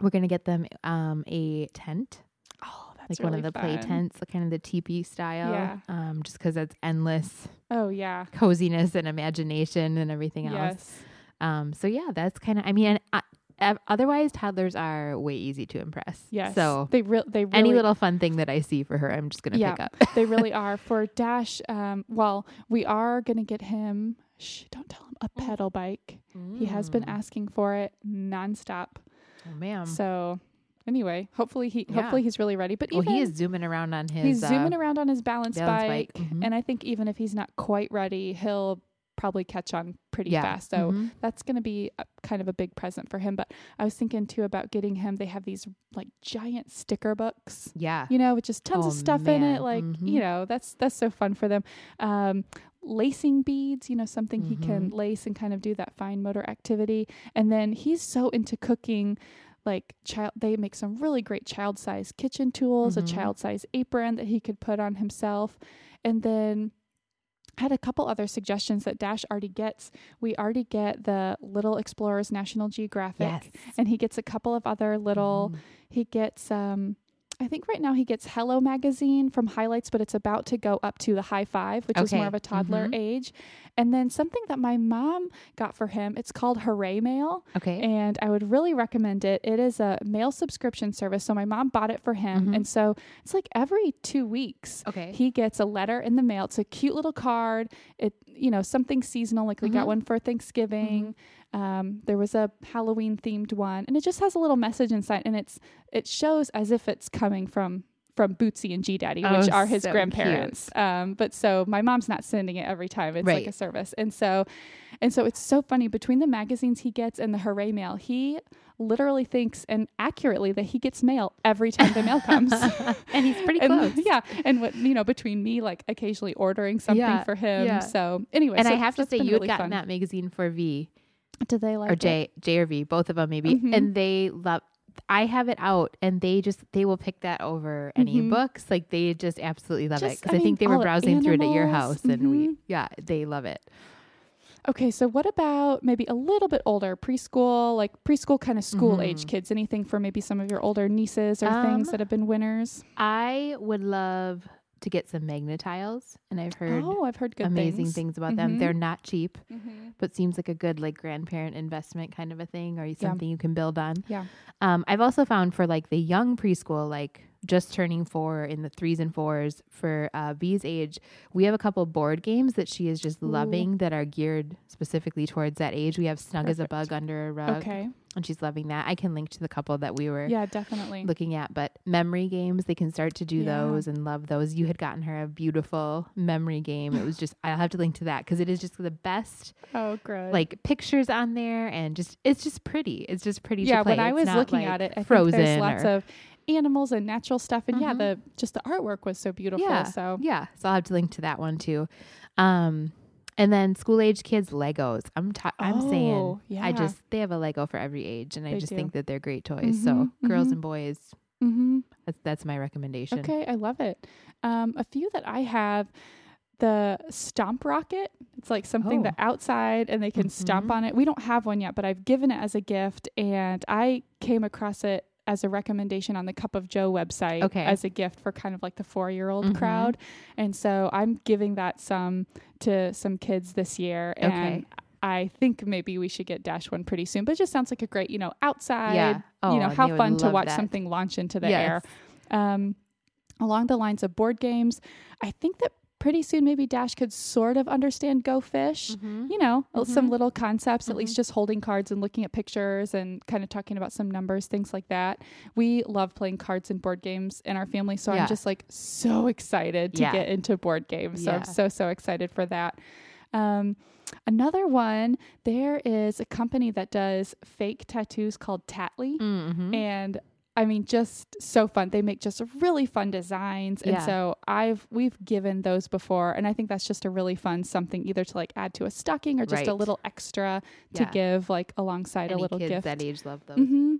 we're 0.00 0.10
gonna 0.10 0.28
get 0.28 0.44
them 0.44 0.66
um, 0.84 1.24
a 1.26 1.66
tent 1.68 2.22
Oh, 2.62 2.92
that's 2.98 3.18
like 3.18 3.24
one 3.24 3.32
of 3.34 3.38
really 3.38 3.42
the 3.42 3.52
play 3.52 3.76
tents, 3.78 4.16
like 4.20 4.30
kind 4.30 4.44
of 4.44 4.50
the 4.50 4.58
teepee 4.58 5.02
style. 5.02 5.50
Yeah. 5.52 5.78
Um, 5.88 6.22
just 6.22 6.38
because 6.38 6.56
it's 6.56 6.74
endless 6.82 7.48
Oh 7.70 7.88
yeah. 7.88 8.26
coziness 8.32 8.94
and 8.94 9.08
imagination 9.08 9.96
and 9.98 10.10
everything 10.10 10.46
else. 10.46 10.56
Yes. 10.56 10.98
Um, 11.40 11.72
so 11.72 11.86
yeah, 11.86 12.08
that's 12.14 12.38
kind 12.38 12.58
of. 12.58 12.66
I 12.66 12.72
mean, 12.72 12.98
uh, 13.14 13.74
otherwise 13.88 14.30
toddlers 14.32 14.76
are 14.76 15.18
way 15.18 15.34
easy 15.34 15.64
to 15.66 15.78
impress. 15.80 16.22
Yes. 16.30 16.54
So 16.54 16.88
they 16.90 17.00
real 17.02 17.24
they 17.26 17.44
really 17.46 17.58
any 17.58 17.72
little 17.72 17.94
fun 17.94 18.18
thing 18.18 18.36
that 18.36 18.48
I 18.50 18.60
see 18.60 18.82
for 18.82 18.98
her, 18.98 19.10
I'm 19.10 19.30
just 19.30 19.42
gonna 19.42 19.56
Yeah. 19.58 19.70
pick 19.72 19.80
up. 19.80 19.96
they 20.14 20.26
really 20.26 20.52
are 20.64 20.76
for 20.76 21.06
Dash. 21.06 21.62
Um, 21.68 22.04
well, 22.08 22.46
we 22.68 22.84
are 22.84 23.22
gonna 23.22 23.44
get 23.44 23.62
him. 23.62 24.16
Shh, 24.38 24.64
don't 24.70 24.88
tell 24.88 25.04
him 25.06 25.14
a 25.22 25.28
pedal 25.30 25.70
bike. 25.70 26.18
He 26.58 26.66
has 26.66 26.88
been 26.90 27.02
Mm. 27.04 27.08
asking 27.08 27.48
for 27.48 27.74
it 27.74 27.92
nonstop. 28.06 28.96
Oh, 29.48 29.54
ma'am. 29.56 29.86
So 29.86 30.38
anyway, 30.86 31.28
hopefully 31.34 31.68
he 31.68 31.86
Yeah. 31.88 32.02
hopefully 32.02 32.22
he's 32.22 32.38
really 32.38 32.56
ready. 32.56 32.74
But 32.74 32.90
well, 32.92 33.02
even 33.02 33.14
he 33.14 33.20
is 33.20 33.34
zooming 33.34 33.62
around 33.64 33.94
on 33.94 34.08
his. 34.08 34.24
he's 34.24 34.40
zooming 34.48 34.74
uh, 34.74 34.78
around 34.78 34.98
on 34.98 35.08
his 35.08 35.22
balance, 35.22 35.56
balance 35.58 35.82
bike, 35.88 36.12
bike. 36.14 36.26
Mhm. 36.30 36.44
and 36.44 36.54
I 36.54 36.60
think 36.62 36.84
even 36.84 37.08
if 37.08 37.16
he's 37.18 37.34
not 37.34 37.50
quite 37.56 37.90
ready, 37.90 38.32
he'll 38.32 38.80
probably 39.16 39.44
catch 39.44 39.74
on 39.74 39.94
pretty 40.12 40.30
yeah. 40.30 40.40
fast. 40.40 40.70
So 40.70 40.92
Mhm. 40.92 41.10
that's 41.20 41.42
going 41.42 41.56
to 41.56 41.60
be 41.60 41.90
a, 41.98 42.06
kind 42.22 42.40
of 42.40 42.48
a 42.48 42.54
big 42.54 42.74
present 42.74 43.10
for 43.10 43.18
him. 43.18 43.36
But 43.36 43.52
I 43.78 43.84
was 43.84 43.94
thinking 43.94 44.26
too 44.26 44.44
about 44.44 44.70
getting 44.70 44.94
him. 44.96 45.16
They 45.16 45.26
have 45.26 45.44
these 45.44 45.68
like 45.94 46.08
giant 46.22 46.70
sticker 46.70 47.14
books, 47.14 47.70
yeah. 47.76 48.06
you 48.08 48.16
know, 48.16 48.34
with 48.34 48.44
just 48.44 48.64
tons 48.64 48.86
Oh, 48.86 48.88
of 48.88 48.94
stuff 48.94 49.20
in 49.28 49.42
it. 49.42 49.60
man. 49.60 49.62
Like 49.62 49.84
Mhm. 49.84 50.08
you 50.08 50.20
know, 50.20 50.46
that's 50.46 50.72
that's 50.74 50.94
so 50.94 51.10
fun 51.10 51.34
for 51.34 51.48
them. 51.48 51.62
Um, 51.98 52.44
lacing 52.82 53.42
beads, 53.42 53.90
you 53.90 53.96
know, 53.96 54.06
something 54.06 54.42
he 54.42 54.56
can 54.56 54.86
Mm-hmm. 54.88 54.96
lace 54.96 55.26
and 55.26 55.36
kind 55.36 55.52
of 55.52 55.60
do 55.60 55.74
that 55.74 55.94
fine 55.96 56.22
motor 56.22 56.44
activity. 56.48 57.06
And 57.34 57.50
then 57.52 57.72
he's 57.72 58.00
so 58.02 58.28
into 58.30 58.56
cooking. 58.56 59.18
Like 59.66 59.94
child, 60.04 60.32
they 60.34 60.56
make 60.56 60.74
some 60.74 60.96
really 60.96 61.20
great 61.20 61.44
child 61.44 61.78
size 61.78 62.12
kitchen 62.12 62.50
tools, 62.50 62.96
Mhm. 62.96 63.02
a 63.02 63.06
child 63.06 63.38
size 63.38 63.66
apron 63.74 64.16
that 64.16 64.26
he 64.26 64.40
could 64.40 64.58
put 64.58 64.80
on 64.80 64.94
himself, 64.94 65.58
and 66.02 66.22
then 66.22 66.70
I 67.58 67.62
had 67.64 67.72
a 67.72 67.76
couple 67.76 68.08
other 68.08 68.26
suggestions 68.26 68.84
that 68.84 68.96
Dash 68.98 69.22
already 69.30 69.48
gets. 69.48 69.90
We 70.18 70.34
already 70.36 70.64
get 70.64 71.04
the 71.04 71.36
Little 71.42 71.76
Explorers 71.76 72.32
National 72.32 72.68
Geographic, 72.70 73.50
Yes. 73.52 73.74
and 73.76 73.86
he 73.88 73.98
gets 73.98 74.16
a 74.16 74.22
couple 74.22 74.54
of 74.54 74.66
other 74.66 74.96
little. 74.96 75.50
Mhm. 75.52 75.58
He 75.90 76.04
gets, 76.04 76.50
um, 76.50 76.96
I 77.42 77.48
think 77.48 77.66
right 77.68 77.80
now 77.80 77.94
he 77.94 78.04
gets 78.04 78.26
Hello 78.26 78.60
magazine 78.60 79.30
from 79.30 79.46
Highlights, 79.46 79.88
but 79.88 80.02
it's 80.02 80.14
about 80.14 80.44
to 80.46 80.58
go 80.58 80.78
up 80.82 80.98
to 80.98 81.14
the 81.14 81.22
High 81.22 81.46
Five, 81.46 81.88
which 81.88 81.98
is 81.98 82.12
more 82.12 82.26
of 82.26 82.34
a 82.34 82.40
toddler 82.40 82.86
Mhm. 82.88 82.94
age. 82.94 83.32
And 83.78 83.94
then 83.94 84.10
something 84.10 84.42
that 84.48 84.58
my 84.58 84.76
mom 84.76 85.30
got 85.56 85.74
for 85.74 85.86
him, 85.86 86.14
it's 86.18 86.32
called 86.32 86.60
Hooray 86.62 87.00
Mail, 87.00 87.46
Okay. 87.56 87.80
and 87.80 88.18
I 88.20 88.28
would 88.28 88.50
really 88.50 88.74
recommend 88.74 89.24
it. 89.24 89.40
It 89.42 89.58
is 89.58 89.80
a 89.80 89.98
mail 90.04 90.30
subscription 90.32 90.92
service, 90.92 91.24
so 91.24 91.32
my 91.32 91.46
mom 91.46 91.68
bought 91.70 91.90
it 91.90 92.00
for 92.00 92.12
him, 92.14 92.48
Mhm. 92.48 92.56
and 92.56 92.66
so 92.66 92.94
it's 93.22 93.32
like 93.32 93.48
every 93.54 93.92
two 94.02 94.26
weeks 94.26 94.84
okay. 94.86 95.12
he 95.12 95.30
gets 95.30 95.58
a 95.58 95.64
letter 95.64 95.98
in 95.98 96.16
the 96.16 96.22
mail. 96.22 96.44
It's 96.44 96.58
a 96.58 96.64
cute 96.64 96.94
little 96.94 97.12
card. 97.12 97.70
It 97.98 98.12
you 98.40 98.50
know 98.50 98.62
something 98.62 99.02
seasonal, 99.02 99.46
like 99.46 99.60
we 99.62 99.68
got 99.68 99.84
Mhm. 99.84 99.86
one 99.94 100.00
for 100.00 100.18
Thanksgiving. 100.18 101.14
Um, 101.52 102.00
there 102.06 102.16
was 102.18 102.34
a 102.34 102.50
Halloween 102.72 103.16
themed 103.16 103.52
one, 103.52 103.84
and 103.88 103.96
it 103.96 104.02
just 104.04 104.20
has 104.20 104.34
a 104.34 104.38
little 104.38 104.56
message 104.56 104.92
inside, 104.92 105.22
and 105.24 105.36
it's 105.36 105.58
it 105.92 106.06
shows 106.06 106.48
as 106.50 106.70
if 106.70 106.88
it's 106.88 107.08
coming 107.08 107.46
from 107.46 107.84
from 108.20 108.34
Bootsy 108.34 108.74
and 108.74 108.84
G 108.84 108.98
Daddy, 108.98 109.24
Oh, 109.24 109.38
which 109.40 109.48
are 109.48 109.64
his 109.64 109.84
so 109.84 109.92
grandparents. 109.92 110.68
Um, 110.76 111.14
but 111.14 111.32
so 111.32 111.64
my 111.66 111.80
mom's 111.80 112.06
not 112.06 112.22
sending 112.22 112.56
it 112.56 112.66
every 112.68 112.86
time. 112.88 113.16
It's 113.16 113.26
like 113.26 113.46
a 113.46 113.52
service, 113.52 113.94
and 113.96 114.12
so 114.12 114.44
and 115.00 115.10
so 115.10 115.24
it's 115.24 115.40
so 115.40 115.62
funny 115.62 115.88
between 115.88 116.18
the 116.18 116.26
magazines 116.26 116.80
he 116.80 116.90
gets 116.90 117.18
and 117.18 117.32
the 117.32 117.38
Hooray 117.38 117.72
Mail. 117.72 117.96
He 117.96 118.38
literally 118.78 119.24
thinks 119.24 119.64
and 119.70 119.88
accurately 119.98 120.52
that 120.52 120.64
he 120.66 120.78
gets 120.78 121.02
mail 121.02 121.32
every 121.46 121.72
time 121.72 121.94
the 121.94 122.02
mail 122.02 122.20
comes. 122.20 122.52
and 123.14 123.24
he's 123.24 123.40
pretty 123.42 123.60
And, 123.60 123.72
close. 123.94 124.04
yeah, 124.04 124.20
and 124.44 124.60
what 124.60 124.74
you 124.74 124.92
know 124.92 125.04
between 125.04 125.42
me 125.42 125.62
like 125.62 125.82
occasionally 125.88 126.34
ordering 126.34 126.78
something 126.78 127.00
Yeah, 127.00 127.24
for 127.24 127.34
him. 127.34 127.64
yeah. 127.66 127.78
So 127.78 128.26
anyway, 128.34 128.58
And 128.58 128.66
so 128.68 128.74
I 128.74 128.76
have 128.76 128.96
to 128.96 129.06
say, 129.06 129.16
you 129.16 129.24
had 129.24 129.32
really 129.32 129.46
gotten 129.46 129.64
fun. 129.64 129.70
that 129.70 129.88
magazine 129.88 130.28
for 130.28 130.50
V 130.50 130.90
Do 131.48 131.56
they 131.56 131.78
like 131.78 131.88
or 131.90 131.92
it? 131.94 132.00
J, 132.00 132.30
J 132.38 132.58
or 132.58 132.66
V, 132.66 132.84
both 132.84 133.08
of 133.08 133.16
them 133.16 133.30
maybe, 133.30 133.54
Mhm. 133.54 133.74
and 133.74 133.94
they 133.94 134.28
love. 134.30 134.60
I 135.08 135.26
have 135.26 135.48
it 135.48 135.58
out, 135.60 135.96
and 136.02 136.20
they 136.20 136.40
just 136.40 136.60
they 136.72 136.84
will 136.84 136.96
pick 136.98 137.20
that 137.20 137.40
over 137.40 137.92
any 137.96 138.20
Mhm. 138.20 138.30
books. 138.30 138.66
Like 138.70 138.90
they 138.90 139.14
just 139.14 139.38
absolutely 139.40 139.88
love 139.88 140.02
it 140.02 140.20
because 140.20 140.34
I 140.34 140.38
I, 140.38 140.40
think 140.40 140.60
mean, 140.60 140.68
they 140.68 140.76
were 140.76 140.82
browsing 140.82 141.22
through 141.22 141.34
it 141.34 141.42
at 141.42 141.48
your 141.50 141.64
animals. 141.64 142.02
house, 142.02 142.04
and 142.04 142.30
we 142.30 142.48
Mhm. 142.48 142.56
yeah 142.66 142.88
they 143.02 143.24
love 143.24 143.44
it. 143.44 143.60
Okay, 144.68 144.90
so 144.90 145.08
what 145.08 145.24
about 145.24 145.82
maybe 145.82 146.04
a 146.06 146.12
little 146.14 146.46
bit 146.46 146.60
older 146.66 146.94
preschool, 146.94 147.76
like 147.76 147.92
preschool 148.04 148.38
kind 148.38 148.58
of 148.58 148.64
school 148.64 149.00
age 149.00 149.24
Mhm. 149.24 149.28
kids? 149.28 149.50
Anything 149.50 149.84
for 149.84 149.98
maybe 149.98 150.20
some 150.20 150.38
of 150.38 150.50
your 150.50 150.60
older 150.60 150.86
nieces 150.88 151.42
or 151.42 151.46
things 151.62 151.88
Um, 151.88 151.92
that 151.92 152.00
have 152.00 152.10
been 152.10 152.26
winners? 152.26 152.84
I 152.98 153.56
would 153.58 153.82
love 153.82 154.46
to 154.80 154.90
get 154.90 155.08
some 155.08 155.26
Magna-Tiles, 155.26 156.16
and 156.30 156.40
I've 156.40 156.54
heard 156.54 156.82
Oh, 156.84 157.04
I've 157.04 157.16
heard 157.16 157.36
good 157.36 157.46
amazing 157.46 157.86
things. 157.86 157.94
things, 157.94 158.18
about 158.18 158.36
them. 158.36 158.56
Mhm. 158.56 158.58
They're 158.58 158.72
not 158.72 159.02
cheap, 159.02 159.38
Mhm. 159.52 159.94
but 159.98 160.14
seems 160.14 160.36
like 160.38 160.48
a 160.48 160.54
good 160.54 160.80
like 160.80 160.96
grandparent 160.96 161.56
investment 161.56 162.12
kind 162.16 162.32
of 162.32 162.40
a 162.40 162.46
thing, 162.46 162.78
or 162.78 162.92
something 162.94 163.28
you 163.28 163.36
can 163.36 163.54
build 163.54 163.78
on. 163.78 163.96
Yeah. 164.08 164.24
Um, 164.60 164.84
I've 164.88 165.00
also 165.00 165.24
found 165.24 165.54
for 165.54 165.66
like 165.66 165.88
the 165.90 165.98
young 165.98 166.36
preschool, 166.36 166.88
like 166.88 167.24
just 167.46 167.72
turning 167.72 168.04
four 168.04 168.44
in 168.44 168.62
the 168.62 168.68
threes 168.68 169.00
and 169.00 169.14
fours 169.14 169.62
for 169.70 170.10
uh, 170.12 170.34
V's 170.34 170.64
age, 170.64 170.98
we 171.32 171.44
have 171.44 171.54
a 171.54 171.58
couple 171.58 171.84
board 171.86 172.22
games 172.22 172.54
that 172.54 172.68
she 172.68 172.88
is 172.88 173.00
just 173.00 173.22
Ooh. 173.22 173.26
loving 173.26 173.78
that 173.78 173.92
are 173.92 174.04
geared 174.04 174.56
specifically 174.68 175.26
towards 175.26 175.56
that 175.58 175.72
age. 175.74 175.98
We 175.98 176.06
have 176.06 176.18
Snug 176.20 176.48
as 176.48 176.60
a 176.60 176.66
Bug 176.68 176.92
under 176.92 177.28
a 177.28 177.32
rug, 177.32 177.56
Okay. 177.62 177.88
and 178.14 178.26
she's 178.26 178.42
loving 178.42 178.68
that. 178.68 178.86
I 178.86 178.94
can 178.94 179.14
link 179.14 179.30
to 179.30 179.40
the 179.40 179.48
couple 179.48 179.78
that 179.78 179.96
we 179.96 180.10
were 180.10 180.26
Yeah, 180.26 180.44
definitely. 180.44 181.04
looking 181.04 181.34
at, 181.34 181.54
but 181.54 181.72
memory 181.86 182.28
games, 182.28 182.64
they 182.66 182.74
can 182.74 182.92
start 182.92 183.14
to 183.14 183.24
do 183.24 183.36
Yeah. 183.38 183.44
those 183.64 183.86
and 183.88 184.04
love 184.04 184.26
those. 184.26 184.54
You 184.54 184.66
had 184.66 184.76
gotten 184.76 185.02
her 185.04 185.22
a 185.22 185.26
beautiful 185.26 186.08
memory 186.14 186.60
game. 186.60 186.94
It 186.94 187.04
was 187.06 187.16
just, 187.16 187.34
I'll 187.42 187.56
have 187.56 187.70
to 187.70 187.78
link 187.78 187.94
to 187.96 188.04
that 188.04 188.24
because 188.26 188.40
it 188.40 188.50
is 188.50 188.60
just 188.60 188.76
the 188.76 188.90
best, 188.90 189.54
Oh, 189.74 189.98
great. 190.04 190.30
like 190.32 190.62
pictures 190.62 191.08
on 191.08 191.32
there, 191.34 191.68
and 191.68 191.96
just, 191.96 192.18
it's 192.22 192.42
just 192.44 192.64
pretty. 192.64 193.06
It's 193.08 193.24
just 193.24 193.42
pretty. 193.42 193.62
yeah, 193.62 193.78
to 193.78 193.84
play. 193.84 193.92
when 193.96 194.00
I 194.06 194.12
was 194.12 194.28
looking 194.28 194.58
like, 194.60 194.68
at 194.68 194.80
it, 194.82 194.92
I 194.96 195.04
Frozen 195.04 195.32
think 195.32 195.44
there's 195.46 195.60
lots 195.60 195.84
of 195.84 196.04
animals 196.56 196.92
and 196.92 197.06
natural 197.06 197.38
stuff. 197.38 197.64
And 197.68 197.80
yeah, 197.80 197.92
Mhm. 197.94 197.98
the 197.98 198.18
just 198.36 198.54
the 198.54 198.60
artwork 198.66 199.04
was 199.04 199.18
so 199.18 199.32
beautiful. 199.32 199.66
Yeah. 199.66 199.84
So 199.84 200.18
Yeah, 200.20 200.46
so 200.56 200.68
I'll 200.68 200.74
have 200.76 200.84
to 200.84 200.92
link 200.92 201.10
to 201.12 201.20
that 201.22 201.38
one 201.38 201.58
too. 201.58 201.88
Um, 202.38 202.92
and 203.38 203.52
then 203.52 203.74
school 203.74 204.00
age 204.00 204.22
kids 204.22 204.50
Legos. 204.50 205.02
I'm 205.16 205.32
I'm 205.58 205.80
saying 205.80 206.14
Oh, 206.16 206.40
I 206.60 206.72
just 206.72 206.98
they 207.10 207.18
have 207.20 207.30
a 207.30 207.38
Lego 207.38 207.66
for 207.66 207.78
every 207.78 208.04
age, 208.04 208.36
and 208.36 208.46
I 208.46 208.58
just 208.58 208.70
do. 208.70 208.76
think 208.76 208.92
that 208.92 209.06
they're 209.06 209.18
great 209.20 209.44
toys. 209.44 209.82
So 209.82 210.10
Mhm, 210.22 210.28
girls 210.28 210.48
mhm. 210.48 210.52
and 210.52 210.60
boys, 210.62 210.98
mm-hmm. 211.42 211.78
that's 212.06 212.18
that's 212.22 212.44
my 212.44 212.58
recommendation. 212.58 213.20
Okay, 213.20 213.44
I 213.46 213.54
love 213.54 213.80
it. 213.80 214.06
Um, 214.42 214.74
a 214.76 214.84
few 214.84 215.08
that 215.14 215.26
I 215.26 215.40
have, 215.40 215.90
the 216.58 216.98
Stomp 217.08 217.64
Rocket. 217.64 218.10
It's 218.36 218.50
like 218.50 218.66
something 218.66 219.00
Oh. 219.00 219.02
that 219.04 219.14
outside 219.18 219.88
and 219.88 220.02
they 220.02 220.10
can 220.10 220.28
stomp 220.28 220.66
Mhm. 220.66 220.70
on 220.74 220.84
it. 220.84 220.94
We 220.94 221.04
don't 221.06 221.22
have 221.22 221.46
one 221.46 221.60
yet, 221.60 221.74
but 221.74 221.84
I've 221.86 222.04
given 222.04 222.30
it 222.30 222.36
as 222.36 222.54
a 222.54 222.60
gift, 222.60 223.08
and 223.16 223.64
I 223.68 224.02
came 224.20 224.44
across 224.44 224.84
it 224.84 225.06
as 225.30 225.44
a 225.44 225.48
recommendation 225.48 226.16
on 226.16 226.26
the 226.26 226.32
Cup 226.32 226.56
of 226.56 226.66
Jo 226.68 226.92
website 226.92 227.44
Okay. 227.44 227.64
as 227.64 227.84
a 227.84 227.88
gift 227.88 228.18
for 228.18 228.32
kind 228.32 228.52
of 228.52 228.62
like 228.64 228.74
the 228.74 228.82
four 228.84 229.10
year 229.12 229.30
old 229.30 229.46
Mhm. 229.46 229.54
crowd. 229.54 229.96
And 230.36 230.56
so 230.56 230.90
I'm 230.92 231.20
giving 231.24 231.54
that 231.54 231.78
some 231.80 232.26
to 232.58 232.92
some 232.92 233.16
kids 233.16 233.52
this 233.52 233.78
year. 233.78 234.12
Okay. 234.18 234.26
And 234.26 234.66
I 235.02 235.28
think 235.38 235.64
maybe 235.64 235.96
we 235.98 236.08
should 236.08 236.26
get 236.26 236.42
Dash 236.42 236.70
one 236.72 236.82
pretty 236.82 237.04
soon. 237.04 237.24
But 237.24 237.32
it 237.32 237.38
just 237.38 237.52
sounds 237.52 237.70
like 237.70 237.80
a 237.80 237.86
great, 237.86 238.10
you 238.10 238.18
know, 238.18 238.32
outside. 238.42 238.94
Yeah. 238.94 239.20
Oh, 239.42 239.54
you 239.54 239.60
know, 239.60 239.66
and 239.66 239.74
how 239.76 239.96
fun 239.96 240.16
to 240.18 240.30
watch 240.30 240.48
that. 240.48 240.56
something 240.56 240.88
launch 240.90 241.16
into 241.16 241.38
the 241.38 241.48
Yes. 241.48 241.68
air. 241.68 241.82
Um, 242.36 242.74
along 243.38 243.68
the 243.68 243.76
lines 243.78 244.02
of 244.02 244.16
board 244.16 244.40
games, 244.40 244.80
I 245.22 245.30
think 245.30 245.58
that 245.58 245.72
pretty 246.00 246.22
soon 246.22 246.44
maybe 246.44 246.66
Dash 246.66 246.96
could 246.96 247.12
sort 247.12 247.56
of 247.56 247.68
understand 247.68 248.24
Go 248.24 248.40
Fish. 248.40 248.96
Mhm. 248.96 249.30
You 249.30 249.38
know, 249.38 249.64
uh, 249.74 249.84
some 249.84 250.10
little 250.10 250.30
concepts, 250.32 250.88
at 250.88 250.94
Mhm. 250.96 250.98
least 250.98 251.14
just 251.14 251.30
holding 251.30 251.60
cards 251.60 251.92
and 251.92 252.00
looking 252.00 252.24
at 252.24 252.32
pictures 252.32 252.92
and 252.94 253.24
kind 253.26 253.44
of 253.44 253.48
talking 253.50 253.76
about 253.76 253.92
some 253.92 254.10
numbers, 254.10 254.46
things 254.48 254.72
like 254.72 254.88
that. 254.88 255.22
We 255.54 255.84
love 255.84 256.14
playing 256.16 256.38
cards 256.38 256.70
and 256.70 256.82
board 256.82 257.02
games 257.02 257.40
in 257.44 257.56
our 257.56 257.66
family. 257.66 257.96
So 257.96 258.12
Yeah. 258.14 258.22
I'm 258.22 258.28
just 258.28 258.46
like 258.46 258.64
so 258.68 259.28
excited 259.28 259.94
to 259.94 260.02
Yeah. 260.02 260.12
get 260.12 260.28
into 260.28 260.56
board 260.56 260.88
games. 260.88 261.22
So 261.24 261.30
Yeah. 261.30 261.36
I'm 261.36 261.44
so, 261.44 261.68
so 261.68 261.88
excited 261.88 262.30
for 262.32 262.46
that. 262.46 262.78
Um, 263.32 263.76
another 264.26 264.66
one, 264.66 265.16
there 265.44 265.80
is 265.84 266.18
a 266.18 266.24
company 266.24 266.70
that 266.72 266.90
does 266.90 267.34
fake 267.44 267.84
tattoos 267.86 268.36
called 268.36 268.66
Tattly 268.66 269.18
Mhm. 269.18 269.72
and 269.74 270.18
I 270.60 270.64
mean, 270.66 270.84
just 270.84 271.40
so 271.40 271.66
fun. 271.66 271.88
They 271.88 272.02
make 272.02 272.20
just 272.20 272.42
really 272.60 272.84
fun 272.86 273.10
designs, 273.10 273.80
and 273.82 273.92
Yeah. 273.92 274.04
so 274.10 274.36
I've 274.46 274.86
we've 274.90 275.16
given 275.24 275.62
those 275.62 275.88
before, 275.88 276.32
and 276.32 276.46
I 276.46 276.52
think 276.52 276.68
that's 276.68 276.84
just 276.84 277.04
a 277.06 277.10
really 277.10 277.34
fun 277.34 277.64
something 277.64 278.06
either 278.06 278.24
to 278.24 278.36
like 278.36 278.52
add 278.56 278.74
to 278.74 278.84
a 278.84 278.90
stocking 278.90 279.40
or 279.40 279.46
just 279.46 279.66
a 279.66 279.74
little 279.74 279.98
extra 280.04 280.60
to 280.94 281.02
Yeah. 281.04 281.10
give 281.12 281.48
like 281.48 281.72
alongside 281.76 282.30
Any 282.30 282.34
a 282.34 282.42
little 282.44 282.58
kids 282.58 282.68
gift. 282.70 282.84
that 282.84 283.02
age 283.02 283.24
love 283.24 283.40
those. 283.46 283.56
hmm 283.56 283.94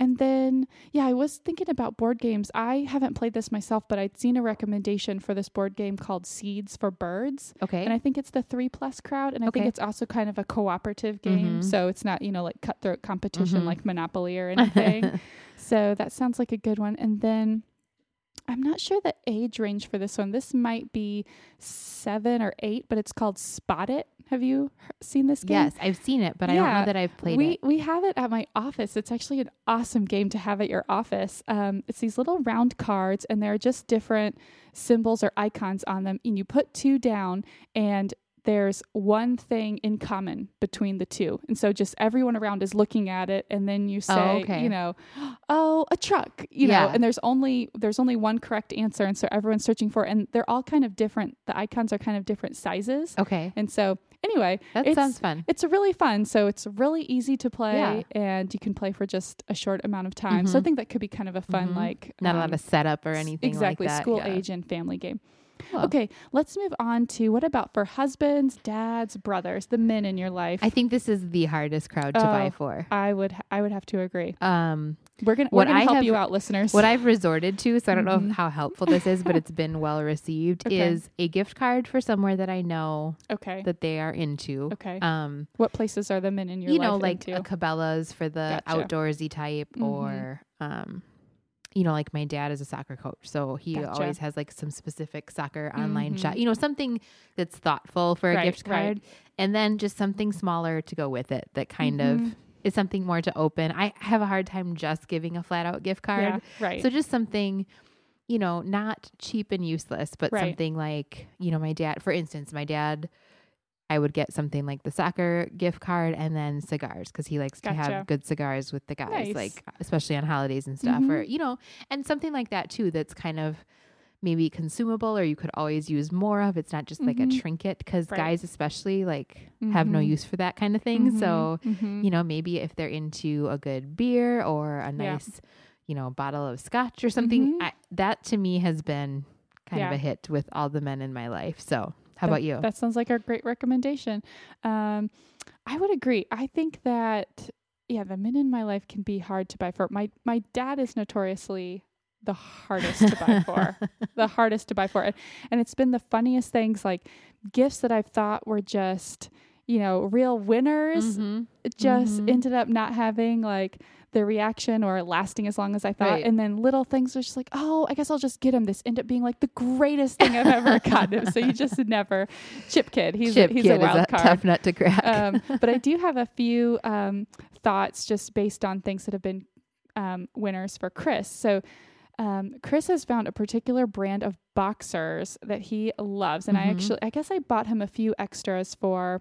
And 0.00 0.18
then, 0.18 0.66
yeah, 0.92 1.06
I 1.06 1.12
was 1.12 1.36
thinking 1.38 1.70
about 1.70 1.96
board 1.96 2.18
games. 2.18 2.50
I 2.52 2.78
haven't 2.88 3.14
played 3.14 3.32
this 3.32 3.52
myself, 3.52 3.84
but 3.88 3.98
I'd 3.98 4.18
seen 4.18 4.36
a 4.36 4.42
recommendation 4.42 5.20
for 5.20 5.34
this 5.34 5.48
board 5.48 5.76
game 5.76 5.96
called 5.96 6.26
Seeds 6.26 6.76
for 6.76 6.90
Birds. 6.90 7.54
Okay. 7.62 7.84
And 7.84 7.92
I 7.92 7.98
think 8.00 8.18
it's 8.18 8.30
the 8.30 8.42
three 8.42 8.68
plus 8.68 9.00
crowd. 9.00 9.34
And 9.34 9.44
I 9.44 9.50
think 9.50 9.66
it's 9.66 9.78
also 9.78 10.04
kind 10.04 10.28
of 10.28 10.36
a 10.36 10.44
cooperative 10.44 11.22
game. 11.22 11.60
Mhm. 11.60 11.64
So 11.64 11.86
it's 11.88 12.04
not, 12.04 12.22
you 12.22 12.32
know, 12.32 12.42
like 12.42 12.60
cutthroat 12.60 13.02
competition 13.02 13.62
Mhm. 13.62 13.66
like 13.66 13.84
Monopoly 13.84 14.36
or 14.38 14.48
anything. 14.56 15.20
so 15.56 15.94
that 15.94 16.10
sounds 16.12 16.38
like 16.40 16.50
a 16.50 16.56
good 16.58 16.78
one. 16.80 16.96
And 16.96 17.20
then 17.20 17.62
I'm 18.46 18.62
not 18.62 18.80
sure 18.80 19.00
the 19.02 19.14
age 19.26 19.58
range 19.58 19.88
for 19.88 19.98
this 19.98 20.18
one. 20.18 20.30
This 20.30 20.52
might 20.52 20.92
be 20.92 21.24
seven 21.58 22.42
or 22.42 22.52
eight, 22.62 22.86
but 22.88 22.98
it's 22.98 23.12
called 23.12 23.38
Spot 23.38 23.88
It. 23.88 24.06
Have 24.30 24.42
you 24.42 24.70
seen 25.02 25.26
this 25.26 25.44
game? 25.44 25.56
yes, 25.56 25.74
I've 25.80 25.96
seen 25.96 26.22
it, 26.22 26.36
but 26.38 26.48
I 26.50 26.54
don't 26.54 26.72
know 26.72 26.84
that 26.86 26.96
I've 26.96 27.16
played 27.18 27.36
we 27.36 27.50
it. 27.52 27.60
we 27.62 27.78
have 27.78 28.04
it 28.04 28.14
at 28.16 28.30
my 28.30 28.46
office. 28.56 28.96
It's 28.96 29.12
actually 29.12 29.40
an 29.40 29.50
awesome 29.66 30.06
game 30.06 30.28
to 30.30 30.38
have 30.38 30.60
at 30.60 30.70
your 30.70 30.84
office. 30.88 31.42
Um, 31.46 31.84
it's 31.88 32.00
these 32.00 32.16
little 32.16 32.38
round 32.40 32.76
cards, 32.78 33.24
and 33.26 33.42
there 33.42 33.52
are 33.52 33.58
just 33.58 33.86
different 33.86 34.38
symbols 34.72 35.22
or 35.22 35.30
icons 35.36 35.84
on 35.86 36.04
them. 36.04 36.20
And 36.24 36.38
you 36.38 36.44
put 36.44 36.72
two 36.72 36.98
down, 36.98 37.44
and 37.74 38.14
there's 38.44 38.82
one 38.92 39.36
thing 39.36 39.78
in 39.78 39.98
common 39.98 40.48
between 40.60 40.98
the 40.98 41.06
two. 41.06 41.40
And 41.48 41.58
so 41.58 41.72
just 41.72 41.94
everyone 41.98 42.36
around 42.36 42.62
is 42.62 42.74
looking 42.74 43.08
at 43.08 43.30
it, 43.30 43.46
and 43.50 43.68
then 43.68 43.88
you 43.88 44.00
say, 44.00 44.42
okay. 44.42 44.62
you 44.62 44.68
know, 44.68 44.94
oh, 45.48 45.86
a 45.90 45.96
truck, 45.96 46.44
you 46.50 46.68
know. 46.68 46.88
And 46.92 47.02
there's 47.02 47.18
only 47.22 47.70
there's 47.74 47.98
only 47.98 48.16
one 48.16 48.38
correct 48.38 48.72
answer, 48.72 49.04
and 49.04 49.16
so 49.16 49.28
everyone's 49.32 49.64
searching 49.64 49.90
for. 49.90 50.04
It, 50.06 50.10
and 50.10 50.28
they're 50.32 50.48
all 50.48 50.62
kind 50.62 50.84
of 50.84 50.94
different. 50.94 51.36
The 51.46 51.56
icons 51.56 51.92
are 51.92 51.98
kind 51.98 52.16
of 52.16 52.24
different 52.24 52.56
sizes. 52.56 53.14
Okay. 53.18 53.52
And 53.56 53.70
so 53.70 53.98
anyway, 54.22 54.60
That 54.74 54.86
it's- 54.86 54.94
sounds 54.96 55.18
fun. 55.18 55.44
it's 55.48 55.64
really 55.64 55.92
fun. 55.92 56.24
So 56.24 56.46
it's 56.46 56.66
really 56.66 57.02
easy 57.02 57.36
to 57.38 57.50
play 57.50 57.74
Yeah. 57.76 58.02
and 58.12 58.52
you 58.54 58.60
can 58.60 58.72
play 58.74 58.92
for 58.92 59.06
just 59.06 59.42
a 59.48 59.54
short 59.54 59.80
amount 59.84 60.06
of 60.06 60.14
time. 60.14 60.46
So 60.46 60.58
I 60.58 60.62
think 60.62 60.76
that 60.78 60.88
could 60.88 61.00
be 61.00 61.08
kind 61.08 61.28
of 61.28 61.36
a 61.36 61.42
fun, 61.42 61.68
Mhm. 61.70 61.76
like, 61.76 62.12
Not 62.22 62.30
a 62.30 62.38
um, 62.38 62.40
lot 62.40 62.52
of 62.54 62.60
setup 62.60 63.04
or 63.04 63.12
anything 63.12 63.48
exactly, 63.48 63.86
like 63.86 63.96
that. 63.96 64.02
school 64.02 64.16
yeah. 64.18 64.28
age 64.28 64.48
and 64.50 64.64
family 64.66 64.96
game. 64.96 65.20
Cool. 65.70 65.80
Okay, 65.82 66.08
let's 66.32 66.56
move 66.56 66.74
on 66.78 67.06
to 67.08 67.30
what 67.30 67.44
about 67.44 67.72
for 67.72 67.84
husbands, 67.84 68.58
dads, 68.62 69.16
brothers, 69.16 69.66
the 69.66 69.78
men 69.78 70.04
in 70.04 70.18
your 70.18 70.30
life? 70.30 70.60
I 70.62 70.70
think 70.70 70.90
this 70.90 71.08
is 71.08 71.30
the 71.30 71.46
hardest 71.46 71.90
crowd 71.90 72.14
to 72.14 72.20
buy 72.20 72.46
Oh. 72.46 72.50
for. 72.50 72.86
I 72.90 73.12
would 73.12 73.34
I 73.50 73.62
would 73.62 73.72
have 73.72 73.86
to 73.86 74.00
agree. 74.00 74.34
Um, 74.40 74.96
We're 75.22 75.36
gonna 75.36 75.48
What 75.50 75.68
we're 75.68 75.72
gonna 75.72 75.78
I 75.78 75.82
help 75.84 75.94
have- 75.96 76.04
you 76.04 76.16
out, 76.16 76.30
listeners. 76.32 76.74
what 76.74 76.84
I've 76.84 77.04
resorted 77.04 77.58
to, 77.60 77.78
so 77.80 77.92
I 77.92 77.94
don't 77.94 78.04
know 78.04 78.32
how 78.34 78.50
helpful 78.50 78.86
this 78.86 79.06
is, 79.06 79.22
but 79.22 79.36
it's 79.36 79.50
been 79.50 79.78
well 79.86 80.02
received, 80.02 80.66
Okay. 80.66 80.80
is 80.80 81.08
a 81.18 81.28
gift 81.28 81.54
card 81.56 81.86
for 81.86 82.00
somewhere 82.00 82.36
that 82.36 82.50
I 82.50 82.60
know 82.62 83.16
okay. 83.30 83.62
that 83.64 83.80
they 83.80 84.00
are 84.00 84.10
into. 84.10 84.70
okay. 84.74 84.98
Um, 85.00 85.46
what 85.56 85.72
places 85.72 86.10
are 86.10 86.20
the 86.20 86.30
men 86.32 86.50
in 86.50 86.60
your 86.62 86.72
you 86.72 86.78
know, 86.80 86.96
like 86.96 87.26
into? 87.28 87.38
a 87.40 87.42
Cabela's 87.44 88.12
for 88.12 88.28
the 88.28 88.60
Gotcha. 88.66 88.84
outdoorsy 88.88 89.30
type, 89.30 89.68
Mhm. 89.78 89.84
or 89.86 90.40
um, 90.60 91.02
you 91.74 91.82
know, 91.84 91.92
like 91.92 92.12
my 92.14 92.24
dad 92.24 92.52
is 92.52 92.60
a 92.60 92.64
soccer 92.64 92.96
coach, 92.96 93.18
so 93.22 93.56
he 93.56 93.74
Gotcha. 93.74 93.90
always 93.92 94.18
has 94.18 94.36
like 94.36 94.52
some 94.52 94.70
specific 94.70 95.30
soccer 95.30 95.72
online 95.76 96.14
Mhm. 96.14 96.18
shop. 96.18 96.36
You 96.36 96.44
know, 96.44 96.54
something 96.54 97.00
that's 97.36 97.56
thoughtful 97.56 98.14
for 98.14 98.30
a 98.30 98.34
Right, 98.36 98.44
gift 98.44 98.66
right. 98.68 98.84
card, 98.96 99.00
and 99.38 99.54
then 99.54 99.78
just 99.78 99.96
something 99.96 100.32
smaller 100.32 100.80
to 100.82 100.94
go 100.94 101.08
with 101.08 101.32
it 101.32 101.50
that 101.54 101.68
kind 101.68 102.00
of 102.00 102.20
Mhm. 102.20 102.34
is 102.62 102.74
something 102.74 103.04
more 103.04 103.20
to 103.20 103.36
open. 103.36 103.72
I 103.72 103.92
have 104.00 104.22
a 104.22 104.26
hard 104.26 104.46
time 104.46 104.76
just 104.76 105.08
giving 105.08 105.36
a 105.36 105.42
flat 105.42 105.66
out 105.66 105.82
gift 105.82 106.02
card. 106.02 106.22
yeah, 106.24 106.38
right. 106.60 106.80
So 106.80 106.88
just 106.90 107.10
something, 107.10 107.66
you 108.28 108.38
know, 108.38 108.62
not 108.62 109.10
cheap 109.18 109.52
and 109.52 109.66
useless, 109.66 110.14
but 110.16 110.32
Right. 110.32 110.40
something 110.40 110.74
like, 110.76 111.26
you 111.38 111.50
know, 111.50 111.58
my 111.58 111.72
dad, 111.72 112.02
for 112.02 112.12
instance, 112.12 112.52
my 112.52 112.64
dad, 112.64 113.08
I 113.90 113.98
would 113.98 114.12
get 114.14 114.32
something 114.32 114.64
like 114.66 114.82
the 114.82 114.90
soccer 114.90 115.48
gift 115.56 115.80
card 115.80 116.14
and 116.14 116.34
then 116.34 116.60
cigars 116.60 117.12
because 117.12 117.26
he 117.26 117.38
likes 117.38 117.60
to 117.62 117.68
have 117.76 118.06
good 118.06 118.24
cigars 118.26 118.72
with 118.72 118.86
the 118.86 118.94
guys, 118.94 119.10
Nice. 119.10 119.34
like 119.34 119.64
especially 119.80 120.16
on 120.16 120.24
holidays 120.24 120.66
and 120.66 120.78
stuff, 120.78 121.02
or 121.04 121.22
Mhm. 121.22 121.28
you 121.28 121.38
know, 121.38 121.58
and 121.90 122.04
something 122.06 122.32
like 122.32 122.50
that 122.50 122.70
too. 122.70 122.90
That's 122.90 123.12
kind 123.14 123.38
of 123.38 123.64
maybe 124.22 124.48
consumable 124.48 125.18
or 125.18 125.22
you 125.22 125.36
could 125.36 125.50
always 125.52 125.90
use 125.90 126.10
more 126.10 126.40
of. 126.40 126.56
It's 126.56 126.72
not 126.72 126.86
just 126.86 127.02
like 127.02 127.20
a 127.20 127.26
Mhm. 127.26 127.38
trinket 127.40 127.76
because 127.78 128.10
Right. 128.10 128.16
guys 128.16 128.42
especially 128.42 129.04
like 129.04 129.50
have 129.72 129.86
no 129.86 129.98
Mhm. 129.98 130.06
use 130.06 130.24
for 130.24 130.36
that 130.38 130.56
kind 130.56 130.74
of 130.74 130.80
thing. 130.82 131.10
So 131.18 131.60
mhm. 131.62 132.02
you 132.02 132.10
know, 132.10 132.22
maybe 132.22 132.58
if 132.60 132.74
they're 132.74 132.88
into 132.88 133.48
a 133.50 133.58
good 133.58 133.96
beer 133.96 134.42
or 134.42 134.78
a 134.80 134.86
Yeah. 134.92 135.12
nice, 135.12 135.42
you 135.86 135.94
know, 135.94 136.08
bottle 136.08 136.46
of 136.48 136.58
scotch 136.58 137.04
or 137.04 137.10
something. 137.10 137.58
I, 137.60 137.72
that 137.90 138.24
to 138.24 138.38
me 138.38 138.60
has 138.60 138.80
been 138.80 139.26
kind 139.66 139.82
of 139.82 139.92
a 139.92 139.98
hit 139.98 140.30
with 140.30 140.48
all 140.52 140.70
the 140.70 140.80
men 140.80 141.02
in 141.02 141.12
my 141.12 141.28
life. 141.28 141.60
So, 141.60 141.92
how 142.24 142.26
That- 142.26 142.32
about 142.32 142.42
you? 142.42 142.60
That 142.60 142.76
sounds 142.76 142.96
like 142.96 143.10
a 143.10 143.18
great 143.18 143.44
recommendation. 143.44 144.22
Um, 144.62 145.10
I 145.66 145.76
would 145.78 145.90
agree. 145.92 146.26
I 146.30 146.46
think 146.48 146.82
that 146.84 147.50
yeah, 147.88 148.02
the 148.04 148.16
men 148.16 148.34
in 148.34 148.50
my 148.50 148.62
life 148.62 148.88
can 148.88 149.02
be 149.02 149.18
hard 149.18 149.48
to 149.50 149.58
buy 149.58 149.70
for. 149.70 149.86
My 149.90 150.10
my 150.24 150.42
dad 150.52 150.78
is 150.78 150.96
notoriously 150.96 151.84
the 152.22 152.32
hardest 152.32 153.00
to 153.06 153.16
buy 153.16 153.40
for. 153.40 153.76
the 154.16 154.26
hardest 154.28 154.68
to 154.68 154.74
buy 154.74 154.86
for. 154.86 155.02
And, 155.02 155.14
and 155.50 155.60
it's 155.60 155.74
been 155.74 155.90
the 155.90 155.98
funniest 155.98 156.50
things 156.50 156.82
like 156.84 157.06
gifts 157.52 157.78
that 157.80 157.92
I've 157.92 158.06
thought 158.06 158.46
were 158.46 158.62
just, 158.62 159.28
you 159.66 159.78
know, 159.78 160.04
real 160.04 160.38
winners 160.38 161.18
Mhm. 161.18 161.46
just 161.76 162.22
Mhm. 162.22 162.30
ended 162.30 162.54
up 162.54 162.68
not 162.68 162.94
having 162.94 163.42
like 163.42 163.82
the 164.14 164.24
reaction 164.24 164.82
or 164.82 165.02
lasting 165.02 165.46
as 165.46 165.58
long 165.58 165.74
as 165.76 165.84
I 165.84 165.92
thought. 165.92 166.08
Right. 166.12 166.24
And 166.24 166.38
then 166.38 166.56
little 166.56 166.84
things 166.84 167.14
were 167.14 167.20
just 167.20 167.36
like, 167.36 167.50
oh, 167.52 167.86
I 167.90 167.94
guess 167.94 168.10
I'll 168.10 168.18
just 168.18 168.40
get 168.40 168.54
him. 168.54 168.64
This 168.64 168.82
end 168.86 168.98
up 168.98 169.06
being 169.06 169.22
like 169.22 169.40
the 169.40 169.48
greatest 169.48 170.18
thing 170.18 170.34
I've 170.34 170.46
ever 170.46 170.78
gotten 170.90 171.18
him. 171.18 171.26
So 171.30 171.40
you 171.40 171.52
just 171.52 171.78
never 171.80 172.26
Chip 172.70 172.90
Kid. 172.90 173.14
He's 173.14 173.34
Chip 173.34 173.50
a, 173.50 173.52
he's 173.54 173.64
Kid 173.64 173.72
a 173.72 173.78
wild 173.80 173.96
is 173.98 174.02
a 174.04 174.06
card. 174.06 174.22
tough 174.22 174.44
nut 174.44 174.62
to 174.62 174.72
crack. 174.72 175.04
um, 175.04 175.42
but 175.60 175.68
I 175.68 175.76
do 175.76 175.98
have 175.98 176.16
a 176.16 176.24
few 176.24 176.78
um, 176.84 177.26
thoughts 177.62 178.06
just 178.06 178.32
based 178.32 178.64
on 178.64 178.80
things 178.80 179.04
that 179.04 179.12
have 179.12 179.22
been 179.22 179.44
um, 179.96 180.28
winners 180.34 180.78
for 180.78 180.88
Chris. 180.88 181.28
So 181.28 181.60
um, 182.18 182.54
Chris 182.62 182.86
has 182.86 183.04
found 183.04 183.26
a 183.28 183.32
particular 183.32 183.86
brand 183.86 184.22
of 184.22 184.38
boxers 184.54 185.36
that 185.42 185.60
he 185.62 185.92
loves, 185.98 186.46
and 186.48 186.56
I 186.56 186.66
Mhm. 186.66 186.70
actually, 186.70 186.98
I 187.02 187.10
guess 187.10 187.30
I 187.30 187.40
bought 187.40 187.66
him 187.66 187.82
a 187.82 187.86
few 187.88 188.14
extras 188.18 188.74
for 188.74 189.20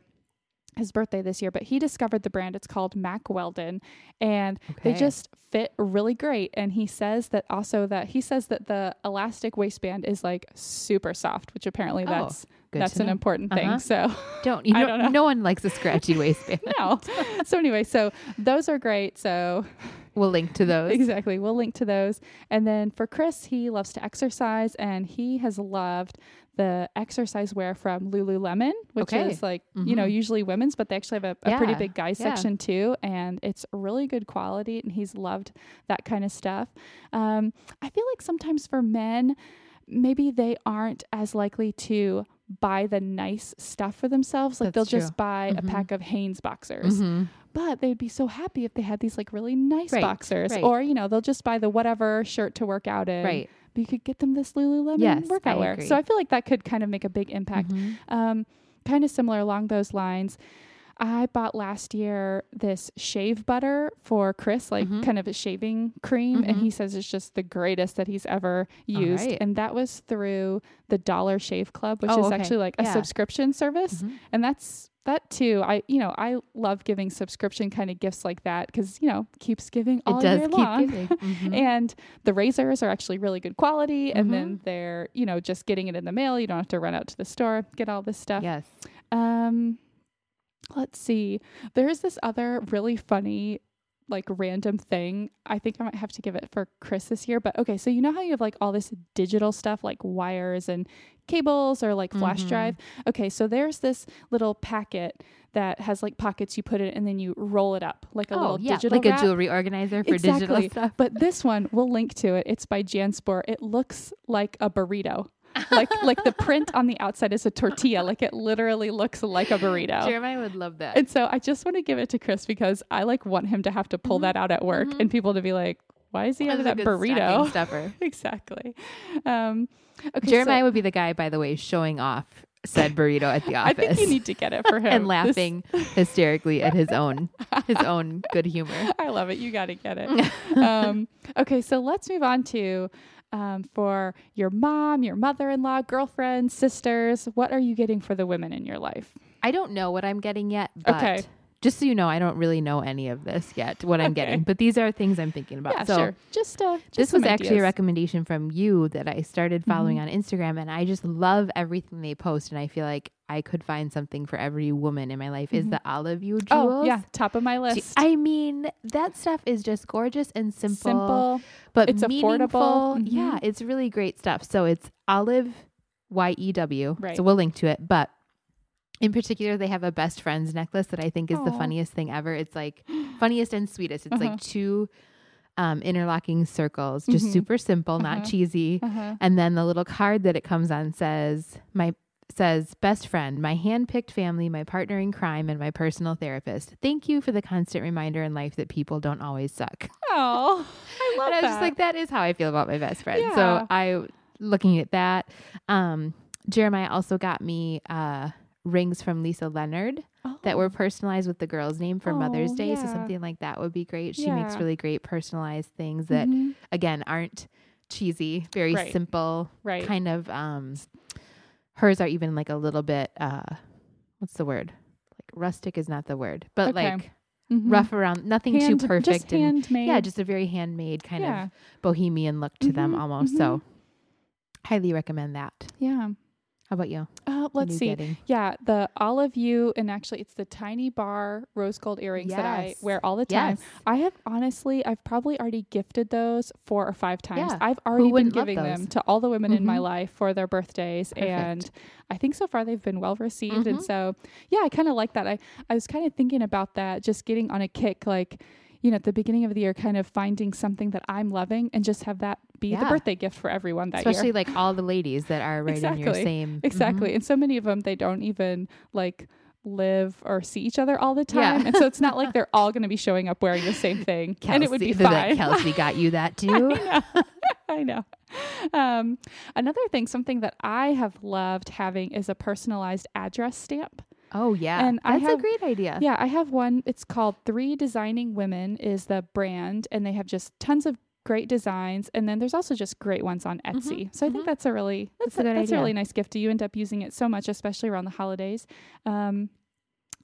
his 0.78 0.92
birthday 0.92 1.22
this 1.22 1.42
year. 1.42 1.52
But 1.52 1.64
he 1.64 1.80
discovered 1.80 2.24
the 2.24 2.30
brand. 2.30 2.56
It's 2.56 2.68
called 2.68 2.96
Mack 2.96 3.30
Weldon, 3.30 3.82
and 4.22 4.60
they 4.84 4.94
just 4.94 5.30
fit 5.52 5.74
really 5.78 6.16
great. 6.16 6.50
And 6.56 6.74
he 6.74 6.88
says 6.88 7.28
that 7.30 7.46
also 7.50 7.86
that 7.88 8.08
he 8.10 8.22
says 8.22 8.48
that 8.48 8.68
the 8.68 8.96
elastic 9.06 9.56
waistband 9.58 10.06
is 10.06 10.24
like 10.24 10.46
super 10.56 11.14
soft, 11.14 11.54
which 11.54 11.66
apparently 11.68 12.04
Oh, 12.04 12.10
that's 12.10 12.46
that's 12.72 12.96
an 13.00 13.06
know. 13.06 13.12
important 13.12 13.54
thing. 13.54 13.68
Uh-huh. 13.70 13.78
So. 13.80 14.12
don't 14.44 14.66
you 14.66 14.74
I 14.76 14.82
know, 14.82 14.88
don't 14.88 15.00
know. 15.00 15.08
no 15.10 15.24
one 15.24 15.44
likes 15.44 15.64
a 15.64 15.70
scratchy 15.70 16.18
waistband. 16.18 16.62
no. 16.80 17.00
so 17.46 17.60
anyway, 17.60 17.84
so 17.84 18.12
those 18.40 18.68
are 18.68 18.80
great. 18.80 19.20
So 19.20 19.64
we'll 20.16 20.32
link 20.32 20.54
to 20.54 20.66
those. 20.66 20.92
Exactly. 20.92 21.38
We'll 21.38 21.56
link 21.56 21.76
to 21.76 21.86
those. 21.86 22.20
And 22.50 22.66
then 22.66 22.90
for 22.90 23.06
Chris, 23.06 23.46
he 23.46 23.70
loves 23.70 23.94
to 23.94 24.04
exercise 24.04 24.74
and 24.76 25.06
he 25.06 25.38
has 25.38 25.60
loved 25.60 26.18
the 26.56 26.88
exercise 26.96 27.54
wear 27.54 27.74
from 27.74 28.12
Lululemon, 28.12 28.74
which 28.94 29.04
Okay. 29.12 29.32
is 29.32 29.42
like, 29.42 29.64
you 29.76 29.96
know, 29.96 30.06
usually 30.06 30.44
women's, 30.44 30.76
but 30.76 30.88
they 30.90 30.96
actually 30.96 31.16
have 31.16 31.24
a, 31.24 31.38
a 31.44 31.58
pretty 31.58 31.74
big 31.76 31.94
guy 31.96 32.10
Yeah. 32.10 32.14
section 32.14 32.58
too. 32.58 32.96
And 33.02 33.40
it's 33.42 33.66
really 33.74 34.06
good 34.08 34.28
quality 34.28 34.80
and 34.80 34.92
he's 34.92 35.16
loved 35.16 35.52
that 35.88 36.06
kind 36.06 36.24
of 36.24 36.32
stuff. 36.32 36.70
Um, 37.12 37.54
I 37.82 37.90
feel 37.90 38.04
like 38.12 38.22
sometimes 38.22 38.68
for 38.68 38.82
men, 38.84 39.36
maybe 39.88 40.30
they 40.32 40.56
aren't 40.66 41.04
as 41.12 41.34
likely 41.34 41.72
to 41.74 42.26
buy 42.60 42.86
the 42.88 43.00
nice 43.02 43.56
stuff 43.58 43.96
for 43.96 44.08
themselves. 44.08 44.62
Like 44.62 44.74
That's 44.74 44.90
they'll 44.92 45.00
just 45.00 45.18
buy 45.18 45.54
a 45.58 45.62
Mhm. 45.62 45.68
pack 45.68 45.92
of 45.92 46.02
Hanes 46.02 46.40
boxers 46.40 47.02
Mhm. 47.02 47.28
but 47.54 47.82
they'd 47.82 47.98
be 47.98 48.10
so 48.10 48.28
happy 48.28 48.66
if 48.66 48.74
they 48.74 48.82
had 48.82 49.00
these 49.00 49.18
like 49.18 49.32
really 49.34 49.56
nice 49.56 49.92
Right, 49.94 50.02
boxers 50.02 50.52
right. 50.52 50.64
or 50.64 50.82
you 50.82 50.94
know 50.94 51.08
they'll 51.08 51.22
just 51.22 51.44
buy 51.44 51.58
the 51.58 51.70
whatever 51.70 52.24
shirt 52.26 52.56
to 52.56 52.66
work 52.66 52.88
out 52.88 53.10
in 53.10 53.24
Right. 53.24 53.50
But 53.74 53.82
you 53.82 53.88
could 53.88 54.04
get 54.04 54.20
them 54.20 54.34
this 54.34 54.54
lululemon 54.54 55.00
Yes, 55.00 55.28
workout 55.28 55.60
wear 55.60 55.80
so 55.82 55.96
i 55.96 56.02
feel 56.02 56.16
like 56.16 56.30
that 56.30 56.46
could 56.46 56.64
kind 56.64 56.84
of 56.84 56.90
make 56.90 57.04
a 57.04 57.10
big 57.10 57.30
impact 57.32 57.70
Mhm. 57.72 57.96
um, 58.10 58.46
kind 58.86 59.04
of 59.04 59.12
similar 59.12 59.40
along 59.40 59.68
those 59.68 59.94
lines 59.94 60.38
i 61.00 61.26
bought 61.34 61.56
last 61.56 61.94
year 61.96 62.44
this 62.54 62.92
shave 62.96 63.46
butter 63.46 63.92
for 64.04 64.32
chris 64.34 64.72
like 64.72 64.88
Mhm. 64.88 65.04
kind 65.04 65.18
of 65.18 65.28
a 65.28 65.34
shaving 65.34 65.94
cream 66.04 66.44
and 66.44 66.58
Mhm. 66.58 66.62
he 66.62 66.70
says 66.70 66.94
it's 66.94 67.10
just 67.10 67.34
the 67.34 67.42
greatest 67.44 67.96
that 67.96 68.08
he's 68.08 68.26
ever 68.28 68.68
used 68.86 69.26
right. 69.26 69.38
and 69.42 69.56
that 69.56 69.74
was 69.74 70.02
through 70.02 70.62
the 70.90 70.98
dollar 71.00 71.40
shave 71.40 71.74
club 71.74 72.02
which 72.04 72.12
Oh, 72.12 72.20
is 72.20 72.26
okay. 72.28 72.36
actually 72.36 72.58
like 72.58 72.76
a 72.78 72.86
subscription 72.86 73.54
service 73.54 74.04
Mhm. 74.04 74.12
and 74.32 74.44
that's 74.44 74.92
that 75.06 75.30
too 75.30 75.62
i 75.66 75.84
you 75.88 76.00
know 76.00 76.14
i 76.18 76.38
love 76.54 76.84
giving 76.86 77.10
subscription 77.10 77.70
kind 77.70 77.90
of 77.92 78.00
gifts 78.00 78.24
like 78.24 78.42
that 78.44 78.68
because 78.68 79.02
you 79.02 79.08
know 79.10 79.28
keeps 79.40 79.70
giving 79.70 80.02
all 80.06 80.20
It 80.20 80.24
does 80.24 80.40
year 80.40 80.48
keep 80.50 80.58
long 80.58 80.80
giving. 80.88 81.08
Mhm. 81.18 81.54
and 81.56 81.96
the 82.24 82.34
razors 82.34 82.82
are 82.82 82.90
actually 82.90 83.18
really 83.18 83.40
good 83.40 83.58
quality 83.58 84.14
and 84.14 84.32
then 84.32 84.48
Mm-hmm. 84.56 84.64
they're 84.64 85.10
you 85.14 85.26
know 85.26 85.40
just 85.40 85.66
getting 85.66 85.88
it 85.88 85.96
in 85.96 86.06
the 86.06 86.12
mail 86.12 86.40
you 86.40 86.48
don't 86.48 86.58
have 86.58 86.68
to 86.70 86.80
run 86.80 86.94
out 86.96 87.08
to 87.08 87.18
the 87.18 87.26
store 87.26 87.66
get 87.76 87.90
all 87.90 88.02
this 88.02 88.18
stuff 88.18 88.44
yes. 88.44 88.66
um 89.12 89.78
let's 90.76 90.98
see 91.00 91.40
there's 91.74 92.00
this 92.00 92.18
other 92.24 92.62
really 92.72 92.96
funny 92.96 93.60
like 94.10 94.26
random 94.30 94.78
thing 94.78 95.30
i 95.46 95.58
think 95.60 95.76
i 95.80 95.84
might 95.84 95.96
have 95.96 96.12
to 96.12 96.22
give 96.22 96.36
it 96.36 96.48
for 96.52 96.68
chris 96.80 97.06
this 97.06 97.28
year 97.28 97.40
but 97.40 97.58
okay 97.58 97.78
so 97.78 97.90
you 97.90 98.02
know 98.02 98.12
how 98.14 98.22
you 98.22 98.32
have 98.32 98.42
like 98.42 98.56
all 98.62 98.72
this 98.72 98.94
digital 99.16 99.52
stuff 99.52 99.84
like 99.84 99.98
wires 100.04 100.68
and 100.70 100.88
cables 101.28 101.82
or 101.82 101.94
like 101.96 102.12
flash 102.14 102.44
Mhm. 102.44 102.50
drive 102.50 102.76
okay 103.08 103.30
so 103.30 103.48
there's 103.48 103.80
this 103.80 104.06
little 104.30 104.54
packet 104.56 105.24
that 105.54 105.80
has 105.80 106.04
like 106.04 106.18
pockets 106.18 106.58
you 106.58 106.64
put 106.64 106.82
it 106.82 106.94
and 106.96 107.08
then 107.08 107.18
you 107.20 107.34
roll 107.38 107.76
it 107.76 107.84
up 107.84 108.06
like 108.14 108.32
a 108.32 108.36
oh, 108.36 108.40
little 108.42 108.60
yeah, 108.60 108.76
digital 108.76 108.98
like 108.98 109.06
wrap. 109.06 109.20
a 109.20 109.22
jewelry 109.22 109.50
organizer 109.50 110.04
for 110.04 110.18
digital 110.18 110.36
Exactly. 110.58 110.70
stuff. 110.70 110.92
But 110.98 111.14
this 111.20 111.44
one, 111.44 111.70
we'll 111.72 111.92
link 111.92 112.16
to 112.16 112.34
it. 112.34 112.44
It's 112.48 112.66
by 112.66 112.82
Jansport. 112.82 113.44
It 113.48 113.62
looks 113.62 114.12
like 114.28 114.58
a 114.60 114.70
burrito. 114.72 115.28
Like 115.72 115.90
like 116.04 116.24
the 116.24 116.32
print 116.32 116.74
on 116.74 116.88
the 116.88 117.00
outside 117.00 117.34
is 117.34 117.46
a 117.46 117.52
tortilla. 117.52 118.02
Like 118.04 118.22
it 118.22 118.34
literally 118.34 118.92
looks 118.92 119.24
like 119.24 119.52
a 119.52 119.58
burrito. 119.58 120.06
Jeremiah 120.06 120.40
would 120.40 120.56
love 120.56 120.80
that. 120.80 120.98
And 120.98 121.10
so 121.10 121.28
I 121.32 121.40
just 121.40 121.66
want 121.66 121.76
to 121.78 121.82
give 121.82 121.98
it 122.00 122.10
to 122.10 122.20
Chris 122.20 122.46
because 122.46 122.84
I 122.92 123.04
like 123.04 123.26
want 123.26 123.48
him 123.48 123.64
to 123.64 123.72
have 123.72 123.90
to 123.90 123.98
pull 123.98 124.20
Mhm. 124.20 124.24
that 124.24 124.36
out 124.36 124.52
at 124.52 124.64
work 124.66 124.90
Mhm. 124.90 125.00
and 125.02 125.12
people 125.12 125.34
to 125.34 125.42
be 125.42 125.54
like, 125.54 125.80
why 126.12 126.26
is 126.28 126.38
he 126.38 126.46
having 126.46 126.66
is 126.66 126.72
a 126.72 126.76
that 126.76 126.86
burrito? 126.86 127.50
stuffer. 127.50 127.94
exactly. 128.02 128.76
Um, 129.26 129.68
okay, 130.16 130.26
so 130.28 130.32
Jeremiah 130.32 130.64
would 130.64 130.74
be 130.74 130.82
the 130.82 130.92
guy, 130.92 131.14
by 131.14 131.30
the 131.30 131.40
way, 131.40 131.56
showing 131.56 132.00
off 132.00 132.26
said 132.66 132.96
burrito 132.96 133.24
at 133.24 133.46
the 133.46 133.56
office. 133.56 133.74
I 133.78 133.88
think 133.94 134.00
you 134.00 134.08
need 134.08 134.26
to 134.26 134.34
get 134.34 134.54
it 134.54 134.66
for 134.70 134.80
him. 134.80 134.86
and 134.88 135.04
This- 135.04 135.08
laughing 135.10 135.64
hysterically 135.96 136.64
at 136.64 136.74
his 136.74 136.90
own 136.90 137.30
his 137.68 137.78
own 137.78 138.24
good 138.32 138.46
humor. 138.46 138.74
I 138.98 139.10
love 139.10 139.30
it. 139.30 139.38
You 139.38 139.52
got 139.52 139.66
to 139.66 139.76
get 139.76 139.98
it. 140.00 140.32
um, 140.58 141.08
okay, 141.38 141.62
so 141.62 141.80
let's 141.80 142.10
move 142.10 142.24
on 142.24 142.44
to 142.44 142.90
um, 143.34 143.64
for 143.74 144.14
your 144.36 144.50
mom, 144.50 145.04
your 145.04 145.16
mother 145.18 145.50
in 145.50 145.62
law, 145.62 145.82
girlfriends, 145.82 146.54
sisters. 146.54 147.28
What 147.34 147.52
are 147.52 147.60
you 147.60 147.76
getting 147.76 148.00
for 148.00 148.16
the 148.16 148.26
women 148.26 148.54
in 148.54 148.66
your 148.66 148.80
life? 148.80 149.12
I 149.42 149.52
don't 149.52 149.72
know 149.74 149.92
what 149.92 150.06
I'm 150.06 150.22
getting 150.22 150.50
yet, 150.52 150.72
but 150.76 150.96
Okay. 150.96 151.24
just 151.62 151.80
so 151.80 151.86
you 151.86 151.96
know, 151.96 152.08
I 152.08 152.20
don't 152.20 152.38
really 152.38 152.62
know 152.62 152.80
any 152.82 153.10
of 153.10 153.24
this 153.26 153.54
yet, 153.56 153.84
what 153.84 154.00
I'm 154.00 154.12
Okay. 154.12 154.22
getting. 154.26 154.44
But 154.44 154.58
these 154.58 154.78
are 154.78 154.92
things 154.92 155.18
I'm 155.20 155.32
thinking 155.32 155.58
about. 155.58 155.74
yeah, 155.78 155.84
so 155.84 155.96
sure. 155.98 156.16
Just, 156.32 156.62
uh, 156.62 156.78
just 156.78 156.96
this 156.96 157.14
was 157.14 157.24
actually 157.26 157.48
a. 157.48 157.52
Mm-hmm. 157.54 157.64
recommendation 157.64 158.26
from 158.26 158.52
you 158.52 158.88
that 158.90 159.08
I 159.10 159.22
started 159.22 159.66
following 159.66 160.00
on 160.00 160.08
Instagram 160.08 160.60
and 160.60 160.70
I 160.70 160.86
just 160.86 161.04
love 161.04 161.50
everything 161.56 162.02
they 162.02 162.16
post 162.16 162.52
and 162.52 162.60
I 162.60 162.68
feel 162.68 162.86
like 162.86 163.12
I 163.34 163.42
could 163.42 163.64
find 163.64 163.92
something 163.92 164.26
for 164.26 164.38
every 164.38 164.72
woman 164.72 165.10
in 165.12 165.18
my 165.20 165.30
life 165.30 165.52
is 165.54 165.66
Mhm. 165.66 165.72
the 165.72 165.82
Olive 165.86 166.22
Yew 166.24 166.40
jewels. 166.40 166.74
Oh, 166.82 166.86
yeah, 166.86 167.02
top 167.12 167.36
of 167.36 167.42
my 167.44 167.58
list. 167.58 167.94
I 167.98 168.16
mean, 168.16 168.68
that 168.84 169.18
stuff 169.18 169.42
is 169.46 169.64
just 169.64 169.88
gorgeous 169.88 170.32
and 170.36 170.54
simple, 170.54 170.78
Simple. 170.92 171.42
but 171.74 171.90
it's 171.90 172.04
affordable. 172.04 172.08
meaningful. 172.08 172.98
Mhm. 173.00 173.04
Yeah, 173.06 173.40
it's 173.42 173.62
really 173.62 173.90
great 173.90 174.20
stuff. 174.20 174.44
So 174.44 174.66
it's 174.66 174.92
olive 175.08 175.50
Y 176.10 176.36
E 176.38 176.52
W. 176.52 176.96
Right. 177.00 177.18
So 177.18 177.24
we'll 177.24 177.36
link 177.36 177.56
to 177.56 177.68
it, 177.68 177.88
but 177.88 178.10
in 179.02 179.12
particular, 179.12 179.58
they 179.58 179.68
have 179.68 179.84
a 179.84 179.92
best 179.92 180.22
friends 180.22 180.54
necklace 180.54 180.88
that 180.88 181.00
I 181.00 181.10
think 181.10 181.32
is 181.32 181.40
the 181.44 181.52
funniest 181.52 181.92
thing 181.94 182.12
ever. 182.12 182.34
It's 182.36 182.56
like 182.56 182.84
funniest 183.20 183.52
and 183.54 183.68
sweetest. 183.68 184.06
It's 184.06 184.14
Uh-huh. 184.14 184.30
like 184.32 184.40
two 184.42 184.90
um, 185.56 185.84
interlocking 185.84 186.46
circles, 186.46 187.06
just 187.06 187.28
Mhm. 187.28 187.32
super 187.32 187.58
simple, 187.60 188.00
not 188.00 188.18
Uh-huh. 188.18 188.26
cheesy. 188.26 188.80
Uh-huh. 188.82 189.18
And 189.22 189.38
then 189.38 189.54
the 189.54 189.64
little 189.66 189.86
card 189.86 190.24
that 190.24 190.36
it 190.36 190.44
comes 190.44 190.72
on 190.72 190.94
says 190.94 191.60
my 191.76 191.94
says 192.36 192.74
best 192.76 193.08
friend, 193.08 193.40
my 193.42 193.56
hand-picked 193.56 194.12
family, 194.12 194.50
my 194.50 194.64
partner 194.64 195.00
in 195.00 195.12
crime, 195.12 195.50
and 195.50 195.60
my 195.60 195.72
personal 195.72 196.16
therapist. 196.16 196.76
Thank 196.82 197.08
you 197.10 197.22
for 197.22 197.32
the 197.32 197.42
constant 197.42 197.84
reminder 197.84 198.24
in 198.24 198.34
life 198.34 198.56
that 198.56 198.70
people 198.70 199.00
don't 199.00 199.22
always 199.22 199.52
suck. 199.52 199.90
Oh, 200.10 200.66
I 201.02 201.16
love 201.18 201.28
and 201.28 201.36
I 201.36 201.42
was 201.42 201.50
that. 201.50 201.50
just 201.50 201.62
like, 201.62 201.78
that 201.78 201.96
is 201.96 202.10
how 202.10 202.22
I 202.22 202.34
feel 202.34 202.50
about 202.50 202.68
my 202.68 202.78
best 202.78 203.04
friend. 203.04 203.22
Yeah. 203.22 203.36
So 203.36 203.68
I 203.70 204.04
looking 204.40 204.80
at 204.80 204.92
that. 204.92 205.30
Um, 205.70 206.14
Jeremiah 206.50 206.90
also 206.90 207.18
got 207.18 207.42
me 207.42 207.82
uh, 207.90 208.30
rings 208.64 209.02
from 209.02 209.24
Lisa 209.24 209.50
Leonard 209.50 210.04
that 210.44 210.56
Oh. 210.56 210.58
were 210.58 210.70
personalized 210.70 211.28
with 211.28 211.40
the 211.40 211.48
girl's 211.48 211.80
name 211.80 212.00
for 212.00 212.14
Mother's 212.14 212.52
Oh, 212.52 212.56
Day. 212.56 212.76
So 212.76 212.88
something 212.88 213.22
like 213.22 213.40
that 213.40 213.60
would 213.60 213.72
be 213.74 213.86
great. 213.86 214.16
She 214.16 214.30
makes 214.32 214.58
really 214.58 214.76
great 214.76 215.04
personalized 215.04 215.70
things 215.78 216.08
that 216.08 216.28
Mhm. 216.30 216.56
again 216.72 217.04
aren't 217.08 217.48
cheesy, 217.90 218.48
very 218.54 218.74
Right. 218.76 218.92
simple, 218.92 219.50
right. 219.64 219.86
kind 219.86 220.08
of 220.08 220.30
um 220.30 220.76
hers 221.76 222.00
are 222.02 222.08
even 222.08 222.36
like 222.36 222.50
a 222.50 222.56
little 222.56 222.84
bit 222.84 223.12
uh 223.20 223.44
what's 224.20 224.34
the 224.36 224.46
word? 224.46 224.72
Like 224.72 225.30
rustic 225.34 225.78
is 225.78 225.90
not 225.90 226.06
the 226.06 226.18
word, 226.18 226.46
but 226.56 226.70
Okay. 226.76 226.92
like 226.92 227.12
Mhm. 227.52 227.72
rough 227.72 227.92
around 227.94 228.26
nothing 228.26 228.56
Hand- 228.60 228.80
too 228.80 228.88
perfect 228.88 229.34
and 229.34 229.70
yeah, 229.70 230.00
just 230.00 230.18
a 230.18 230.24
very 230.24 230.46
handmade 230.48 231.04
kind 231.04 231.24
yeah. 231.24 231.44
of 231.46 231.50
bohemian 231.82 232.40
look 232.40 232.58
to 232.60 232.72
them 232.72 232.94
Mhm, 232.94 233.00
almost. 233.00 233.38
So 233.38 233.62
highly 234.66 234.94
recommend 234.94 235.36
that. 235.36 235.54
yeah. 235.80 236.12
How 236.74 236.76
about 236.76 236.90
you? 236.90 237.08
Uh, 237.28 237.50
let's 237.54 237.78
see. 237.78 237.90
getting? 237.90 238.18
Yeah, 238.26 238.56
the 238.66 238.90
Olive 238.98 239.38
Yew 239.38 239.74
and 239.78 239.92
actually 239.92 240.22
it's 240.22 240.34
the 240.34 240.44
tiny 240.46 240.90
bar 240.90 241.44
rose 241.54 241.78
gold 241.78 242.02
earrings 242.02 242.32
that 242.32 242.46
I 242.46 242.74
wear 242.82 243.00
all 243.06 243.16
the 243.16 243.28
time. 243.28 243.58
Yes. 243.60 243.62
I 243.86 243.98
have 243.98 244.14
honestly, 244.26 244.84
I've 244.84 245.04
probably 245.04 245.40
already 245.40 245.68
gifted 245.70 246.10
those 246.10 246.52
four 246.66 246.88
or 246.88 246.94
five 246.94 247.22
times. 247.22 247.52
Yeah. 247.52 247.60
I've 247.62 247.78
already 247.86 248.12
been 248.12 248.30
giving 248.30 248.56
them 248.56 248.88
to 248.88 249.02
all 249.06 249.20
the 249.20 249.30
women 249.30 249.54
in 249.54 249.64
my 249.68 249.78
Mhm. 249.78 249.82
life 249.84 250.12
for 250.16 250.34
their 250.34 250.48
birthdays, 250.48 251.10
Perfect. 251.14 251.30
and 251.30 251.70
I 252.10 252.18
think 252.18 252.34
so 252.34 252.48
far 252.48 252.66
they've 252.66 252.82
been 252.82 253.00
well 253.00 253.18
received. 253.18 253.68
And 253.68 253.78
Mhm. 253.78 253.84
so, 253.84 254.16
yeah, 254.50 254.62
I 254.64 254.70
kind 254.70 254.88
of 254.88 254.96
like 254.96 255.14
that. 255.14 255.28
I 255.28 255.38
I 255.70 255.76
was 255.76 255.86
kind 255.86 256.08
of 256.08 256.16
thinking 256.16 256.42
about 256.42 256.74
that, 256.74 257.04
just 257.04 257.24
getting 257.26 257.52
on 257.52 257.62
a 257.62 257.68
kick, 257.68 258.08
like. 258.08 258.42
You 258.84 258.92
know, 258.92 258.96
at 258.96 259.04
the 259.04 259.14
beginning 259.14 259.46
of 259.46 259.54
the 259.56 259.62
year, 259.62 259.74
kind 259.74 259.98
of 259.98 260.06
finding 260.06 260.54
something 260.54 260.92
that 260.92 261.04
I'm 261.10 261.32
loving 261.32 261.72
and 261.74 261.84
just 261.84 262.04
have 262.04 262.20
that 262.20 262.38
be 262.60 262.76
the 262.76 262.86
birthday 262.86 263.16
gift 263.16 263.36
for 263.38 263.50
everyone 263.50 263.90
that 263.90 264.04
year. 264.06 264.12
Especially 264.12 264.28
year. 264.28 264.34
like 264.34 264.56
all 264.56 264.74
the 264.76 264.82
ladies 264.84 265.26
that 265.26 265.42
are 265.42 265.64
right 265.64 265.82
in 265.84 265.98
your 265.98 266.14
same 266.14 266.60
Exactly. 266.64 267.10
Mhm. 267.12 267.16
And 267.16 267.26
so 267.26 267.36
many 267.36 267.58
of 267.58 267.64
them, 267.64 267.80
they 267.82 267.96
don't 267.96 268.22
even 268.24 268.68
like 268.94 269.28
live 269.66 270.18
or 270.26 270.42
see 270.42 270.60
each 270.62 270.78
other 270.78 271.00
all 271.00 271.16
the 271.16 271.26
Yeah. 271.34 271.54
time. 271.58 271.66
And 271.66 271.76
so 271.78 271.86
it's 271.86 272.02
not 272.02 272.18
like 272.18 272.34
they're 272.34 272.50
all 272.54 272.72
going 272.74 272.84
to 272.84 272.90
be 272.90 272.98
showing 272.98 273.30
up 273.30 273.42
wearing 273.42 273.64
the 273.64 273.74
same 273.74 274.04
thing. 274.04 274.36
Kelsey, 274.36 274.56
and 274.56 274.64
it 274.66 274.70
would 274.70 274.82
be 274.82 274.92
that 274.94 275.28
fine. 275.30 275.38
Kelsey 275.38 275.72
got 275.72 275.96
you 275.96 276.12
that 276.12 276.36
too. 276.38 276.50
I 276.82 277.02
know. 277.02 277.22
I 277.70 277.84
know. 277.84 278.06
Um, 278.74 279.18
another 279.56 279.80
thing, 279.92 280.08
something 280.08 280.42
that 280.42 280.56
I 280.62 280.88
have 280.90 281.24
loved 281.24 281.70
having 281.70 282.12
is 282.12 282.28
a 282.30 282.36
personalized 282.36 283.08
address 283.16 283.56
stamp. 283.58 284.02
Oh 284.34 284.54
yeah, 284.54 284.86
And 284.88 285.00
I 285.04 285.20
that's 285.20 285.34
a 285.34 285.38
great 285.38 285.62
idea. 285.64 285.98
Yeah, 286.02 286.16
I 286.20 286.26
have 286.28 286.52
one. 286.52 286.84
It's 286.86 287.04
called 287.04 287.36
Three 287.46 287.76
Designing 287.76 288.34
Women 288.36 288.78
is 288.78 289.06
the 289.06 289.24
brand, 289.34 289.88
and 289.92 290.06
they 290.06 290.14
have 290.14 290.26
just 290.26 290.58
tons 290.60 290.86
of 290.86 290.98
great 291.26 291.48
designs. 291.48 292.10
And 292.14 292.28
then 292.28 292.40
there's 292.40 292.54
also 292.54 292.76
just 292.76 293.00
great 293.00 293.24
ones 293.24 293.46
on 293.46 293.62
Etsy. 293.66 294.14
So 294.14 294.26
I 294.26 294.30
think 294.30 294.44
mhm. 294.44 294.46
that's 294.48 294.66
a 294.66 294.74
really 294.74 295.10
that's, 295.20 295.36
That's 295.36 295.48
a 295.48 295.54
that's 295.54 295.72
a 295.72 295.76
really 295.76 295.94
nice 295.94 296.12
gift. 296.12 296.36
You 296.36 296.50
end 296.50 296.62
up 296.64 296.76
using 296.76 297.02
it 297.02 297.14
so 297.14 297.30
much, 297.30 297.48
especially 297.48 297.90
around 297.90 298.06
the 298.06 298.12
holidays. 298.12 298.66
Um, 299.06 299.50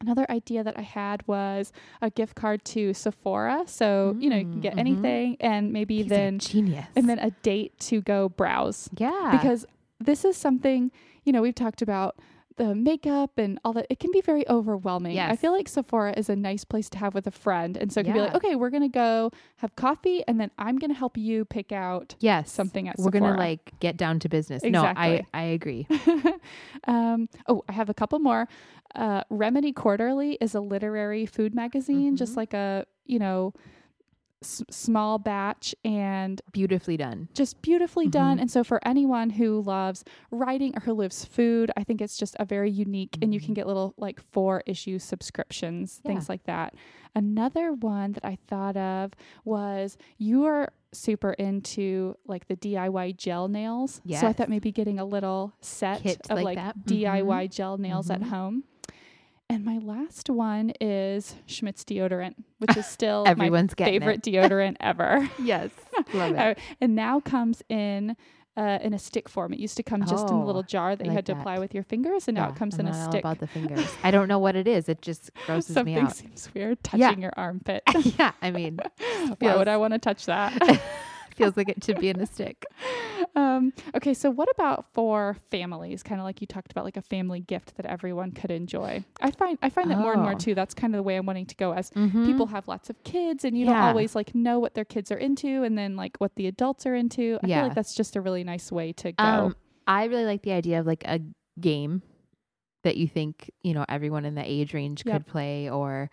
Another 0.02 0.26
idea 0.32 0.64
that 0.64 0.80
I 0.80 0.82
had 0.82 1.28
was 1.28 1.74
a 2.02 2.10
gift 2.10 2.34
card 2.36 2.64
to 2.66 2.94
Sephora. 2.94 3.64
So, 3.66 4.16
you 4.18 4.30
know, 4.30 4.38
you 4.38 4.46
can 4.46 4.60
Mm, 4.60 4.62
get 4.62 4.76
mhm. 4.76 4.80
anything 4.80 5.38
and 5.42 5.74
maybe 5.74 5.98
He's 5.98 6.08
then 6.08 6.40
genius. 6.40 6.88
and 6.96 7.10
then 7.10 7.20
a 7.20 7.32
date 7.44 7.78
to 7.82 8.00
go 8.02 8.30
browse 8.30 8.90
yeah, 8.98 9.28
because 9.34 9.66
this 10.00 10.24
is 10.24 10.38
something 10.38 10.92
you 11.26 11.34
know 11.34 11.42
we've 11.42 11.54
talked 11.54 11.82
about 11.82 12.16
the 12.60 12.76
makeup 12.76 13.38
and 13.38 13.58
all 13.64 13.72
that 13.74 13.88
it 13.90 14.00
can 14.00 14.12
be 14.12 14.20
very 14.20 14.48
overwhelming. 14.50 15.18
I 15.18 15.36
feel 15.38 15.54
like 15.54 15.70
Sephora 15.70 16.14
is 16.18 16.28
a 16.30 16.36
nice 16.36 16.66
place 16.66 16.90
to 16.92 16.98
have 16.98 17.14
with 17.16 17.26
a 17.26 17.32
friend. 17.32 17.78
And 17.78 17.92
so 17.92 18.02
it 18.02 18.04
can 18.04 18.14
be 18.14 18.20
like, 18.20 18.36
okay, 18.36 18.56
we're 18.56 18.70
gonna 18.70 18.90
go 18.90 19.32
have 19.58 19.76
coffee 19.78 20.24
and 20.28 20.40
then 20.42 20.52
I'm 20.58 20.78
gonna 20.78 20.94
help 20.94 21.18
you 21.18 21.46
pick 21.46 21.72
out 21.72 22.16
Yes. 22.20 22.52
something 22.52 22.90
at 22.90 22.98
We're 23.00 23.12
gonna 23.12 23.34
like 23.38 23.72
get 23.80 23.96
down 23.96 24.20
to 24.20 24.30
business. 24.30 24.62
Exactly. 24.64 25.12
No, 25.12 25.22
I 25.34 25.40
I 25.40 25.44
agree. 25.44 25.88
um, 26.84 27.30
oh, 27.48 27.64
I 27.70 27.72
have 27.72 27.90
a 27.90 27.94
couple 27.94 28.20
more. 28.20 28.48
Uh, 28.94 29.24
Remedy 29.30 29.72
Quarterly 29.72 30.38
is 30.42 30.54
a 30.54 30.60
literary 30.62 31.26
food 31.26 31.56
magazine, 31.56 32.16
just 32.16 32.34
Mhm. 32.34 32.38
like 32.38 32.54
a 32.54 32.86
you 33.06 33.20
know 33.20 33.54
s- 34.42 34.64
small 34.70 35.18
batch 35.20 35.76
and 35.84 36.42
Beautifully 36.52 36.98
done. 36.98 37.28
just 37.34 37.62
beautifully 37.62 38.08
done. 38.08 38.38
Mhm. 38.38 38.42
And 38.42 38.52
so 38.52 38.64
for 38.64 38.80
anyone 38.88 39.32
who 39.32 39.62
loves 39.62 40.04
writing 40.32 40.74
or 40.76 40.82
who 40.82 40.94
loves 40.94 41.26
food, 41.26 41.72
I 41.76 41.84
think 41.84 42.02
it's 42.02 42.18
just 42.18 42.36
a 42.40 42.46
very 42.46 42.72
unique 42.72 43.18
and 43.22 43.34
you 43.34 43.40
can 43.40 43.52
Mhm. 43.52 43.56
get 43.56 43.68
little 43.68 43.94
like 43.98 44.20
four 44.32 44.64
issue 44.66 45.00
subscriptions, 45.00 46.02
Yeah. 46.04 46.12
things 46.12 46.30
like 46.30 46.44
that. 46.44 46.74
Another 47.16 47.74
one 47.74 48.14
that 48.14 48.24
I 48.24 48.38
thought 48.48 48.78
of 48.78 49.14
was 49.44 49.98
you 50.18 50.46
are 50.46 50.72
super 50.92 51.34
into 51.34 52.16
like 52.26 52.48
the 52.48 52.56
DIY 52.56 53.12
gel 53.12 53.48
nails. 53.48 54.02
So 54.08 54.28
I 54.28 54.34
thought 54.34 54.50
maybe 54.50 54.72
getting 54.72 55.00
a 55.00 55.06
little 55.06 55.54
set 55.62 56.02
Kit 56.02 56.22
of 56.30 56.38
like 56.42 56.58
like. 56.58 56.76
DIY 56.86 57.48
gel 57.48 57.78
nails 57.78 58.10
at 58.10 58.22
Mhm. 58.22 58.30
home. 58.30 58.64
And 59.52 59.66
my 59.66 59.80
last 59.80 60.30
one 60.30 60.72
is 60.80 61.36
Schmidt's 61.48 61.84
deodorant, 61.84 62.36
which 62.60 62.78
is 62.78 62.86
still 62.98 63.24
Everyone's 63.26 63.74
my 63.80 63.86
favorite 63.86 64.22
deodorant 64.22 64.78
ever. 64.80 65.28
Yes. 65.44 65.72
Love 66.14 66.36
it. 66.36 66.60
And 66.82 66.96
now 66.96 67.20
comes 67.20 67.64
in 67.70 68.16
uh, 68.58 68.78
in 68.82 68.94
a 68.94 69.00
stick 69.00 69.30
form. 69.30 69.54
It 69.54 69.60
used 69.60 69.78
to 69.78 69.84
come 69.84 70.02
just 70.06 70.28
in 70.30 70.36
a 70.36 70.42
Oh, 70.42 70.46
little 70.46 70.64
jar 70.64 70.96
that 70.96 71.04
I 71.04 71.08
you 71.10 71.14
had 71.16 71.26
to 71.28 71.34
that. 71.34 71.40
apply 71.40 71.60
with 71.60 71.74
your 71.74 71.84
fingers, 71.84 72.28
and 72.28 72.36
now 72.36 72.50
it 72.50 72.56
comes 72.58 72.76
I'm 72.76 72.82
in 72.82 72.88
a 72.88 73.06
stick. 73.06 73.22
about 73.22 73.40
the 73.40 73.48
fingers. 73.48 73.88
I 74.04 74.12
don't 74.12 74.28
know 74.28 74.38
what 74.40 74.56
it 74.58 74.68
is. 74.68 74.90
It 74.90 75.02
just 75.02 75.32
grosses 75.46 75.76
me 75.84 75.96
out. 75.96 76.10
Something 76.14 76.28
seems 76.36 76.54
weird 76.54 76.84
touching 76.84 77.00
Yeah. 77.00 77.16
your 77.18 77.34
armpit. 77.38 77.84
yeah, 78.20 78.34
I 78.42 78.52
mean, 78.52 78.80
Why 79.40 79.56
would 79.56 79.68
I 79.70 79.78
want 79.78 79.94
to 79.94 80.00
touch 80.00 80.26
that? 80.26 80.82
Feels 81.40 81.58
like 81.58 81.70
it 81.70 81.84
should 81.84 82.00
be 82.00 82.10
in 82.10 82.20
a 82.20 82.26
stick. 82.26 82.66
um, 83.36 83.74
okay, 83.96 84.14
so 84.14 84.30
what 84.30 84.48
about 84.54 84.86
for 84.94 85.36
families? 85.50 86.04
Kind 86.04 86.22
of 86.22 86.26
like 86.26 86.42
you 86.42 86.48
talked 86.48 86.72
about, 86.72 86.86
like 86.86 86.98
a 86.98 87.02
family 87.02 87.40
gift 87.40 87.76
that 87.78 87.86
everyone 87.86 88.32
could 88.32 88.52
enjoy. 88.52 89.04
I 89.22 89.32
find 89.32 89.58
I 89.62 89.70
find 89.70 89.90
that 89.92 89.98
more 90.00 90.14
and 90.14 90.22
more 90.22 90.34
Oh. 90.34 90.38
too. 90.38 90.54
That's 90.56 90.74
kind 90.74 90.94
of 90.94 91.00
the 91.00 91.04
way 91.04 91.16
I'm 91.16 91.26
wanting 91.26 91.48
to 91.48 91.56
go 91.56 91.74
as 91.74 91.90
Mhm. 91.92 92.26
people 92.26 92.48
have 92.48 92.68
lots 92.68 92.90
of 92.90 93.04
kids 93.04 93.44
and 93.44 93.58
you 93.58 93.66
don't 93.66 93.78
always 93.82 94.16
like 94.16 94.36
know 94.36 94.60
what 94.60 94.74
their 94.76 94.86
kids 94.86 95.12
are 95.12 95.18
into 95.18 95.64
and 95.64 95.78
then 95.78 95.96
like 95.96 96.18
what 96.18 96.36
the 96.36 96.48
adults 96.48 96.86
are 96.86 96.96
into. 96.96 97.38
I 97.42 97.48
feel 97.48 97.50
Yeah. 97.50 97.64
like 97.64 97.76
that's 97.76 97.96
just 97.96 98.16
a 98.16 98.22
really 98.22 98.44
nice 98.44 98.72
way 98.72 98.94
to 98.94 99.12
go. 99.12 99.24
Um, 99.24 99.56
I 99.88 100.06
really 100.06 100.26
like 100.26 100.44
the 100.44 100.52
idea 100.52 100.80
of 100.80 100.86
like 100.86 101.04
a 101.06 101.20
game 101.60 102.04
that 102.84 102.96
you 102.96 103.08
think 103.08 103.52
you 103.62 103.74
know 103.74 103.86
everyone 103.90 104.24
in 104.26 104.36
the 104.36 104.44
age 104.46 104.74
range 104.74 105.04
Yep. 105.06 105.14
could 105.14 105.26
play, 105.28 105.70
or 105.70 106.10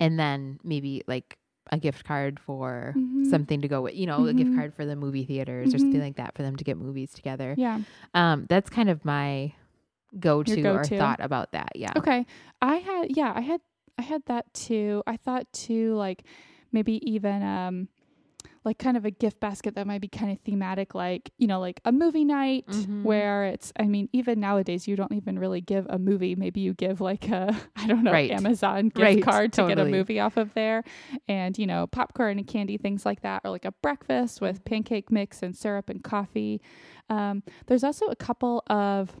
and 0.00 0.18
then 0.18 0.58
maybe 0.62 1.02
like 1.06 1.36
a 1.72 1.78
gift 1.78 2.04
card 2.04 2.38
for 2.40 2.94
Mhm. 2.96 3.24
something 3.24 3.60
to 3.62 3.68
go 3.68 3.82
with, 3.82 3.94
you 3.94 4.06
know, 4.06 4.26
a 4.26 4.34
gift 4.34 4.52
Mhm. 4.52 4.54
card 4.54 4.74
for 4.74 4.84
the 4.84 4.96
movie 4.96 5.24
theaters 5.24 5.74
or 5.74 5.78
something 5.78 6.00
Mhm. 6.00 6.04
like 6.04 6.16
that 6.16 6.34
for 6.36 6.42
them 6.42 6.56
to 6.56 6.64
get 6.64 6.76
movies 6.76 7.12
together. 7.14 7.54
yeah. 7.58 7.80
Um, 8.14 8.46
that's 8.48 8.70
kind 8.70 8.90
of 8.90 9.04
my 9.04 9.54
go-to, 10.18 10.68
or 10.68 10.84
thought 10.86 11.20
about 11.20 11.52
that. 11.52 11.72
Yeah. 11.76 11.92
Okay. 11.96 12.26
I 12.62 12.76
had 12.76 13.16
yeah, 13.16 13.32
I 13.34 13.40
had 13.40 13.60
I 13.98 14.02
had 14.02 14.24
that 14.26 14.52
too. 14.54 15.02
I 15.06 15.16
thought 15.16 15.46
too 15.52 15.94
like 15.94 16.24
maybe 16.72 17.00
even 17.10 17.42
um 17.42 17.88
like 18.64 18.78
kind 18.78 18.96
of 18.96 19.04
a 19.04 19.10
gift 19.10 19.40
basket 19.40 19.74
that 19.74 19.86
might 19.86 20.00
be 20.00 20.08
kind 20.08 20.32
of 20.32 20.40
thematic 20.40 20.94
like, 20.94 21.30
you 21.38 21.46
know, 21.46 21.60
like 21.60 21.80
a 21.84 21.92
movie 21.92 22.24
night 22.24 22.66
Mhm. 22.66 23.02
where 23.02 23.44
it's 23.44 23.72
I 23.78 23.84
mean, 23.84 24.08
even 24.12 24.40
nowadays 24.40 24.88
you 24.88 24.96
don't 24.96 25.12
even 25.12 25.38
really 25.38 25.60
give 25.60 25.86
a 25.90 25.98
movie. 25.98 26.34
Maybe 26.34 26.60
you 26.60 26.72
give 26.74 27.00
like 27.00 27.28
a 27.28 27.54
I 27.76 27.86
don't 27.86 28.02
know, 28.04 28.12
Right. 28.12 28.30
Amazon 28.30 28.88
gift 28.88 28.98
Right, 28.98 29.22
card 29.22 29.52
to 29.54 29.68
get 29.68 29.78
a 29.78 29.84
movie 29.84 30.18
off 30.20 30.36
of 30.36 30.54
there 30.54 30.82
and, 31.28 31.58
you 31.58 31.66
know, 31.66 31.86
popcorn 31.86 32.38
and 32.38 32.46
candy 32.46 32.78
things 32.78 33.04
like 33.04 33.20
that 33.22 33.42
or 33.44 33.50
like 33.50 33.64
a 33.66 33.72
breakfast 33.72 34.40
with 34.40 34.64
pancake 34.64 35.10
mix 35.10 35.42
and 35.42 35.54
syrup 35.56 35.90
and 35.90 36.02
coffee. 36.02 36.60
Um 37.10 37.42
there's 37.66 37.84
also 37.84 38.06
a 38.06 38.16
couple 38.16 38.62
of 38.68 39.16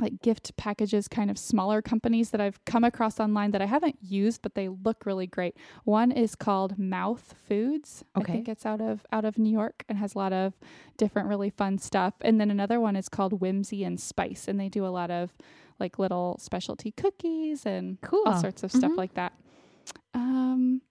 like 0.00 0.22
gift 0.22 0.56
packages, 0.56 1.08
kind 1.08 1.30
of 1.30 1.38
smaller 1.38 1.82
companies 1.82 2.30
that 2.30 2.40
I've 2.40 2.64
come 2.64 2.84
across 2.84 3.20
online 3.20 3.50
that 3.50 3.60
I 3.62 3.66
haven't 3.66 3.98
used, 4.02 4.42
but 4.42 4.54
they 4.54 4.68
look 4.68 5.04
really 5.06 5.26
great. 5.26 5.56
One 5.84 6.10
is 6.10 6.34
called 6.34 6.78
Mouth 6.78 7.34
Foods. 7.48 8.04
Okay. 8.16 8.32
I 8.32 8.36
think 8.36 8.48
it's 8.48 8.64
out 8.64 8.80
of 8.80 9.06
out 9.12 9.24
of 9.24 9.38
New 9.38 9.50
York 9.52 9.84
and 9.88 9.98
has 9.98 10.14
a 10.14 10.18
lot 10.18 10.32
of 10.32 10.54
different 10.96 11.28
really 11.28 11.50
fun 11.50 11.78
stuff. 11.78 12.14
And 12.20 12.40
then 12.40 12.50
another 12.50 12.80
one 12.80 12.96
is 12.96 13.08
called 13.08 13.40
Whimsy 13.40 13.84
and 13.84 14.00
Spice, 14.00 14.48
and 14.48 14.58
they 14.58 14.68
do 14.68 14.86
a 14.86 14.88
lot 14.88 15.10
of 15.10 15.32
like 15.78 15.98
little 15.98 16.36
specialty 16.38 16.90
cookies 16.92 17.64
and 17.64 18.00
Cool. 18.02 18.22
all 18.26 18.36
sorts 18.40 18.62
of 18.62 18.70
stuff 18.72 18.92
Mhm. 18.92 18.96
like 18.98 19.14
that. 19.14 19.32
Um, 20.14 20.82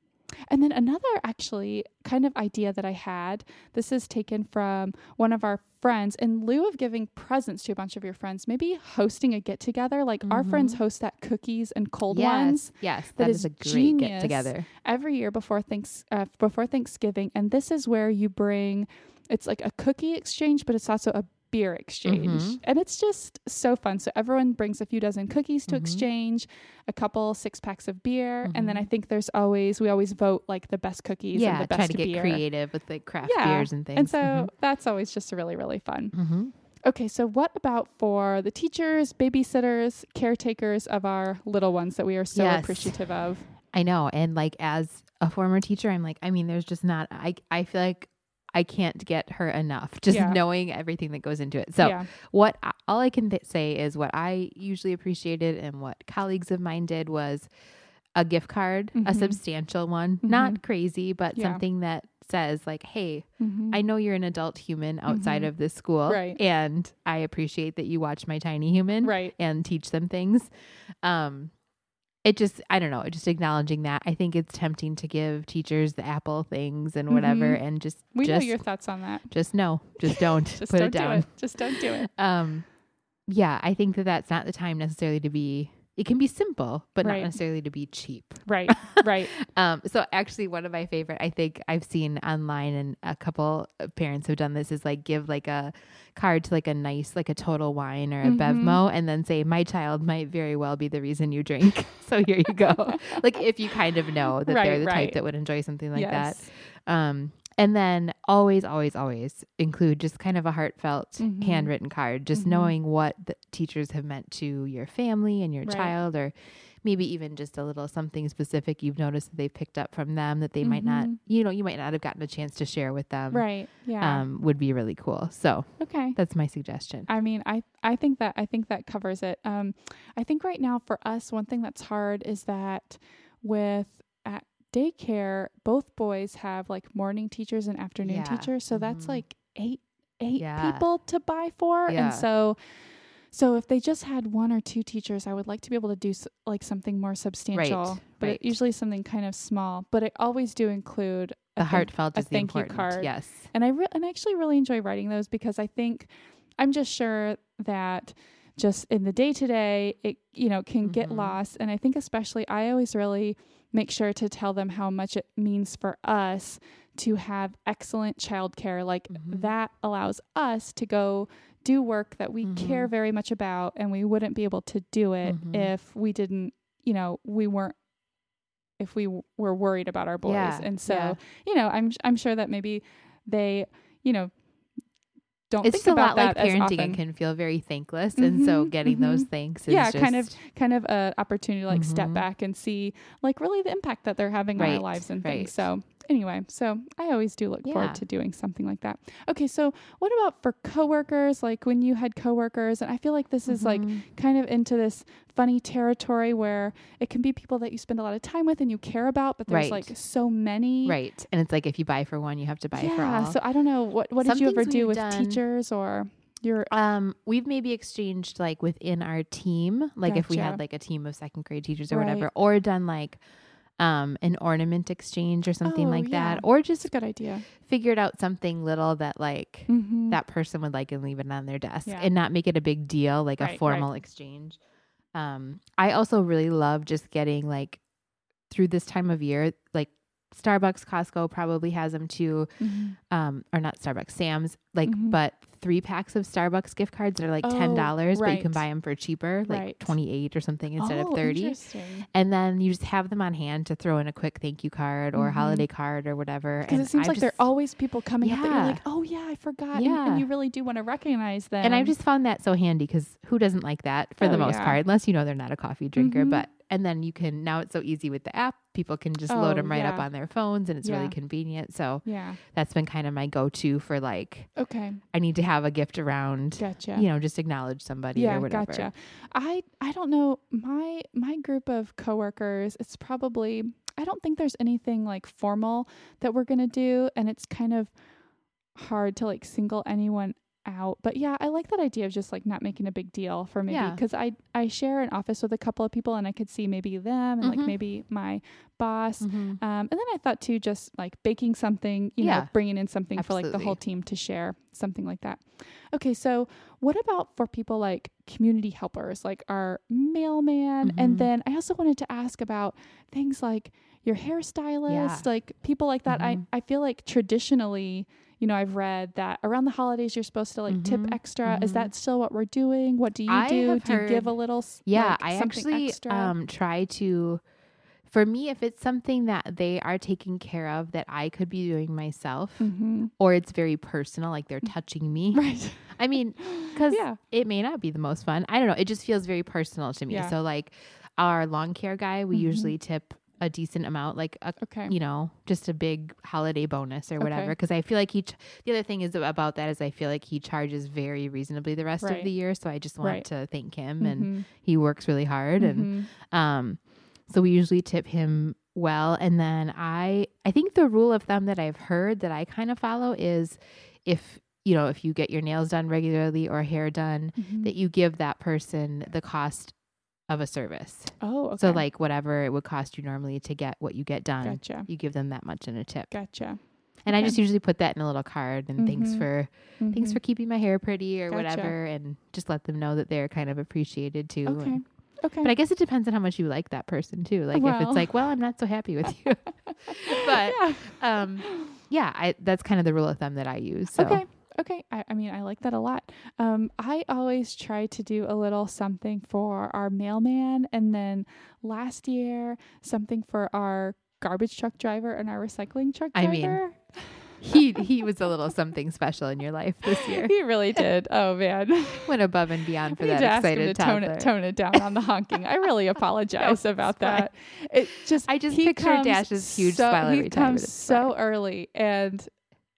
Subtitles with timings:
[0.49, 3.43] and then another actually kind of idea that I had.
[3.73, 6.15] This is taken from one of our friends.
[6.15, 9.59] In lieu of giving presents to a bunch of your friends, maybe hosting a get
[9.59, 10.03] together.
[10.03, 10.77] Like our friends Mhm.
[10.79, 12.25] host that cookies and cold yes.
[12.25, 13.07] ones Yes.
[13.07, 14.65] that that is is, a great get together.
[14.85, 17.31] every year before thanks uh, before Thanksgiving.
[17.33, 18.87] And this is where you bring.
[19.29, 22.27] It's like a cookie exchange, but it's also a beer exchange.
[22.41, 22.59] Mhm.
[22.63, 23.99] And it's just so fun.
[23.99, 25.79] So everyone brings a few dozen cookies to Mhm.
[25.79, 26.47] exchange,
[26.87, 28.89] a couple six packs of beer, and then I Mhm.
[28.89, 31.53] think there's always we always vote like the best cookies Yeah.
[31.53, 32.21] and the best Try to get beer.
[32.21, 33.97] creative with the craft Yeah, beers and things.
[33.99, 36.11] And so that's always just really really fun.
[36.15, 36.51] Mhm.
[36.85, 42.15] Okay, so what about for the teachers, babysitters, caretakers of our little ones that we
[42.15, 42.63] are so Yes.
[42.63, 43.37] appreciative of?
[43.73, 44.09] I know.
[44.13, 47.63] And like as a former teacher, I'm like, I mean, there's just not I I
[47.63, 48.07] feel like
[48.53, 50.31] I can't get her enough just Yeah.
[50.33, 51.73] knowing everything that goes into it.
[51.75, 52.05] So yeah.
[52.31, 56.49] what I- all I can th- say is what I usually appreciated and what colleagues
[56.51, 57.47] of mine did was
[58.15, 59.15] a gift card, a Mhm.
[59.15, 60.29] substantial one, Mhm.
[60.29, 61.43] not crazy, but Yeah.
[61.51, 63.69] something that says like, "Hey, Mhm.
[63.73, 65.47] I know you're an adult human outside Mhm.
[65.47, 66.39] of this school, Right.
[66.39, 69.33] and I appreciate that you watch my tiny human right.
[69.39, 70.49] and teach them things."
[71.03, 71.51] Um,
[72.23, 74.01] it just I don't know, just acknowledging that.
[74.05, 77.61] I think it's tempting to give teachers the Apple things and whatever, Mhm.
[77.61, 79.21] and just We just know your thoughts on that.
[79.31, 81.11] just no, just don't Just put don't it down.
[81.15, 81.25] do it.
[81.37, 82.11] Just don't do it.
[82.17, 82.63] Um,
[83.27, 85.71] yeah, I think that that's not the time necessarily to be.
[85.99, 87.19] It can be simple, but Right.
[87.19, 88.33] not necessarily to be cheap.
[88.47, 88.71] Right.
[89.03, 89.29] Right.
[89.57, 93.67] Um, so actually, one of my favorite, I think I've seen online, and a couple
[93.81, 95.73] of parents have done this, is like give like a
[96.15, 98.37] card to like a nice, like a Total Wine or a Mhm.
[98.37, 102.23] Bevmo, and then say, "My child might very well be the reason you drink." so
[102.25, 102.73] here you go.
[103.23, 104.93] like if you kind of know that Right, they're the right.
[105.07, 106.37] type that would enjoy something like that.
[106.87, 111.43] Um, and then always, always, always include just kind of a heartfelt Mhm.
[111.43, 112.47] handwritten card, just Mhm.
[112.47, 115.75] knowing what the teachers have meant to your family and your Right.
[115.75, 116.33] child, or
[116.83, 120.39] maybe even just a little something specific you've noticed that they've picked up from them
[120.39, 121.17] that they might not, Mhm.
[121.27, 123.33] you know, you might not have gotten a chance to share with them.
[123.33, 123.67] Right.
[123.85, 124.21] Yeah.
[124.21, 125.27] Um, would be really cool.
[125.31, 126.13] So okay.
[126.15, 127.05] that's my suggestion.
[127.09, 129.39] I mean, I I think that I think that covers it.
[129.43, 129.73] Um,
[130.15, 132.97] I think right now for us, one thing that's hard is that
[133.43, 133.87] with
[134.25, 138.23] at daycare, both boys have like morning teachers and afternoon Yeah.
[138.23, 139.09] teachers, so that's Mhm.
[139.09, 139.81] like eight
[140.21, 140.69] eight Yeah.
[140.71, 142.05] people to buy for, Yeah.
[142.07, 142.55] and so
[143.31, 145.89] So if they just had one or two teachers, I would like to be able
[145.89, 147.83] to do s- like something more substantial.
[147.83, 148.39] Right, but right.
[148.41, 149.85] Usually something kind of small.
[149.91, 152.75] But I always do include The heartfelt a thank you important.
[152.75, 153.03] card.
[153.03, 153.31] Yes.
[153.53, 156.07] and I re- and I actually really enjoy writing those because I think
[156.57, 158.15] I'm just sure that
[158.57, 161.15] just in the day to day it you know can get Mhm.
[161.17, 163.37] lost and I think especially I always really
[163.71, 166.59] make sure to tell them how much it means for us
[166.97, 169.41] to have excellent childcare like Mhm.
[169.41, 171.27] that allows us to go
[171.63, 172.91] do work that we care Mhm.
[172.91, 175.55] very much about and we wouldn't be able to do it Mhm.
[175.55, 176.53] if we didn't
[176.83, 177.75] you know we weren't
[178.79, 181.13] if we w- were worried about our boys Yeah, and so yeah.
[181.45, 182.81] you know i'm i'm sure that maybe
[183.27, 183.65] they
[184.03, 184.31] you know
[185.49, 186.61] don't It's think a about lot like that as parenting.
[186.61, 186.79] often.
[186.79, 189.29] It can feel very thankless, and so Mhm, getting those mhm.
[189.29, 192.13] thanks is yeah just, kind of kind of a opportunity to like step Mhm.
[192.13, 195.39] back and see like really the impact that they're having on our lives and right.
[195.39, 197.73] things so anyway so i always do look Yeah.
[197.73, 201.95] forward to doing something like that okay so what about for coworkers like when you
[201.95, 204.01] had coworkers and i feel like this is like Mhm.
[204.17, 205.05] kind of into this
[205.35, 208.59] funny territory where it can be people that you spend a lot of time with
[208.59, 209.87] and you care about but there's Right.
[209.87, 212.69] like so many right, and it's like if you buy for one, you have to
[212.69, 213.25] buy yeah for all.
[213.27, 216.07] so i don't know what what Some did you ever do with done- teachers or
[216.41, 220.79] your Um, we've maybe exchanged like within our team, like if we had like a
[220.79, 222.07] team of second grade teachers or Right.
[222.07, 223.17] whatever, or done like
[223.79, 226.35] um an ornament exchange or something Oh, like yeah.
[226.35, 230.09] that, or it's a good idea figured out something little that like mm-hmm.
[230.09, 231.99] that person would like and leave it on their desk Yeah.
[232.01, 233.59] and not make it a big deal, like Right, a right.
[233.59, 234.57] formal exchange.
[235.13, 237.79] Um, I also really love just getting like
[238.51, 239.89] through this time of year, like
[240.41, 242.47] Starbucks, Costco probably has them too.
[242.61, 242.97] Mhm.
[243.11, 245.11] Um, or not Starbucks, Sam's, like, Mhm.
[245.11, 248.67] but three packs of Starbucks gift cards are like ten dollars, but you can buy
[248.69, 249.79] them for cheaper, like Right.
[249.79, 251.53] twenty eight or something instead Oh, of thirty.
[252.13, 254.69] And then you just have them on hand to throw in a quick thank you
[254.69, 255.33] card or Mhm.
[255.33, 256.61] holiday card or whatever.
[256.61, 259.03] Because it seems I've like there are always people coming up that you're like, oh
[259.03, 260.11] yeah, I forgot, and, Yeah.
[260.11, 261.65] and you really do want to recognize them.
[261.65, 264.37] And I've just found that so handy because who doesn't like that for Oh, the
[264.37, 264.63] most yeah.
[264.65, 266.23] part, unless you know they're not a coffee drinker.
[266.25, 266.29] Mhm.
[266.29, 268.55] But and then you can now it's so easy with the app.
[268.73, 271.75] People can just load Oh, them right up on their phones, and it's really convenient.
[271.75, 275.65] So yeah, that's been kind of my go-to for like okay, I need to have
[275.65, 276.57] a gift around.
[276.59, 276.95] gotcha.
[276.99, 278.65] You know, just acknowledge somebody yeah, or whatever.
[278.71, 278.93] gotcha.
[279.33, 282.77] I I don't know my my group of coworkers.
[282.79, 283.63] It's probably
[283.97, 285.89] I don't think there's anything like formal
[286.21, 287.89] that we're gonna do, and it's kind of
[288.77, 290.33] hard to like single anyone
[290.69, 290.99] out.
[291.01, 293.63] But yeah, I like that idea of just like not making a big deal for
[293.63, 293.91] maybe Yeah.
[293.91, 296.67] because I I share an office with a couple of people, and I could see
[296.67, 297.65] maybe them and like Mhm.
[297.67, 298.41] maybe my
[298.77, 299.21] boss.
[299.23, 299.61] Mhm.
[299.61, 302.39] Um, and then I thought too, just like baking something, you Yeah.
[302.41, 305.39] know, bringing in something for like the whole team to share, something like that.
[305.93, 306.47] Okay, so
[306.79, 310.91] what about for people like community helpers, like our mailman?
[310.97, 311.17] And Mhm.
[311.17, 312.75] then I also wanted to ask about
[313.11, 313.71] things like
[314.03, 315.31] your hairstylist, Yeah.
[315.31, 316.21] like people like that.
[316.21, 318.07] I, I feel like traditionally,
[318.39, 321.13] you know, I've read that around the holidays you're supposed to like tip Mhm.
[321.13, 321.59] extra.
[321.61, 321.73] Is Mhm.
[321.75, 322.97] that still what we're doing?
[322.97, 323.79] What do you I do?
[323.79, 324.63] Do you give a little?
[324.85, 327.39] Yeah, like, I actually um try to
[328.05, 331.67] for me if it's something that they are taking care of that I could be
[331.67, 333.11] doing myself Mhm.
[333.19, 335.33] or it's very personal like they're touching me.
[335.37, 335.71] Right.
[335.99, 336.33] I mean,
[336.75, 337.15] cuz yeah.
[337.31, 338.45] it may not be the most fun.
[338.49, 340.13] I don't know, it just feels very personal to me.
[340.15, 340.29] Yeah.
[340.29, 340.71] So like
[341.17, 342.41] our lawn care guy, we Mhm.
[342.41, 344.87] usually tip a decent amount like a Okay.
[344.89, 347.43] you know, just a big holiday bonus or whatever.
[347.43, 347.49] Okay.
[347.51, 348.35] Because I feel like he, ch-
[348.65, 351.85] the other thing is about that is I feel like he charges very reasonably the
[351.85, 352.17] rest Right.
[352.19, 352.53] of the year.
[352.55, 353.25] So I just want Right.
[353.25, 354.43] to thank him and Mhm.
[354.61, 355.63] he works really hard.
[355.63, 356.35] And, Mhm.
[356.37, 356.77] um,
[357.31, 359.15] so we usually tip him well.
[359.19, 362.71] And then I, I think the rule of thumb that I've heard that I kind
[362.71, 363.57] of follow is
[364.05, 367.63] if, you know, if you get your nails done regularly or hair done, Mhm.
[367.63, 369.73] that you give that person the cost
[370.29, 371.03] of a service.
[371.21, 371.57] Oh, okay.
[371.57, 374.85] So like whatever it would cost you normally to get what you get done, gotcha,
[374.87, 376.09] you give them that much in a tip.
[376.11, 376.57] gotcha.
[377.05, 379.17] And I just usually put that in a little card and thanks Mhm.
[379.17, 379.49] for
[379.79, 380.13] thanks Mhm.
[380.13, 381.43] for keeping my hair pretty or Gotcha.
[381.43, 384.47] whatever and just let them know that they're kind of appreciated too.
[384.47, 384.69] Okay.
[384.69, 384.85] And-
[385.23, 385.41] Okay.
[385.43, 387.43] but I guess it depends on how much you like that person too.
[387.45, 389.33] Like if it's like, well, I'm not so happy with you.
[390.25, 390.73] but yeah.
[391.01, 391.41] um
[391.89, 393.89] yeah, I that's kind of the rule of thumb that I use.
[393.91, 394.25] So Okay.
[394.59, 394.83] Okay.
[394.91, 396.11] I, I mean, I like that a lot.
[396.37, 401.25] Um, I always try to do a little something for our mailman, and then
[401.63, 406.67] last year something for our garbage truck driver and our recycling truck I driver.
[406.67, 406.71] mean,
[407.41, 410.27] he he was a little something special in your life this year.
[410.29, 411.07] he really did.
[411.09, 414.03] Oh man, Went above and beyond for I that to ask him excited to tone
[414.03, 415.45] it, tone it down on the honking.
[415.45, 417.09] I really apologize No, about fine.
[417.21, 417.33] that.
[417.71, 420.43] It just I just he picture Dash's huge so, smile he every time.
[420.57, 422.27] comes so early, and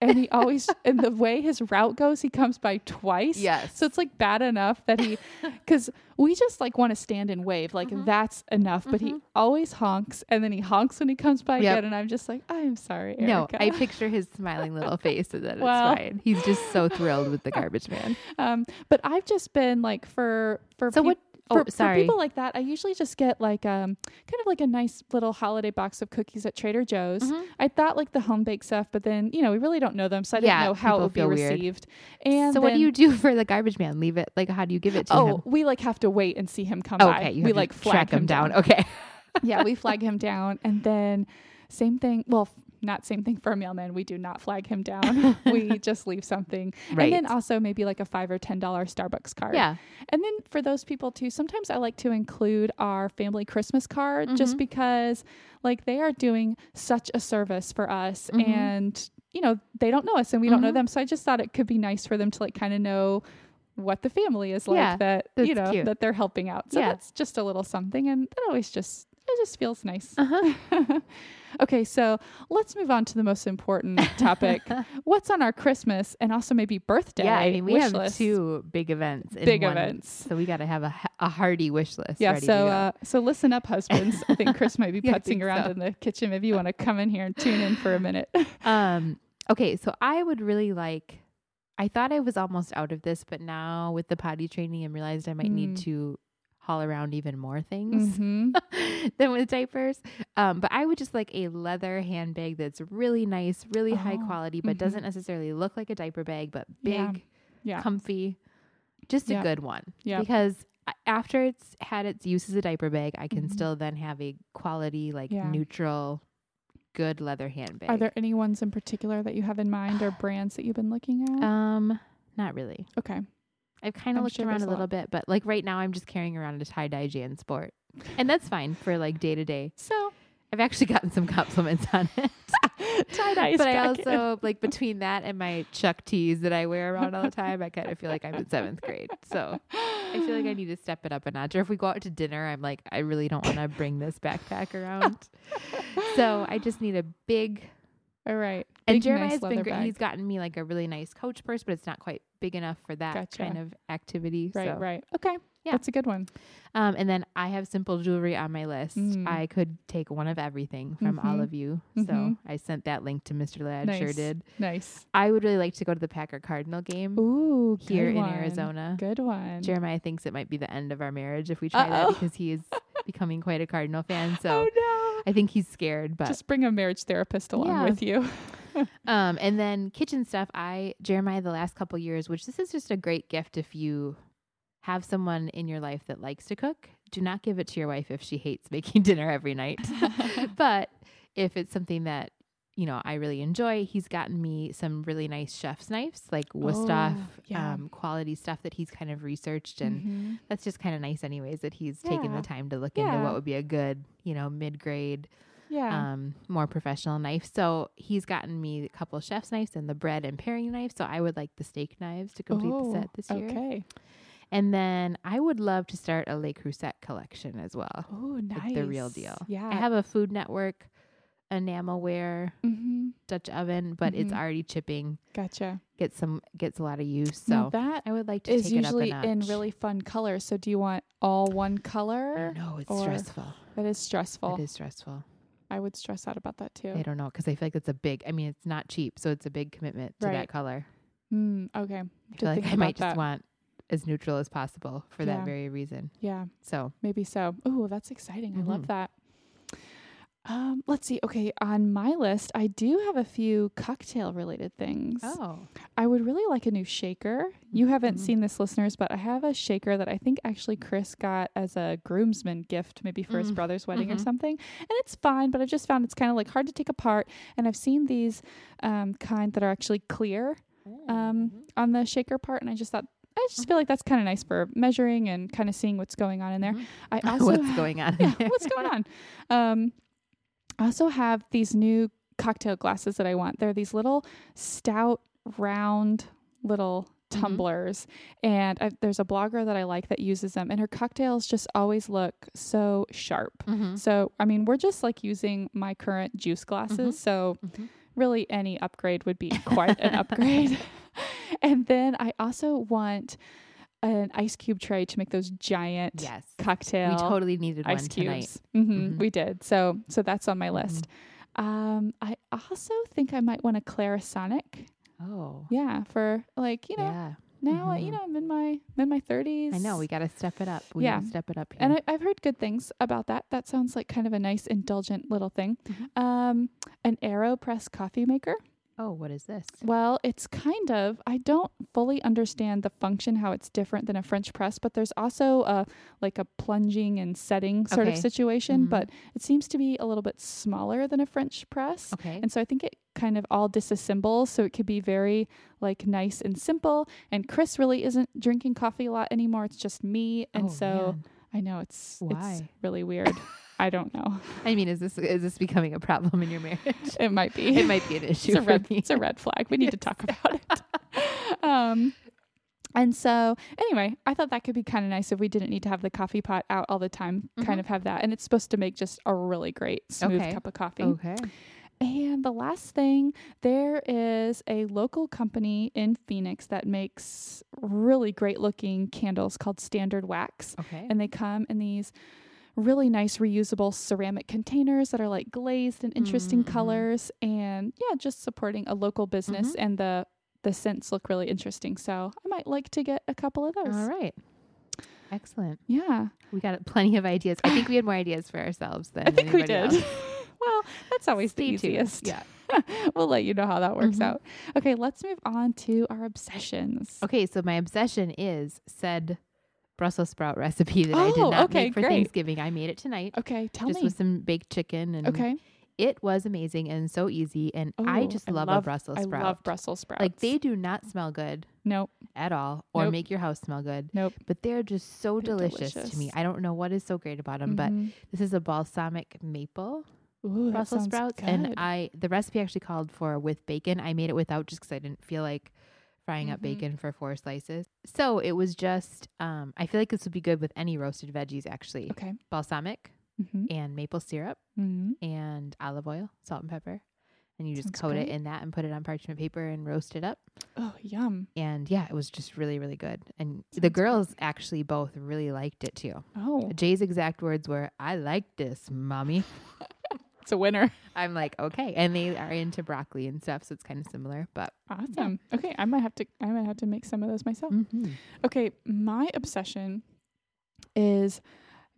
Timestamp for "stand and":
6.96-7.46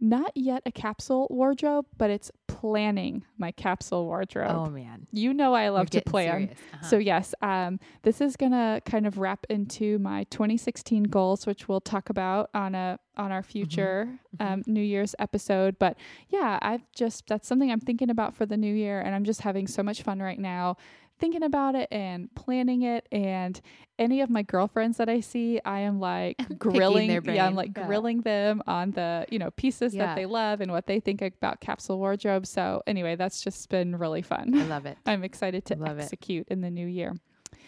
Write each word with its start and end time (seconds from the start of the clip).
not 0.03 0.35
yet 0.35 0.61
a 0.65 0.71
capsule 0.71 1.27
wardrobe, 1.29 1.85
but 1.97 2.09
it's 2.09 2.29
planning 2.47 3.23
my 3.37 3.51
capsule 3.51 4.05
wardrobe. 4.05 4.51
oh 4.51 4.69
man, 4.69 5.07
You 5.13 5.33
know 5.33 5.53
I 5.53 5.63
You're 5.63 5.71
love 5.71 5.89
to 5.91 6.01
plan. 6.01 6.49
Uh-huh. 6.73 6.85
So 6.85 6.97
yes, 6.97 7.33
um, 7.41 7.79
this 8.01 8.19
is 8.19 8.35
gonna 8.35 8.81
kind 8.85 9.07
of 9.07 9.17
wrap 9.17 9.45
into 9.49 9.97
my 9.99 10.25
2016 10.25 11.03
goals, 11.03 11.47
which 11.47 11.69
we'll 11.69 11.81
talk 11.81 12.09
about 12.09 12.49
on 12.53 12.75
a 12.75 12.99
on 13.15 13.31
our 13.31 13.43
future 13.43 14.19
mhm. 14.37 14.45
Um, 14.45 14.63
New 14.65 14.81
Year's 14.81 15.15
episode. 15.19 15.79
But 15.79 15.95
yeah, 16.27 16.59
I've 16.61 16.83
just 16.93 17.27
that's 17.27 17.47
something 17.47 17.71
I'm 17.71 17.79
thinking 17.79 18.09
about 18.09 18.35
for 18.35 18.45
the 18.45 18.57
new 18.57 18.73
year, 18.73 18.99
and 18.99 19.15
I'm 19.15 19.23
just 19.23 19.41
having 19.41 19.67
so 19.67 19.83
much 19.83 20.01
fun 20.01 20.19
right 20.19 20.39
now 20.39 20.75
thinking 21.19 21.43
about 21.43 21.75
it 21.75 21.87
and 21.91 22.33
planning 22.35 22.81
it. 22.81 23.07
And 23.11 23.59
any 23.97 24.21
of 24.21 24.29
my 24.29 24.41
girlfriends 24.43 24.97
that 24.97 25.07
I 25.09 25.19
see, 25.19 25.59
I 25.63 25.79
am 25.81 25.99
like 25.99 26.37
grilling. 26.59 27.07
their 27.07 27.21
Yeah, 27.33 27.47
I'm 27.47 27.55
like 27.55 27.71
Yeah. 27.75 27.85
grilling 27.85 28.21
them 28.21 28.61
on 28.67 28.91
the 28.91 29.25
you 29.29 29.39
know 29.39 29.51
pieces 29.51 29.93
Yeah. 29.93 30.07
that 30.07 30.15
they 30.15 30.25
love 30.25 30.61
and 30.61 30.71
what 30.71 30.87
they 30.87 30.99
think 30.99 31.21
about 31.21 31.59
capsule 31.61 31.97
wardrobe. 31.99 32.45
So 32.45 32.81
anyway, 32.87 33.15
that's 33.15 33.41
just 33.41 33.69
been 33.69 33.95
really 33.95 34.21
fun. 34.21 34.53
I 34.55 34.63
love 34.65 34.85
it. 34.85 34.97
I'm 35.05 35.23
excited 35.23 35.65
to 35.65 35.75
Love 35.75 35.99
it. 35.99 36.03
execute 36.03 36.47
in 36.49 36.61
the 36.61 36.69
new 36.71 36.87
year. 36.87 37.13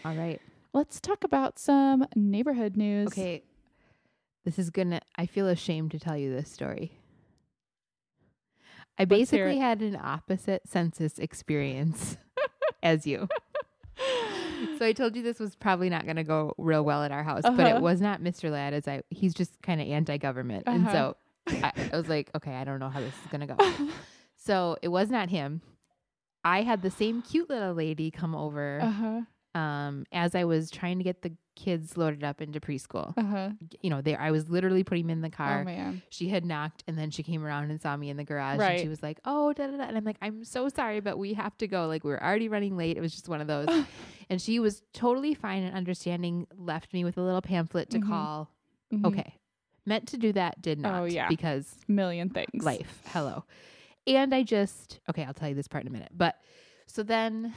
All 0.03 0.13
right. 0.15 0.41
Let's 0.73 0.99
talk 0.99 1.23
about 1.23 1.57
some 1.57 2.05
neighborhood 2.15 2.75
news. 2.75 3.07
Okay. 3.07 3.43
This 4.43 4.59
is 4.59 4.69
gonna. 4.69 5.01
I 5.15 5.25
feel 5.25 5.47
ashamed 5.47 5.91
to 5.91 5.99
tell 5.99 6.17
you 6.17 6.31
this 6.33 6.51
story. 6.51 6.99
I 8.97 9.05
basically 9.05 9.57
had 9.57 9.81
an 9.81 9.97
opposite 10.01 10.67
census 10.69 11.19
experience 11.19 12.17
as 12.85 13.05
you. 13.05 13.27
So 14.77 14.85
I 14.85 14.93
told 14.93 15.15
you 15.15 15.23
this 15.23 15.39
was 15.39 15.55
probably 15.55 15.89
not 15.89 16.03
going 16.05 16.15
to 16.17 16.23
go 16.23 16.53
real 16.57 16.83
well 16.83 17.03
at 17.03 17.11
our 17.11 17.23
house, 17.23 17.43
but 17.43 17.59
Uh-huh. 17.65 17.75
it 17.77 17.81
was 17.81 18.01
not 18.01 18.21
Mr. 18.21 18.49
Ladd 18.51 18.73
as 18.73 18.87
I 18.87 19.03
he's 19.09 19.33
just 19.33 19.61
kind 19.61 19.79
of 19.81 19.87
anti-government. 19.87 20.63
And 20.67 20.85
Uh-huh. 20.85 20.91
so 20.91 21.17
I, 21.63 21.71
I 21.91 21.95
was 21.97 22.07
like, 22.09 22.29
okay, 22.35 22.53
I 22.53 22.63
don't 22.63 22.79
know 22.79 22.89
how 22.89 22.99
this 23.01 23.15
is 23.15 23.27
going 23.27 23.41
to 23.41 23.47
go. 23.47 23.57
so 24.35 24.77
it 24.81 24.87
was 24.89 25.09
not 25.09 25.29
him. 25.29 25.61
I 26.43 26.61
had 26.63 26.81
the 26.81 26.91
same 26.91 27.21
cute 27.21 27.49
little 27.49 27.73
lady 27.73 28.11
come 28.11 28.35
over 28.35 28.79
Uh-huh. 28.81 29.21
Um 29.55 30.05
as 30.11 30.35
I 30.35 30.43
was 30.43 30.69
trying 30.69 30.97
to 30.99 31.03
get 31.03 31.21
the 31.23 31.31
kids 31.55 31.95
loaded 31.97 32.23
up 32.23 32.41
into 32.41 32.59
preschool. 32.59 33.13
Uh-huh. 33.17 33.51
You 33.81 33.89
know, 33.89 34.01
there 34.01 34.19
I 34.19 34.31
was 34.31 34.49
literally 34.49 34.83
putting 34.83 35.07
them 35.07 35.17
in 35.17 35.21
the 35.21 35.29
car 35.29 35.61
Oh 35.61 35.63
man. 35.63 36.01
she 36.09 36.27
had 36.27 36.43
knocked 36.43 36.83
and 36.85 36.97
then 36.97 37.09
she 37.11 37.23
came 37.23 37.43
around 37.45 37.71
and 37.71 37.81
saw 37.81 37.95
me 37.95 38.09
in 38.09 38.17
the 38.17 38.25
garage 38.25 38.59
and 38.59 38.79
she 38.81 38.89
was 38.89 39.01
like, 39.01 39.19
Oh, 39.23 39.53
da, 39.53 39.67
da, 39.67 39.77
da. 39.77 39.83
and 39.83 39.95
I'm 39.97 40.03
like, 40.03 40.17
I'm 40.21 40.43
so 40.43 40.67
sorry, 40.67 40.99
but 40.99 41.17
we 41.17 41.33
have 41.33 41.57
to 41.59 41.67
go. 41.67 41.87
Like 41.87 42.03
we 42.03 42.09
were 42.11 42.21
already 42.21 42.49
running 42.49 42.75
late. 42.75 42.97
It 42.97 43.01
was 43.01 43.13
just 43.13 43.29
one 43.29 43.39
of 43.39 43.47
those. 43.47 43.69
and 44.29 44.41
she 44.41 44.59
was 44.59 44.83
totally 44.93 45.33
fine 45.33 45.63
and 45.63 45.73
understanding, 45.73 46.45
left 46.57 46.93
me 46.93 47.05
with 47.05 47.17
a 47.17 47.21
little 47.21 47.41
pamphlet 47.41 47.89
to 47.91 47.99
Mhm. 47.99 48.07
call. 48.09 48.51
Mhm. 48.93 49.05
Okay. 49.05 49.35
Meant 49.85 50.07
to 50.09 50.17
do 50.17 50.33
that, 50.33 50.61
did 50.61 50.79
not. 50.79 51.01
Oh, 51.03 51.05
yeah. 51.05 51.29
Because 51.29 51.73
Million 51.87 52.27
things. 52.29 52.65
life. 52.65 53.01
Hello. 53.05 53.45
And 54.07 54.35
I 54.35 54.43
just 54.43 54.99
okay, 55.09 55.23
I'll 55.23 55.33
tell 55.33 55.47
you 55.47 55.55
this 55.55 55.69
part 55.69 55.83
in 55.85 55.87
a 55.87 55.91
minute. 55.91 56.11
But 56.13 56.35
so 56.85 57.01
then 57.01 57.53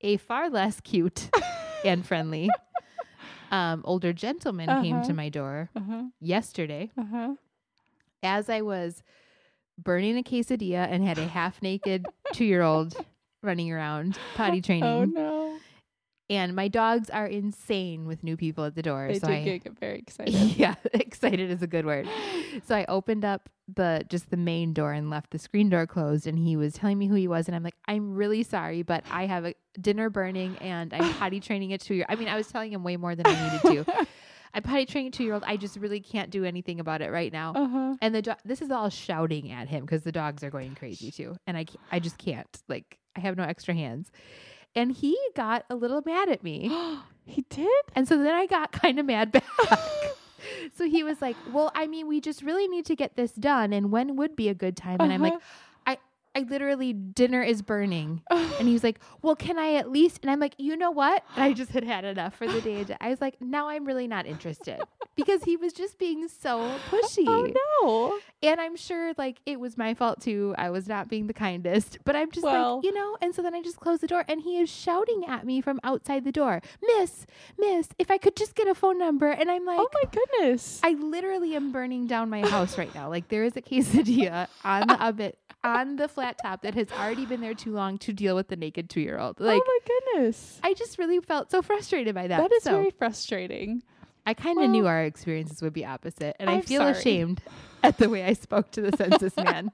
a 0.00 0.16
far 0.16 0.48
less 0.50 0.80
cute 0.80 1.30
and 1.84 2.04
friendly 2.06 2.48
um 3.50 3.82
older 3.84 4.12
gentleman 4.12 4.68
came 4.82 4.96
Uh-huh. 4.96 5.06
to 5.06 5.14
my 5.14 5.28
door 5.28 5.70
Uh-huh. 5.76 6.04
yesterday 6.20 6.90
Uh-huh. 6.98 7.34
as 8.22 8.48
I 8.48 8.60
was 8.62 9.02
burning 9.78 10.18
a 10.18 10.22
quesadilla 10.22 10.86
and 10.90 11.06
had 11.06 11.18
a 11.18 11.26
half 11.28 11.62
naked 11.62 12.06
two 12.32 12.44
year 12.44 12.62
old 12.62 12.94
running 13.42 13.72
around 13.72 14.18
potty 14.34 14.60
training. 14.68 14.90
Oh 14.90 15.04
no. 15.04 15.39
And 16.30 16.54
my 16.54 16.68
dogs 16.68 17.10
are 17.10 17.26
insane 17.26 18.06
with 18.06 18.22
new 18.22 18.36
people 18.36 18.64
at 18.64 18.76
the 18.76 18.82
door. 18.82 19.08
They 19.08 19.18
so 19.18 19.26
do 19.26 19.32
I, 19.32 19.58
get 19.58 19.78
very 19.78 19.98
excited. 20.06 20.32
yeah, 20.34 20.76
excited 20.94 21.50
is 21.50 21.60
a 21.60 21.66
good 21.66 21.84
word. 21.84 22.08
So 22.66 22.76
I 22.76 22.84
opened 22.88 23.24
up 23.24 23.48
the 23.72 24.04
just 24.08 24.30
the 24.30 24.36
main 24.36 24.72
door 24.72 24.92
and 24.92 25.10
left 25.10 25.30
the 25.30 25.38
screen 25.38 25.68
door 25.68 25.86
closed 25.86 26.26
and 26.26 26.38
he 26.38 26.56
was 26.56 26.74
telling 26.74 26.98
me 26.98 27.08
who 27.08 27.14
he 27.14 27.28
was 27.28 27.46
and 27.48 27.54
I'm 27.54 27.62
like, 27.62 27.74
I'm 27.86 28.14
really 28.14 28.42
sorry, 28.44 28.82
but 28.82 29.04
I 29.10 29.26
have 29.26 29.44
a 29.44 29.54
dinner 29.80 30.08
burning 30.08 30.56
and 30.58 30.94
I'm 30.94 31.12
potty 31.14 31.40
training 31.48 31.72
a 31.72 31.78
two 31.78 31.94
year 31.94 32.06
I 32.08 32.14
mean, 32.14 32.28
I 32.28 32.36
was 32.36 32.46
telling 32.48 32.72
him 32.72 32.82
way 32.84 32.96
more 32.96 33.14
than 33.14 33.26
I 33.26 33.52
needed 33.52 33.84
to. 33.84 34.06
I'm 34.52 34.62
potty 34.62 34.86
training 34.86 35.08
a 35.08 35.10
two 35.12 35.24
year 35.24 35.34
old. 35.34 35.44
I 35.46 35.56
just 35.56 35.76
really 35.76 36.00
can't 36.00 36.30
do 36.30 36.44
anything 36.44 36.80
about 36.80 37.02
it 37.02 37.10
right 37.10 37.32
now. 37.32 37.52
Uh-huh. 37.54 37.96
And 38.00 38.14
the 38.14 38.22
do- 38.22 38.34
this 38.44 38.62
is 38.62 38.70
all 38.70 38.88
shouting 38.88 39.50
at 39.52 39.68
him 39.68 39.82
because 39.82 40.02
the 40.02 40.12
dogs 40.12 40.42
are 40.42 40.50
going 40.50 40.74
crazy 40.74 41.10
too, 41.10 41.36
and 41.46 41.56
I 41.56 41.66
I 41.92 42.00
just 42.00 42.18
can't 42.18 42.48
like 42.68 42.98
I 43.16 43.20
have 43.20 43.36
no 43.36 43.44
extra 43.44 43.74
hands, 43.74 44.10
and 44.74 44.92
he 44.92 45.18
got 45.36 45.64
a 45.70 45.74
little 45.74 46.02
mad 46.04 46.28
at 46.28 46.42
me, 46.42 46.70
he 47.24 47.44
did? 47.48 47.68
and 47.94 48.06
so 48.08 48.16
then 48.18 48.34
I 48.34 48.46
got 48.46 48.72
kind 48.82 48.98
of 48.98 49.06
mad 49.06 49.32
back. 49.32 49.44
so 50.76 50.84
he 50.88 51.02
was 51.04 51.20
like, 51.20 51.36
"Well, 51.52 51.70
I 51.74 51.86
mean, 51.86 52.06
we 52.06 52.20
just 52.20 52.42
really 52.42 52.66
need 52.68 52.86
to 52.86 52.96
get 52.96 53.16
this 53.16 53.32
done, 53.32 53.72
and 53.72 53.90
when 53.90 54.16
would 54.16 54.36
be 54.36 54.48
a 54.48 54.54
good 54.54 54.76
time?" 54.76 55.00
And 55.00 55.12
I'm 55.12 55.22
like, 55.22 55.34
Uh-huh. 55.34 55.96
"I 56.34 56.40
I 56.40 56.40
literally 56.48 56.92
dinner 56.92 57.42
is 57.42 57.62
burning," 57.62 58.22
and 58.30 58.66
he 58.68 58.72
was 58.72 58.84
like, 58.84 59.00
"Well, 59.22 59.36
can 59.36 59.58
I 59.58 59.74
at 59.74 59.90
least?" 59.90 60.20
And 60.22 60.30
I'm 60.30 60.40
like, 60.40 60.54
"You 60.58 60.76
know 60.76 60.90
what?" 60.90 61.24
And 61.36 61.44
I 61.44 61.52
just 61.52 61.70
had 61.72 61.84
had 61.84 62.04
enough 62.04 62.34
for 62.36 62.46
the 62.48 62.60
day. 62.60 62.84
I 63.00 63.08
was 63.10 63.20
like, 63.20 63.40
"Now 63.40 63.68
I'm 63.68 63.84
really 63.84 64.06
not 64.08 64.26
interested." 64.26 64.80
Because 65.24 65.44
he 65.44 65.56
was 65.56 65.72
just 65.72 65.98
being 65.98 66.28
so 66.28 66.76
pushy. 66.90 67.24
Oh 67.26 67.46
no. 67.82 68.18
And 68.42 68.60
I'm 68.60 68.76
sure 68.76 69.12
like 69.18 69.40
it 69.46 69.60
was 69.60 69.76
my 69.76 69.94
fault 69.94 70.20
too. 70.20 70.54
I 70.56 70.70
was 70.70 70.88
not 70.88 71.08
being 71.08 71.26
the 71.26 71.34
kindest, 71.34 71.98
but 72.04 72.16
I'm 72.16 72.30
just 72.30 72.44
Well- 72.44 72.76
like, 72.76 72.84
you 72.84 72.92
know, 72.92 73.16
and 73.20 73.34
so 73.34 73.42
then 73.42 73.54
I 73.54 73.62
just 73.62 73.78
closed 73.80 74.02
the 74.02 74.06
door 74.06 74.24
and 74.28 74.40
he 74.40 74.58
is 74.58 74.70
shouting 74.70 75.24
at 75.26 75.44
me 75.44 75.60
from 75.60 75.80
outside 75.84 76.24
the 76.24 76.32
door, 76.32 76.60
Miss, 76.82 77.26
Miss, 77.58 77.88
if 77.98 78.10
I 78.10 78.18
could 78.18 78.36
just 78.36 78.54
get 78.54 78.66
a 78.66 78.74
phone 78.74 78.98
number. 78.98 79.30
And 79.30 79.50
I'm 79.50 79.68
oh, 79.68 79.72
like, 79.72 79.80
oh 79.80 79.88
my 79.92 80.10
goodness. 80.10 80.80
I 80.82 80.92
literally 80.92 81.54
am 81.54 81.72
burning 81.72 82.06
down 82.06 82.30
my 82.30 82.46
house 82.48 82.78
right 82.78 82.94
now. 82.94 83.08
Like 83.08 83.28
there 83.28 83.44
is 83.44 83.56
a 83.56 83.62
quesadilla 83.62 84.48
on 84.64 84.86
the 84.86 85.04
oven, 85.04 85.32
on 85.62 85.96
the 85.96 86.08
flat 86.08 86.38
top 86.42 86.62
that 86.62 86.74
has 86.74 86.88
already 86.92 87.26
been 87.26 87.40
there 87.40 87.54
too 87.54 87.72
long 87.72 87.98
to 87.98 88.12
deal 88.12 88.34
with 88.34 88.48
the 88.48 88.56
naked 88.56 88.88
two 88.88 89.00
year 89.00 89.18
old. 89.18 89.36
Oh, 89.40 89.44
like 89.44 89.62
oh 89.64 89.66
my 89.66 90.14
goodness. 90.14 90.58
I 90.62 90.74
just 90.74 90.98
really 90.98 91.20
felt 91.20 91.50
so 91.50 91.62
frustrated 91.62 92.14
by 92.14 92.26
that. 92.26 92.38
that 92.38 92.52
is 92.52 92.62
so 92.62 92.72
very 92.72 92.90
frustrating. 92.90 93.82
I 94.30 94.34
kind 94.34 94.60
of 94.62 94.70
knew 94.70 94.86
our 94.86 95.02
experiences 95.02 95.60
would 95.60 95.72
be 95.72 95.84
opposite, 95.84 96.36
and 96.38 96.48
I 96.48 96.54
I'm 96.54 96.62
feel 96.62 96.82
sorry. 96.82 96.92
ashamed 96.92 97.42
at 97.82 97.98
the 97.98 98.08
way 98.08 98.22
I 98.22 98.34
spoke 98.34 98.70
to 98.72 98.80
the 98.80 98.96
census 98.96 99.36
man 99.36 99.72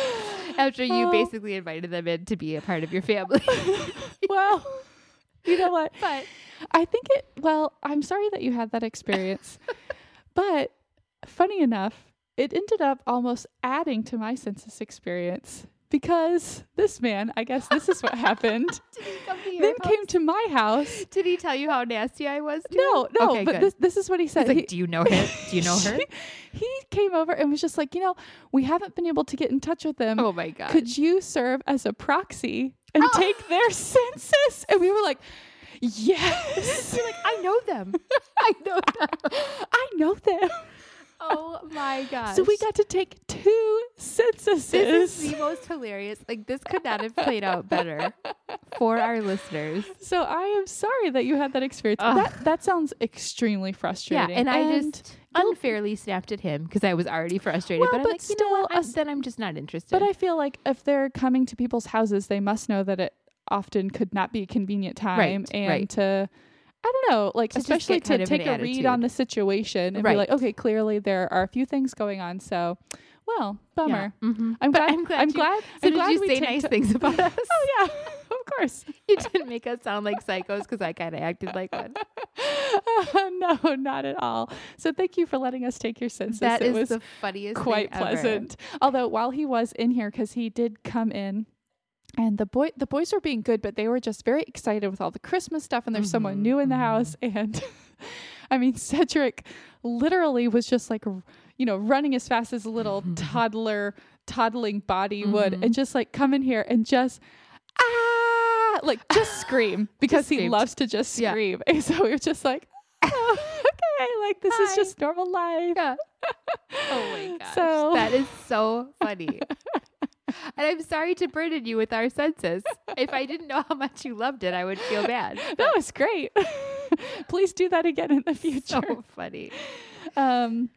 after 0.58 0.82
you 0.82 1.06
Oh. 1.06 1.10
basically 1.12 1.54
invited 1.54 1.92
them 1.92 2.08
in 2.08 2.24
to 2.24 2.34
be 2.34 2.56
a 2.56 2.60
part 2.60 2.82
of 2.82 2.92
your 2.92 3.02
family. 3.02 3.40
well, 4.28 4.66
you 5.44 5.56
know 5.56 5.70
what? 5.70 5.92
but 6.00 6.24
I 6.72 6.84
think 6.84 7.06
it, 7.10 7.26
well, 7.38 7.74
I'm 7.84 8.02
sorry 8.02 8.28
that 8.30 8.42
you 8.42 8.50
had 8.52 8.72
that 8.72 8.82
experience. 8.82 9.60
but 10.34 10.72
funny 11.24 11.62
enough, 11.62 11.94
it 12.36 12.52
ended 12.52 12.80
up 12.80 13.02
almost 13.06 13.46
adding 13.62 14.02
to 14.02 14.18
my 14.18 14.34
census 14.34 14.80
experience 14.80 15.68
because 15.92 16.64
this 16.74 17.00
man, 17.00 17.32
I 17.36 17.44
guess 17.44 17.68
this 17.68 17.88
is 17.88 18.02
what 18.02 18.14
happened, 18.14 18.66
did 18.96 19.04
he 19.04 19.12
come 19.24 19.38
to 19.44 19.50
your 19.52 19.60
then 19.62 19.74
house? 19.80 19.90
came 19.92 20.06
to 20.06 20.18
my 20.18 20.46
house. 20.50 21.04
Did 21.10 21.26
he 21.26 21.36
tell 21.36 21.54
you 21.54 21.70
how 21.70 21.84
nasty 21.84 22.26
I 22.26 22.40
was? 22.40 22.64
To 22.72 22.76
No, 22.76 23.04
him? 23.04 23.12
no, 23.20 23.30
Okay, 23.30 23.44
but 23.44 23.52
good. 23.52 23.60
this, 23.62 23.74
this 23.78 23.96
is 23.96 24.10
what 24.10 24.18
he 24.18 24.26
said. 24.26 24.48
He's 24.48 24.48
like, 24.48 24.56
He- 24.56 24.66
do 24.66 24.76
you 24.76 24.88
know 24.88 25.04
him? 25.04 25.28
Do 25.50 25.56
you 25.56 25.62
know 25.62 25.78
her? 25.78 25.98
he 26.52 26.68
came 26.90 27.14
over 27.14 27.30
and 27.32 27.50
was 27.52 27.60
just 27.60 27.78
like, 27.78 27.94
you 27.94 28.00
know, 28.00 28.16
we 28.50 28.64
haven't 28.64 28.96
been 28.96 29.06
able 29.06 29.24
to 29.24 29.36
get 29.36 29.50
in 29.52 29.60
touch 29.60 29.84
with 29.84 29.98
them. 29.98 30.18
oh 30.18 30.32
my 30.32 30.50
god! 30.50 30.70
Could 30.70 30.96
you 30.98 31.20
serve 31.20 31.60
as 31.68 31.86
a 31.86 31.92
proxy 31.92 32.74
and 32.94 33.04
Oh. 33.04 33.10
take 33.18 33.48
their 33.48 33.70
census? 33.70 34.64
And 34.68 34.80
we 34.80 34.90
were 34.90 35.02
like, 35.02 35.18
yes. 35.80 36.94
You're 36.96 37.04
like, 37.06 37.14
I 37.24 37.36
know 37.42 37.60
them. 37.66 37.94
I 38.38 38.52
know 38.64 38.80
them. 38.98 39.30
I 39.72 39.86
know 39.96 40.14
them. 40.14 40.48
Oh 41.24 41.60
my 41.72 42.06
gosh! 42.10 42.36
So 42.36 42.42
we 42.42 42.56
got 42.58 42.74
to 42.76 42.84
take 42.84 43.24
two 43.26 43.82
censuses. 43.96 44.70
This 44.70 45.22
is 45.22 45.30
the 45.32 45.38
most 45.38 45.66
hilarious. 45.66 46.18
Like 46.28 46.46
this 46.46 46.60
could 46.64 46.84
not 46.84 47.00
have 47.00 47.14
played 47.16 47.44
out 47.44 47.68
better 47.68 48.12
for 48.78 48.98
our 48.98 49.20
listeners. 49.22 49.84
so 50.00 50.22
I 50.22 50.42
am 50.58 50.66
sorry 50.66 51.10
that 51.10 51.24
you 51.24 51.36
had 51.36 51.52
that 51.54 51.62
experience. 51.62 52.00
Ugh. 52.02 52.16
That 52.16 52.44
that 52.44 52.64
sounds 52.64 52.92
extremely 53.00 53.72
frustrating. 53.72 54.30
Yeah, 54.36 54.42
frustrating. 54.42 54.68
and 54.68 54.84
I 54.84 54.90
just 54.90 55.16
unfairly 55.34 55.94
snapped 55.96 56.32
at 56.32 56.40
him 56.40 56.64
because 56.64 56.84
I 56.84 56.94
was 56.94 57.06
already 57.06 57.38
frustrated. 57.38 57.80
Well, 57.80 57.90
but 57.92 57.98
I'm 57.98 58.02
but 58.02 58.12
like, 58.12 58.28
you 58.28 58.36
know 58.38 58.66
still, 58.66 58.76
I'm- 58.76 58.92
then 58.94 59.08
I'm 59.08 59.22
just 59.22 59.38
not 59.38 59.56
interested. 59.56 59.90
But 59.90 60.02
I 60.02 60.12
feel 60.12 60.36
like 60.36 60.58
if 60.66 60.84
they're 60.84 61.10
coming 61.10 61.46
to 61.46 61.56
people's 61.56 61.86
houses, 61.86 62.26
they 62.26 62.40
must 62.40 62.68
know 62.68 62.82
that 62.84 63.00
it 63.00 63.14
often 63.48 63.90
could 63.90 64.12
not 64.14 64.32
be 64.32 64.42
a 64.42 64.46
convenient 64.46 64.96
time 64.96 65.18
Right, 65.18 65.48
and 65.52 65.68
right. 65.68 65.88
to 65.90 66.28
I 66.84 66.92
don't 66.92 67.10
know, 67.10 67.32
like 67.34 67.52
To 67.52 67.58
especially 67.60 68.00
to 68.00 68.26
take 68.26 68.46
a 68.46 68.58
read 68.58 68.86
on 68.86 69.00
the 69.00 69.08
situation 69.08 69.94
and 69.96 70.04
Right. 70.04 70.12
be 70.12 70.16
like, 70.16 70.30
okay, 70.30 70.52
clearly 70.52 70.98
there 70.98 71.32
are 71.32 71.42
a 71.44 71.48
few 71.48 71.64
things 71.64 71.94
going 71.94 72.20
on. 72.20 72.40
So, 72.40 72.76
well, 73.26 73.58
bummer. 73.76 74.12
Yeah. 74.20 74.28
Mhm. 74.28 74.56
I'm 74.60 74.72
But 74.72 74.78
glad. 74.78 74.90
I'm 74.90 75.04
glad 75.04 75.20
I'm 75.20 75.28
you- 75.28 75.34
glad. 75.34 75.60
So 75.60 75.66
I'm 75.84 75.90
did 75.90 75.94
glad 75.94 76.10
you 76.10 76.26
say 76.26 76.40
nice 76.40 76.62
to- 76.62 76.68
things 76.68 76.94
about 76.94 77.18
us? 77.20 77.32
Oh 77.38 77.66
yeah, 77.78 77.84
of 78.30 78.44
course. 78.56 78.84
you 79.08 79.16
didn't 79.16 79.48
make 79.48 79.66
us 79.68 79.78
sound 79.82 80.04
like 80.04 80.26
psychos 80.26 80.62
because 80.62 80.80
I 80.80 80.92
kind 80.92 81.14
of 81.14 81.20
acted 81.22 81.54
like 81.54 81.72
one. 81.72 81.94
no, 83.14 83.74
not 83.76 84.04
at 84.04 84.20
all. 84.20 84.50
So 84.76 84.92
thank 84.92 85.16
you 85.16 85.26
for 85.26 85.38
letting 85.38 85.64
us 85.64 85.78
take 85.78 86.00
your 86.00 86.10
census. 86.10 86.40
That 86.40 86.62
it 86.62 86.68
is 86.68 86.74
was 86.76 86.88
the 86.88 87.00
funniest. 87.20 87.60
quite 87.60 87.92
thing 87.92 88.02
ever. 88.02 88.10
pleasant. 88.10 88.56
Although 88.80 89.06
while 89.08 89.30
he 89.30 89.46
was 89.46 89.72
in 89.72 89.92
here, 89.92 90.10
because 90.10 90.32
he 90.32 90.48
did 90.50 90.82
come 90.82 91.12
in, 91.12 91.46
and 92.18 92.38
the 92.38 92.46
boy 92.46 92.70
the 92.76 92.86
boys 92.86 93.12
were 93.12 93.20
being 93.20 93.42
good, 93.42 93.62
but 93.62 93.76
they 93.76 93.88
were 93.88 94.00
just 94.00 94.24
very 94.24 94.42
excited 94.42 94.88
with 94.90 95.00
all 95.00 95.10
the 95.10 95.18
Christmas 95.18 95.64
stuff, 95.64 95.86
and 95.86 95.94
there's 95.96 96.10
someone 96.10 96.36
Mhm, 96.36 96.42
new 96.42 96.58
in 96.58 96.68
the 96.68 96.74
mhm. 96.76 96.78
house, 96.78 97.16
and 97.22 97.62
I 98.50 98.58
mean 98.58 98.74
Cedric 98.76 99.46
literally 99.82 100.48
was 100.48 100.66
just 100.66 100.90
like 100.90 101.04
you 101.56 101.66
know 101.66 101.76
running 101.76 102.14
as 102.14 102.28
fast 102.28 102.52
as 102.52 102.64
a 102.64 102.70
little 102.70 103.02
toddler 103.16 103.94
toddling 104.26 104.80
body 104.80 105.24
would, 105.24 105.52
Mhm. 105.54 105.64
and 105.64 105.74
just 105.74 105.94
like 105.94 106.12
come 106.12 106.34
in 106.34 106.42
here 106.42 106.64
and 106.68 106.84
just 106.86 107.20
ah 107.80 108.80
like 108.82 109.00
just 109.12 109.40
scream 109.40 109.88
because 110.00 110.28
he 110.28 110.36
screamed. 110.36 110.52
loves 110.52 110.74
to 110.76 110.86
just 110.86 111.18
Yeah. 111.18 111.30
scream, 111.32 111.62
and 111.66 111.82
so 111.82 112.02
we 112.02 112.10
were 112.10 112.18
just 112.18 112.44
like. 112.44 112.68
Oh, 113.04 113.36
okay, 113.38 114.08
like 114.28 114.40
this 114.40 114.54
is 114.60 114.76
just 114.76 115.00
normal 115.00 115.28
life. 115.30 115.72
Yeah. 115.76 115.96
Oh 116.92 117.10
my 117.12 117.36
gosh. 117.36 117.54
So- 117.54 117.92
that 117.94 118.12
is 118.12 118.26
so 118.46 118.90
funny. 119.02 119.40
And 120.56 120.66
I'm 120.66 120.82
sorry 120.82 121.14
to 121.16 121.28
burden 121.28 121.64
you 121.64 121.76
with 121.76 121.92
our 121.92 122.08
census. 122.08 122.62
If 122.96 123.12
I 123.12 123.26
didn't 123.26 123.48
know 123.48 123.64
how 123.68 123.74
much 123.74 124.04
you 124.04 124.14
loved 124.14 124.44
it, 124.44 124.54
I 124.54 124.64
would 124.64 124.78
feel 124.78 125.06
bad. 125.06 125.40
That 125.56 125.72
was 125.76 125.90
great. 125.90 126.32
Please 127.28 127.52
do 127.52 127.68
that 127.68 127.86
again 127.86 128.10
in 128.10 128.22
the 128.26 128.34
future. 128.44 128.80
So 128.86 129.04
funny. 129.14 129.52
Um, 130.16 130.70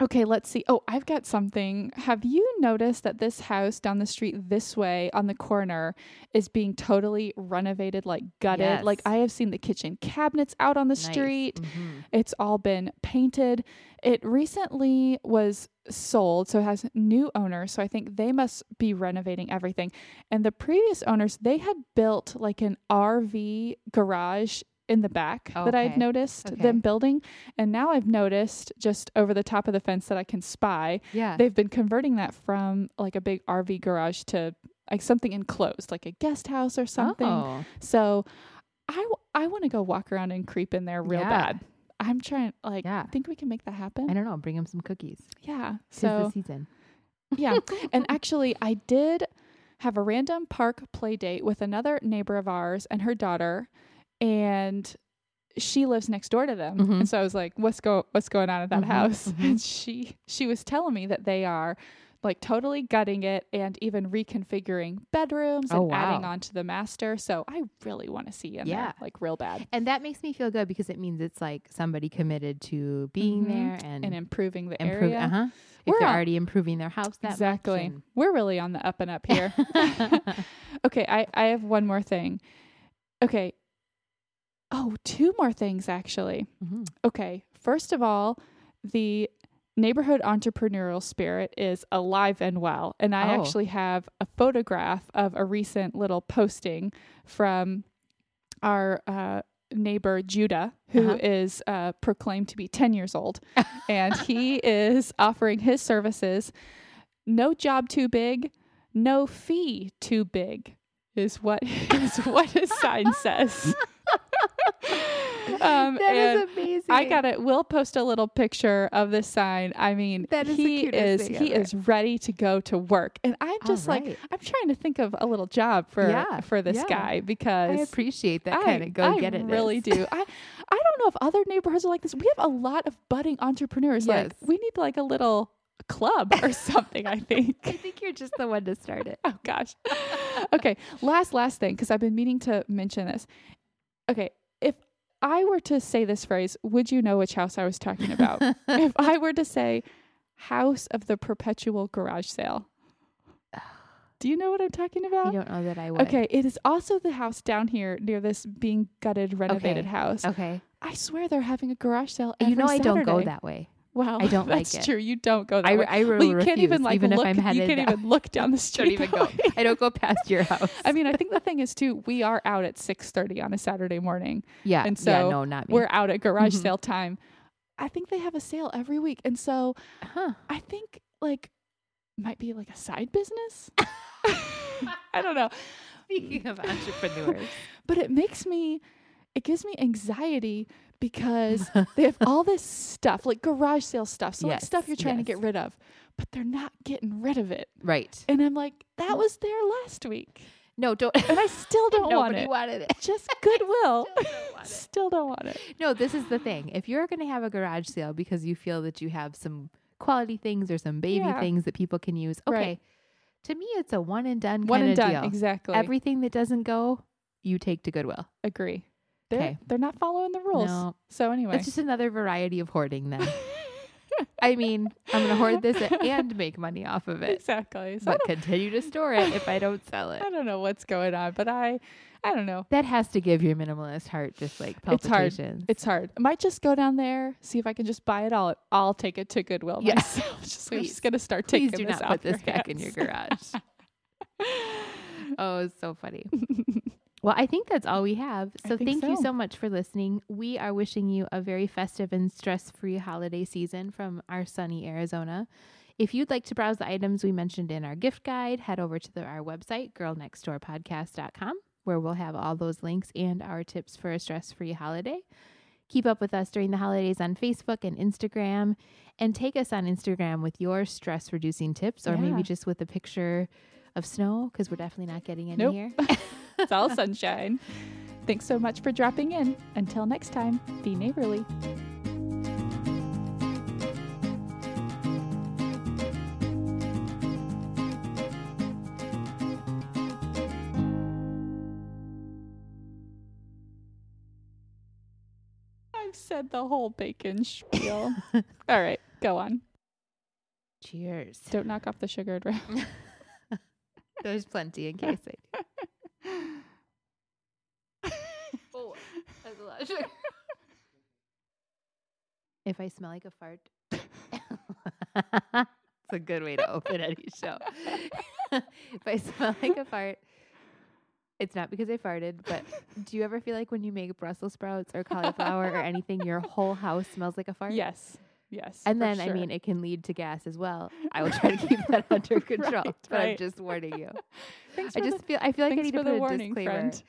okay, 0.00 0.24
let's 0.24 0.48
see. 0.48 0.64
Oh, 0.68 0.82
I've 0.88 1.06
got 1.06 1.26
something. 1.26 1.92
Have 1.96 2.24
you 2.24 2.48
noticed 2.60 3.04
that 3.04 3.18
this 3.18 3.40
house 3.40 3.80
down 3.80 3.98
the 3.98 4.06
street 4.06 4.48
this 4.48 4.76
way 4.76 5.10
on 5.12 5.26
the 5.26 5.34
corner 5.34 5.94
is 6.32 6.48
being 6.48 6.74
totally 6.74 7.34
renovated, 7.36 8.06
like 8.06 8.24
gutted? 8.40 8.82
Like 8.84 9.02
I 9.04 9.16
have 9.16 9.30
seen 9.30 9.50
the 9.50 9.58
kitchen 9.58 9.98
cabinets 10.00 10.54
out 10.58 10.76
on 10.76 10.88
the 10.88 10.94
Nice. 10.94 11.04
street. 11.04 11.60
Mhm. 11.60 12.04
It's 12.12 12.34
all 12.38 12.58
been 12.58 12.92
painted. 13.02 13.64
It 14.02 14.24
recently 14.24 15.18
was 15.22 15.68
sold, 15.90 16.48
so 16.48 16.60
it 16.60 16.64
has 16.64 16.86
new 16.94 17.30
owners. 17.34 17.72
So 17.72 17.82
I 17.82 17.88
think 17.88 18.16
they 18.16 18.32
must 18.32 18.62
be 18.78 18.94
renovating 18.94 19.50
everything. 19.52 19.92
And 20.30 20.44
the 20.44 20.52
previous 20.52 21.02
owners, 21.02 21.36
they 21.40 21.58
had 21.58 21.76
built 21.94 22.34
like 22.36 22.62
an 22.62 22.76
RV 22.88 23.76
garage 23.92 24.62
in 24.90 25.02
the 25.02 25.08
back 25.08 25.52
oh, 25.56 25.64
that 25.64 25.74
I'd 25.74 25.96
noticed 25.96 26.50
Okay. 26.52 26.60
them 26.62 26.80
building. 26.80 27.22
And 27.56 27.70
now 27.72 27.90
I've 27.90 28.06
noticed 28.06 28.72
just 28.78 29.10
over 29.14 29.32
the 29.32 29.44
top 29.44 29.68
of 29.68 29.72
the 29.72 29.80
fence 29.80 30.06
that 30.08 30.18
I 30.18 30.24
can 30.24 30.42
spy, 30.42 31.00
Yeah. 31.12 31.36
they've 31.36 31.54
been 31.54 31.68
converting 31.68 32.16
that 32.16 32.34
from 32.34 32.90
like 32.98 33.14
a 33.16 33.20
big 33.20 33.44
RV 33.46 33.80
garage 33.80 34.24
to 34.24 34.54
like 34.90 35.00
something 35.02 35.32
enclosed, 35.32 35.90
like 35.92 36.04
a 36.06 36.10
guest 36.10 36.48
house 36.48 36.76
or 36.76 36.84
something. 36.86 37.26
Oh. 37.26 37.64
So 37.78 38.24
I, 38.88 38.96
w- 38.96 39.14
I 39.34 39.46
want 39.46 39.62
to 39.62 39.68
go 39.70 39.82
walk 39.82 40.10
around 40.10 40.32
and 40.32 40.44
creep 40.46 40.74
in 40.74 40.84
there 40.84 41.02
real 41.02 41.20
Yeah. 41.20 41.28
bad. 41.28 41.60
I'm 42.00 42.20
trying 42.20 42.52
like 42.64 42.84
Yeah. 42.84 43.04
think 43.06 43.28
we 43.28 43.36
can 43.36 43.48
make 43.48 43.64
that 43.66 43.74
happen. 43.74 44.10
I 44.10 44.14
don't 44.14 44.24
know. 44.24 44.36
Bring 44.36 44.56
him 44.56 44.66
some 44.66 44.80
cookies. 44.80 45.22
Yeah. 45.42 45.76
So 45.90 46.24
the 46.24 46.30
season. 46.42 46.66
yeah. 47.36 47.58
and 47.92 48.04
actually 48.08 48.56
I 48.60 48.74
did 48.74 49.24
have 49.78 49.96
a 49.96 50.02
random 50.02 50.46
park 50.46 50.82
play 50.92 51.14
date 51.16 51.44
with 51.44 51.62
another 51.62 51.98
neighbor 52.02 52.36
of 52.36 52.48
ours 52.48 52.86
and 52.90 53.02
her 53.02 53.14
daughter 53.14 53.68
and 54.20 54.94
she 55.58 55.84
lives 55.86 56.08
next 56.08 56.28
door 56.30 56.46
to 56.46 56.54
them. 56.54 56.78
Mhm. 56.78 57.00
And 57.00 57.08
so 57.08 57.18
I 57.18 57.22
was 57.22 57.34
like, 57.34 57.52
what's 57.56 57.80
go 57.80 58.06
what's 58.12 58.28
going 58.28 58.50
on 58.50 58.62
at 58.62 58.70
that 58.70 58.82
Mhm, 58.82 58.86
house? 58.86 59.28
mhm. 59.28 59.44
And 59.50 59.60
she 59.60 60.16
she 60.26 60.46
was 60.46 60.62
telling 60.64 60.94
me 60.94 61.06
that 61.06 61.24
they 61.24 61.44
are 61.44 61.76
like 62.22 62.38
totally 62.40 62.82
gutting 62.82 63.22
it 63.22 63.46
and 63.50 63.78
even 63.80 64.10
reconfiguring 64.10 64.98
bedrooms 65.10 65.70
Oh, 65.72 65.84
and 65.84 65.92
adding 65.94 66.24
on 66.26 66.38
to 66.40 66.52
the 66.52 66.62
master. 66.62 67.16
So 67.16 67.44
I 67.48 67.62
really 67.82 68.10
want 68.10 68.26
to 68.26 68.32
see 68.32 68.58
in 68.58 68.66
Yeah. 68.66 68.76
there 68.84 68.94
like 69.00 69.20
real 69.22 69.36
bad. 69.38 69.66
And 69.72 69.86
that 69.86 70.02
makes 70.02 70.22
me 70.22 70.34
feel 70.34 70.50
good 70.50 70.68
because 70.68 70.90
it 70.90 70.98
means 70.98 71.20
it's 71.22 71.40
like 71.40 71.62
somebody 71.70 72.10
committed 72.10 72.60
to 72.62 73.08
being 73.14 73.44
Mhm. 73.44 73.48
there 73.48 73.78
and, 73.82 74.04
And 74.04 74.14
improving 74.14 74.68
the 74.68 74.80
improve. 74.82 75.02
area. 75.12 75.20
Uh-huh. 75.20 75.46
If 75.86 75.92
We're 75.92 75.98
they're 76.00 76.08
on- 76.08 76.14
already 76.14 76.36
improving 76.36 76.76
their 76.76 76.90
house 76.90 77.16
that 77.22 77.30
exactly. 77.32 77.90
We're 78.14 78.34
really 78.34 78.58
on 78.60 78.72
the 78.74 78.86
up 78.86 79.00
and 79.00 79.10
up 79.10 79.24
here. 79.26 79.54
okay, 80.84 81.06
I, 81.08 81.26
I 81.32 81.44
have 81.46 81.64
one 81.64 81.86
more 81.86 82.02
thing. 82.02 82.40
Okay. 83.22 83.54
Oh, 84.82 84.94
two 85.04 85.34
more 85.38 85.52
things 85.52 85.88
actually. 85.88 86.46
Mhm. 86.64 86.88
Okay. 87.04 87.44
First 87.52 87.92
of 87.92 88.02
all, 88.02 88.38
the 88.82 89.28
neighborhood 89.76 90.20
entrepreneurial 90.24 91.02
spirit 91.02 91.52
is 91.58 91.84
alive 91.92 92.40
and 92.40 92.60
well. 92.60 92.96
And 92.98 93.14
I 93.14 93.24
Oh. 93.36 93.40
actually 93.40 93.66
have 93.66 94.08
a 94.20 94.26
photograph 94.36 95.10
of 95.14 95.34
a 95.36 95.44
recent 95.44 95.94
little 95.94 96.20
posting 96.22 96.92
from 97.24 97.84
our 98.62 99.00
uh, 99.06 99.42
neighbor 99.72 100.22
Judah, 100.22 100.72
who 100.88 101.10
is 101.10 101.62
Uh-huh. 101.66 101.76
uh, 101.88 101.92
proclaimed 102.00 102.48
to 102.48 102.56
be 102.56 102.66
10 102.68 102.92
years 102.94 103.14
old. 103.14 103.40
and 103.88 104.16
he 104.16 104.56
is 104.56 105.12
offering 105.18 105.60
his 105.60 105.80
services. 105.82 106.52
No 107.26 107.52
job 107.54 107.88
too 107.88 108.08
big, 108.08 108.50
no 108.94 109.26
fee 109.26 109.90
too 110.00 110.24
big. 110.24 110.76
Is 111.16 111.42
what 111.42 111.60
is 111.92 112.16
what 112.24 112.50
his 112.50 112.70
sign 112.80 113.12
says. 113.12 113.74
um, 115.66 115.96
That 115.96 116.14
is 116.16 116.50
amazing. 116.52 116.82
I 116.88 117.04
got 117.04 117.24
it. 117.24 117.42
We'll 117.42 117.64
post 117.64 117.96
a 117.96 118.02
little 118.04 118.28
picture 118.28 118.88
of 118.92 119.10
this 119.10 119.26
sign. 119.26 119.72
I 119.76 119.94
mean, 119.94 120.26
That 120.30 120.48
is 120.48 120.56
he 120.56 120.86
is 120.86 121.26
he 121.26 121.52
ever. 121.54 121.62
is 121.62 121.74
ready 121.74 122.18
to 122.18 122.32
go 122.32 122.60
to 122.62 122.78
work, 122.78 123.18
and 123.24 123.36
I'm 123.40 123.58
just 123.66 123.86
like. 123.88 124.18
I'm 124.32 124.38
trying 124.38 124.68
to 124.68 124.74
think 124.74 124.98
of 124.98 125.14
a 125.18 125.26
little 125.26 125.46
job 125.46 125.86
for 125.90 126.08
Yeah, 126.08 126.40
for 126.40 126.62
this 126.62 126.76
yeah. 126.76 126.84
guy 126.88 127.20
because 127.20 127.78
I 127.78 127.82
appreciate 127.82 128.44
that 128.44 128.58
I- 128.60 128.64
kind 128.64 128.82
of 128.84 128.92
go 128.94 129.04
I 129.04 129.20
get 129.20 129.34
it. 129.34 129.44
really 129.44 129.80
do. 129.80 129.92
I 130.10 130.24
I 130.72 130.76
don't 130.76 130.98
know 131.00 131.08
if 131.08 131.16
other 131.20 131.42
neighborhoods 131.48 131.84
are 131.84 131.88
like 131.88 132.02
this. 132.02 132.14
We 132.14 132.26
have 132.36 132.44
a 132.44 132.48
lot 132.48 132.86
of 132.86 132.96
budding 133.08 133.36
entrepreneurs. 133.40 134.06
Like 134.06 134.32
Yes. 134.40 134.48
we 134.48 134.56
need 134.56 134.76
like 134.76 134.96
a 134.96 135.02
little 135.02 135.50
club 135.88 136.32
or 136.42 136.52
something. 136.70 137.06
I 137.06 137.18
think. 137.18 137.56
I 137.64 137.72
think 137.72 138.00
you're 138.02 138.12
just 138.12 138.32
the 138.38 138.46
one 138.46 138.64
to 138.64 138.74
start 138.76 139.06
it. 139.06 139.18
Oh 139.24 139.34
gosh. 139.44 139.74
okay, 140.52 140.76
last 141.02 141.34
last 141.34 141.58
thing 141.60 141.74
because 141.74 141.90
I've 141.90 142.00
been 142.00 142.14
meaning 142.14 142.38
to 142.40 142.64
mention 142.68 143.06
this. 143.06 143.26
Okay, 144.08 144.30
I 145.22 145.44
were 145.44 145.60
to 145.60 145.80
say 145.80 146.04
this 146.04 146.24
phrase, 146.24 146.56
would 146.62 146.90
you 146.90 147.02
know 147.02 147.18
which 147.18 147.34
house 147.34 147.58
I 147.58 147.64
was 147.64 147.78
talking 147.78 148.10
about? 148.12 148.40
if 148.68 148.92
I 148.96 149.18
were 149.18 149.32
to 149.34 149.44
say 149.44 149.82
house 150.36 150.86
of 150.90 151.06
the 151.06 151.16
perpetual 151.16 151.88
garage 151.88 152.26
sale. 152.26 152.66
Do 154.18 154.28
you 154.28 154.36
know 154.36 154.50
what 154.50 154.60
I'm 154.60 154.70
talking 154.70 155.04
I 155.04 155.08
about? 155.08 155.32
don't 155.32 155.50
know 155.50 155.64
that 155.64 155.78
I 155.78 155.90
would. 155.90 156.02
Okay, 156.02 156.26
it 156.30 156.44
is 156.44 156.58
also 156.64 156.98
the 156.98 157.12
house 157.12 157.40
down 157.40 157.68
here 157.68 157.98
near 158.02 158.20
this 158.20 158.44
being 158.44 158.88
gutted 159.00 159.38
renovated 159.38 159.86
Okay. 159.86 159.88
house. 159.88 160.24
Okay. 160.26 160.60
I 160.82 160.94
swear 160.94 161.26
they're 161.28 161.40
having 161.40 161.70
a 161.70 161.74
garage 161.74 162.12
sale. 162.12 162.34
you 162.40 162.54
know 162.54 162.66
I 162.66 162.78
don't 162.78 163.02
go 163.02 163.22
that 163.22 163.42
way. 163.42 163.68
Wow, 163.92 164.18
I 164.20 164.28
don't 164.28 164.48
like 164.48 164.60
it. 164.62 164.70
that's 164.72 164.86
true. 164.86 164.96
You 164.96 165.16
don't 165.16 165.48
go 165.48 165.62
that 165.62 165.68
I, 165.68 165.76
way. 165.76 165.84
I 165.86 166.04
well, 166.04 166.18
will 166.18 166.24
you 166.26 166.34
refuse, 166.36 166.44
can't 166.46 166.60
even 166.60 166.82
like 166.82 166.94
even 166.94 167.10
look. 167.10 167.26
if 167.26 167.38
I'm 167.38 167.54
you 167.56 167.66
can't 167.66 167.76
that- 167.86 167.92
even 167.94 168.08
look 168.08 168.30
down 168.30 168.52
the 168.52 168.56
don't 168.56 168.60
street. 168.60 168.92
even 168.92 169.10
go. 169.10 169.24
way. 169.24 169.36
I 169.56 169.62
don't 169.64 169.80
go 169.80 169.90
past 169.90 170.30
your 170.30 170.44
house. 170.44 170.70
I 170.84 170.92
mean, 170.92 171.06
I 171.08 171.12
think 171.14 171.32
the 171.32 171.40
thing 171.48 171.58
is 171.58 171.74
too. 171.74 172.02
We 172.06 172.22
are 172.22 172.40
out 172.44 172.64
at 172.64 172.78
six 172.78 173.10
thirty 173.10 173.40
on 173.42 173.52
a 173.52 173.58
Saturday 173.58 173.98
morning. 173.98 174.44
yeah, 174.64 174.84
and 174.86 174.98
yeah, 175.04 175.28
no, 175.28 175.44
not 175.44 175.68
me. 175.68 175.74
We're 175.74 175.88
out 175.90 176.08
at 176.10 176.20
garage 176.20 176.54
Mhm. 176.54 176.62
sale 176.62 176.78
time. 176.78 177.18
I 177.78 177.88
think 177.88 178.10
they 178.10 178.18
have 178.18 178.34
a 178.36 178.40
sale 178.40 178.70
every 178.74 178.98
week, 179.00 179.20
and 179.24 179.36
so 179.38 179.74
huh. 180.02 180.34
I 180.48 180.60
think 180.60 181.00
like 181.20 181.50
might 182.16 182.38
be 182.38 182.52
like 182.52 182.68
a 182.70 182.76
side 182.76 183.10
business. 183.10 183.70
I 185.12 185.22
don't 185.22 185.34
know, 185.34 185.48
Speaking 186.04 186.46
of 186.46 186.60
entrepreneurs, 186.60 187.48
but 187.86 187.98
it 187.98 188.10
makes 188.10 188.46
me. 188.46 188.80
It 189.34 189.44
gives 189.44 189.64
me 189.64 189.74
anxiety 189.78 190.66
because 191.00 191.68
they 191.96 192.04
have 192.04 192.16
all 192.26 192.44
this 192.44 192.62
stuff, 192.62 193.26
like 193.26 193.42
garage 193.42 193.84
sale 193.84 194.06
stuff, 194.06 194.34
so 194.34 194.48
like 194.48 194.60
stuff 194.60 194.86
you're 194.86 194.96
trying 194.96 195.16
to 195.16 195.22
get 195.22 195.38
rid 195.38 195.56
of, 195.56 195.76
but 196.16 196.30
they're 196.32 196.44
not 196.44 196.72
getting 196.84 197.20
rid 197.22 197.38
of 197.38 197.50
it. 197.50 197.68
right? 197.82 198.24
And 198.28 198.40
I'm 198.42 198.54
like, 198.54 198.84
that 198.98 199.16
was 199.18 199.36
there 199.38 199.58
last 199.82 200.04
week, 200.06 200.42
No, 200.76 200.94
don't. 200.94 201.14
and 201.28 201.38
I 201.38 201.46
still 201.46 201.88
don't 201.90 202.14
want 202.14 202.36
it. 202.36 202.48
wanted 202.48 202.82
it. 202.82 202.92
Just 203.00 203.28
goodwill. 203.40 204.06
Still 204.16 204.28
don't 204.28 204.52
want 204.52 204.66
it. 204.66 204.68
Still 204.68 205.10
don't 205.10 205.28
want 205.28 205.44
it. 205.46 205.60
No, 205.80 205.94
this 205.94 206.12
is 206.14 206.26
the 206.26 206.38
thing. 206.38 206.68
If 206.74 206.86
you're 206.88 207.06
going 207.06 207.20
to 207.20 207.26
have 207.26 207.42
a 207.42 207.48
garage 207.48 207.86
sale 207.88 208.12
because 208.12 208.44
you 208.44 208.54
feel 208.54 208.82
that 208.82 209.00
you 209.00 209.08
have 209.08 209.34
some 209.34 209.70
quality 209.98 210.36
things 210.36 210.70
or 210.70 210.76
some 210.76 211.00
baby 211.00 211.24
Yeah. 211.24 211.40
things 211.40 211.64
that 211.64 211.72
people 211.74 211.98
can 211.98 212.14
use, 212.14 212.40
okay. 212.46 212.56
Right. 212.56 212.78
To 213.44 213.54
me, 213.54 213.64
it's 213.76 213.94
a 213.94 214.00
one 214.02 214.26
and 214.26 214.38
done 214.38 214.66
One 214.66 214.80
kind 214.80 214.90
and 214.90 214.92
of 214.92 214.96
done. 214.98 215.10
deal. 215.12 215.24
Exactly. 215.24 215.74
Everything 215.74 216.20
that 216.20 216.30
doesn't 216.32 216.64
go, 216.64 217.02
you 217.42 217.58
take 217.58 217.82
to 217.84 217.90
Goodwill. 217.90 218.28
Agree. 218.44 218.84
They're, 219.30 219.38
'Kay. 219.38 219.58
they're 219.66 219.78
not 219.78 219.98
following 219.98 220.32
the 220.32 220.40
rules. 220.40 220.66
No, 220.68 220.94
So 221.08 221.30
anyway, 221.32 221.56
it's 221.56 221.64
just 221.64 221.78
another 221.78 222.10
variety 222.10 222.60
of 222.60 222.68
hoarding. 222.68 223.10
Then, 223.10 223.26
I 224.42 224.56
mean, 224.56 224.88
I'm 225.12 225.20
going 225.22 225.28
to 225.28 225.36
hoard 225.36 225.62
this 225.62 225.80
and 226.02 226.36
make 226.36 226.58
money 226.58 226.84
off 226.84 227.08
of 227.08 227.22
it, 227.22 227.30
exactly. 227.38 227.98
So 228.00 228.06
but 228.06 228.20
continue 228.26 228.70
to 228.70 228.82
store 228.82 229.14
it 229.14 229.32
if 229.34 229.48
I 229.48 229.58
don't 229.58 229.82
sell 229.88 230.10
it. 230.12 230.20
I 230.22 230.30
don't 230.30 230.46
know 230.46 230.60
what's 230.60 230.84
going 230.84 231.14
on, 231.14 231.32
but 231.32 231.46
I, 231.48 231.78
I 232.24 232.34
don't 232.34 232.44
know. 232.44 232.66
That 232.70 232.84
has 232.84 233.08
to 233.08 233.20
give 233.20 233.42
your 233.42 233.54
minimalist 233.56 234.08
heart 234.08 234.36
just 234.36 234.60
like 234.60 234.76
It's 234.88 235.06
hard. 235.06 235.64
It's 235.68 235.84
hard. 235.84 236.10
I 236.16 236.20
might 236.20 236.38
just 236.40 236.60
go 236.60 236.74
down 236.74 236.96
there, 236.96 237.36
see 237.40 237.58
if 237.60 237.66
I 237.66 237.72
can 237.72 237.86
just 237.86 238.04
buy 238.04 238.26
it 238.26 238.32
all. 238.32 238.54
I'll 238.72 238.94
take 238.94 239.16
it 239.16 239.28
to 239.30 239.42
Goodwill 239.42 239.78
Yeah. 239.82 239.94
myself. 239.94 240.40
just, 240.42 240.70
I'm 240.72 240.78
Please. 240.80 240.88
just 240.88 241.02
gonna 241.02 241.18
start 241.20 241.46
Please 241.46 241.70
taking 241.70 241.86
do 241.86 241.92
this 241.92 242.00
not 242.00 242.10
put 242.10 242.22
this 242.22 242.42
back 242.42 242.68
in 242.68 242.78
your 242.78 242.90
garage. 242.90 243.54
oh, 245.38 245.58
it's 245.60 245.80
so 245.80 245.94
funny. 245.94 246.26
Well, 247.22 247.34
I 247.36 247.46
think 247.46 247.68
that's 247.68 247.86
all 247.86 248.02
we 248.02 248.14
have. 248.14 248.50
So 248.66 248.78
thank 248.78 249.04
you 249.04 249.16
so. 249.16 249.22
so 249.24 249.32
much 249.32 249.56
for 249.56 249.68
listening. 249.68 250.22
We 250.28 250.56
are 250.58 250.72
wishing 250.72 251.08
you 251.10 251.26
a 251.30 251.40
very 251.42 251.66
festive 251.66 252.12
and 252.14 252.32
stress 252.32 252.70
free 252.70 252.96
holiday 252.96 253.44
season 253.44 253.90
from 253.90 254.22
our 254.28 254.46
sunny 254.46 254.86
Arizona. 254.88 255.46
If 255.98 256.14
you'd 256.14 256.30
like 256.30 256.44
to 256.44 256.54
browse 256.54 256.78
the 256.78 256.88
items 256.88 257.22
we 257.22 257.30
mentioned 257.32 257.70
in 257.70 257.84
our 257.84 257.94
gift 257.94 258.22
guide, 258.24 258.60
head 258.60 258.80
over 258.80 258.98
to 258.98 259.12
the, 259.12 259.22
our 259.22 259.40
website, 259.40 259.92
girlnextdoorpodcast.com, 259.92 261.52
where 261.84 262.00
we'll 262.00 262.14
have 262.14 262.34
all 262.34 262.56
those 262.56 262.82
links 262.82 263.12
and 263.14 263.42
our 263.42 263.62
tips 263.64 263.96
for 263.96 264.10
a 264.10 264.18
stress 264.18 264.50
free 264.50 264.72
holiday. 264.72 265.20
Keep 265.90 266.06
up 266.06 266.20
with 266.22 266.32
us 266.32 266.48
during 266.50 266.70
the 266.70 266.76
holidays 266.78 267.20
on 267.20 267.34
Facebook 267.34 267.84
and 267.84 267.98
Instagram, 267.98 268.76
and 269.18 269.34
take 269.34 269.56
us 269.56 269.74
on 269.74 269.84
Instagram 269.84 270.40
with 270.40 270.58
your 270.58 270.86
stress 270.86 271.34
reducing 271.34 271.74
tips, 271.74 272.06
or 272.06 272.14
Yeah. 272.14 272.20
maybe 272.22 272.42
just 272.42 272.64
with 272.66 272.80
a 272.80 272.86
picture 272.86 273.46
of 273.94 274.06
snow, 274.06 274.48
because 274.52 274.70
we're 274.70 274.76
definitely 274.76 275.12
not 275.12 275.24
getting 275.24 275.50
any 275.50 275.64
Nope. 275.64 275.74
here. 275.74 275.92
it's 276.60 276.72
all 276.72 276.90
sunshine. 276.90 277.58
Thanks 278.26 278.44
so 278.44 278.58
much 278.58 278.80
for 278.80 278.92
dropping 278.92 279.32
in. 279.32 279.56
Until 279.74 280.06
next 280.06 280.32
time, 280.32 280.60
be 280.82 280.94
neighborly. 280.94 281.44
I've 295.94 296.14
said 296.14 296.50
the 296.50 296.66
whole 296.66 296.90
bacon 296.90 297.44
spiel. 297.44 298.14
All 298.68 298.82
right, 298.82 299.00
go 299.20 299.38
on. 299.38 299.60
Cheers. 300.84 301.40
Don't 301.50 301.66
knock 301.66 301.86
off 301.86 301.98
the 301.98 302.08
sugared 302.08 302.44
round. 302.46 302.86
There's 304.22 304.44
plenty 304.44 304.88
in 304.88 304.96
case 304.96 305.20
I 305.26 305.58
do. 305.58 305.64
That's 309.80 309.90
a 309.90 309.94
lot 309.94 310.02
of 310.04 310.10
sugar. 310.10 310.10
If 312.64 312.80
I 312.80 312.88
smell 312.88 313.10
like 313.10 313.24
a 313.24 313.30
fart, 313.30 313.60
it's 313.92 314.02
a 316.12 316.18
good 316.18 316.42
way 316.42 316.56
to 316.56 316.70
open 316.70 317.00
any 317.00 317.16
show. 317.42 317.56
if 318.52 319.06
I 319.06 319.16
smell 319.16 319.56
like 319.62 319.76
a 319.76 319.84
fart, 319.84 320.18
it's 321.38 321.54
not 321.54 321.70
because 321.70 321.88
I 321.88 321.96
farted, 321.96 322.40
but 322.46 322.62
do 323.04 323.16
you 323.16 323.22
ever 323.22 323.40
feel 323.40 323.56
like 323.56 323.70
when 323.70 323.82
you 323.82 323.92
make 323.92 324.16
Brussels 324.18 324.52
sprouts 324.52 324.90
or 324.94 325.04
cauliflower 325.04 325.70
or 325.70 325.80
anything, 325.80 326.22
your 326.22 326.40
whole 326.40 326.74
house 326.74 327.06
smells 327.14 327.36
like 327.36 327.48
a 327.48 327.54
fart? 327.54 327.72
Yes. 327.72 328.18
Yes. 328.50 328.80
And 328.84 329.00
then, 329.00 329.20
I 329.20 329.32
mean, 329.32 329.50
it 329.50 329.62
can 329.62 329.80
lead 329.80 330.04
to 330.04 330.12
gas 330.12 330.46
as 330.46 330.58
well. 330.58 330.90
I 331.12 331.22
will 331.22 331.30
try 331.30 331.54
to 331.56 331.68
keep 331.68 331.78
that 331.88 332.04
under 332.10 332.40
control, 332.40 332.82
Right, 332.82 332.94
but 333.08 333.20
I'm 333.20 333.36
just 333.36 333.58
warning 333.60 333.98
you. 333.98 334.10
Thanks 334.76 334.96
I 334.96 335.00
for 335.00 335.08
just 335.08 335.24
feel 335.24 335.38
I 335.40 335.52
feel 335.52 335.68
like 335.68 335.78
I 335.78 335.82
need 335.82 335.92
to 335.92 335.98
put 335.98 336.08
a 336.08 336.16
warning, 336.16 336.54
disclaimer. 336.54 336.90
friend. 336.90 337.02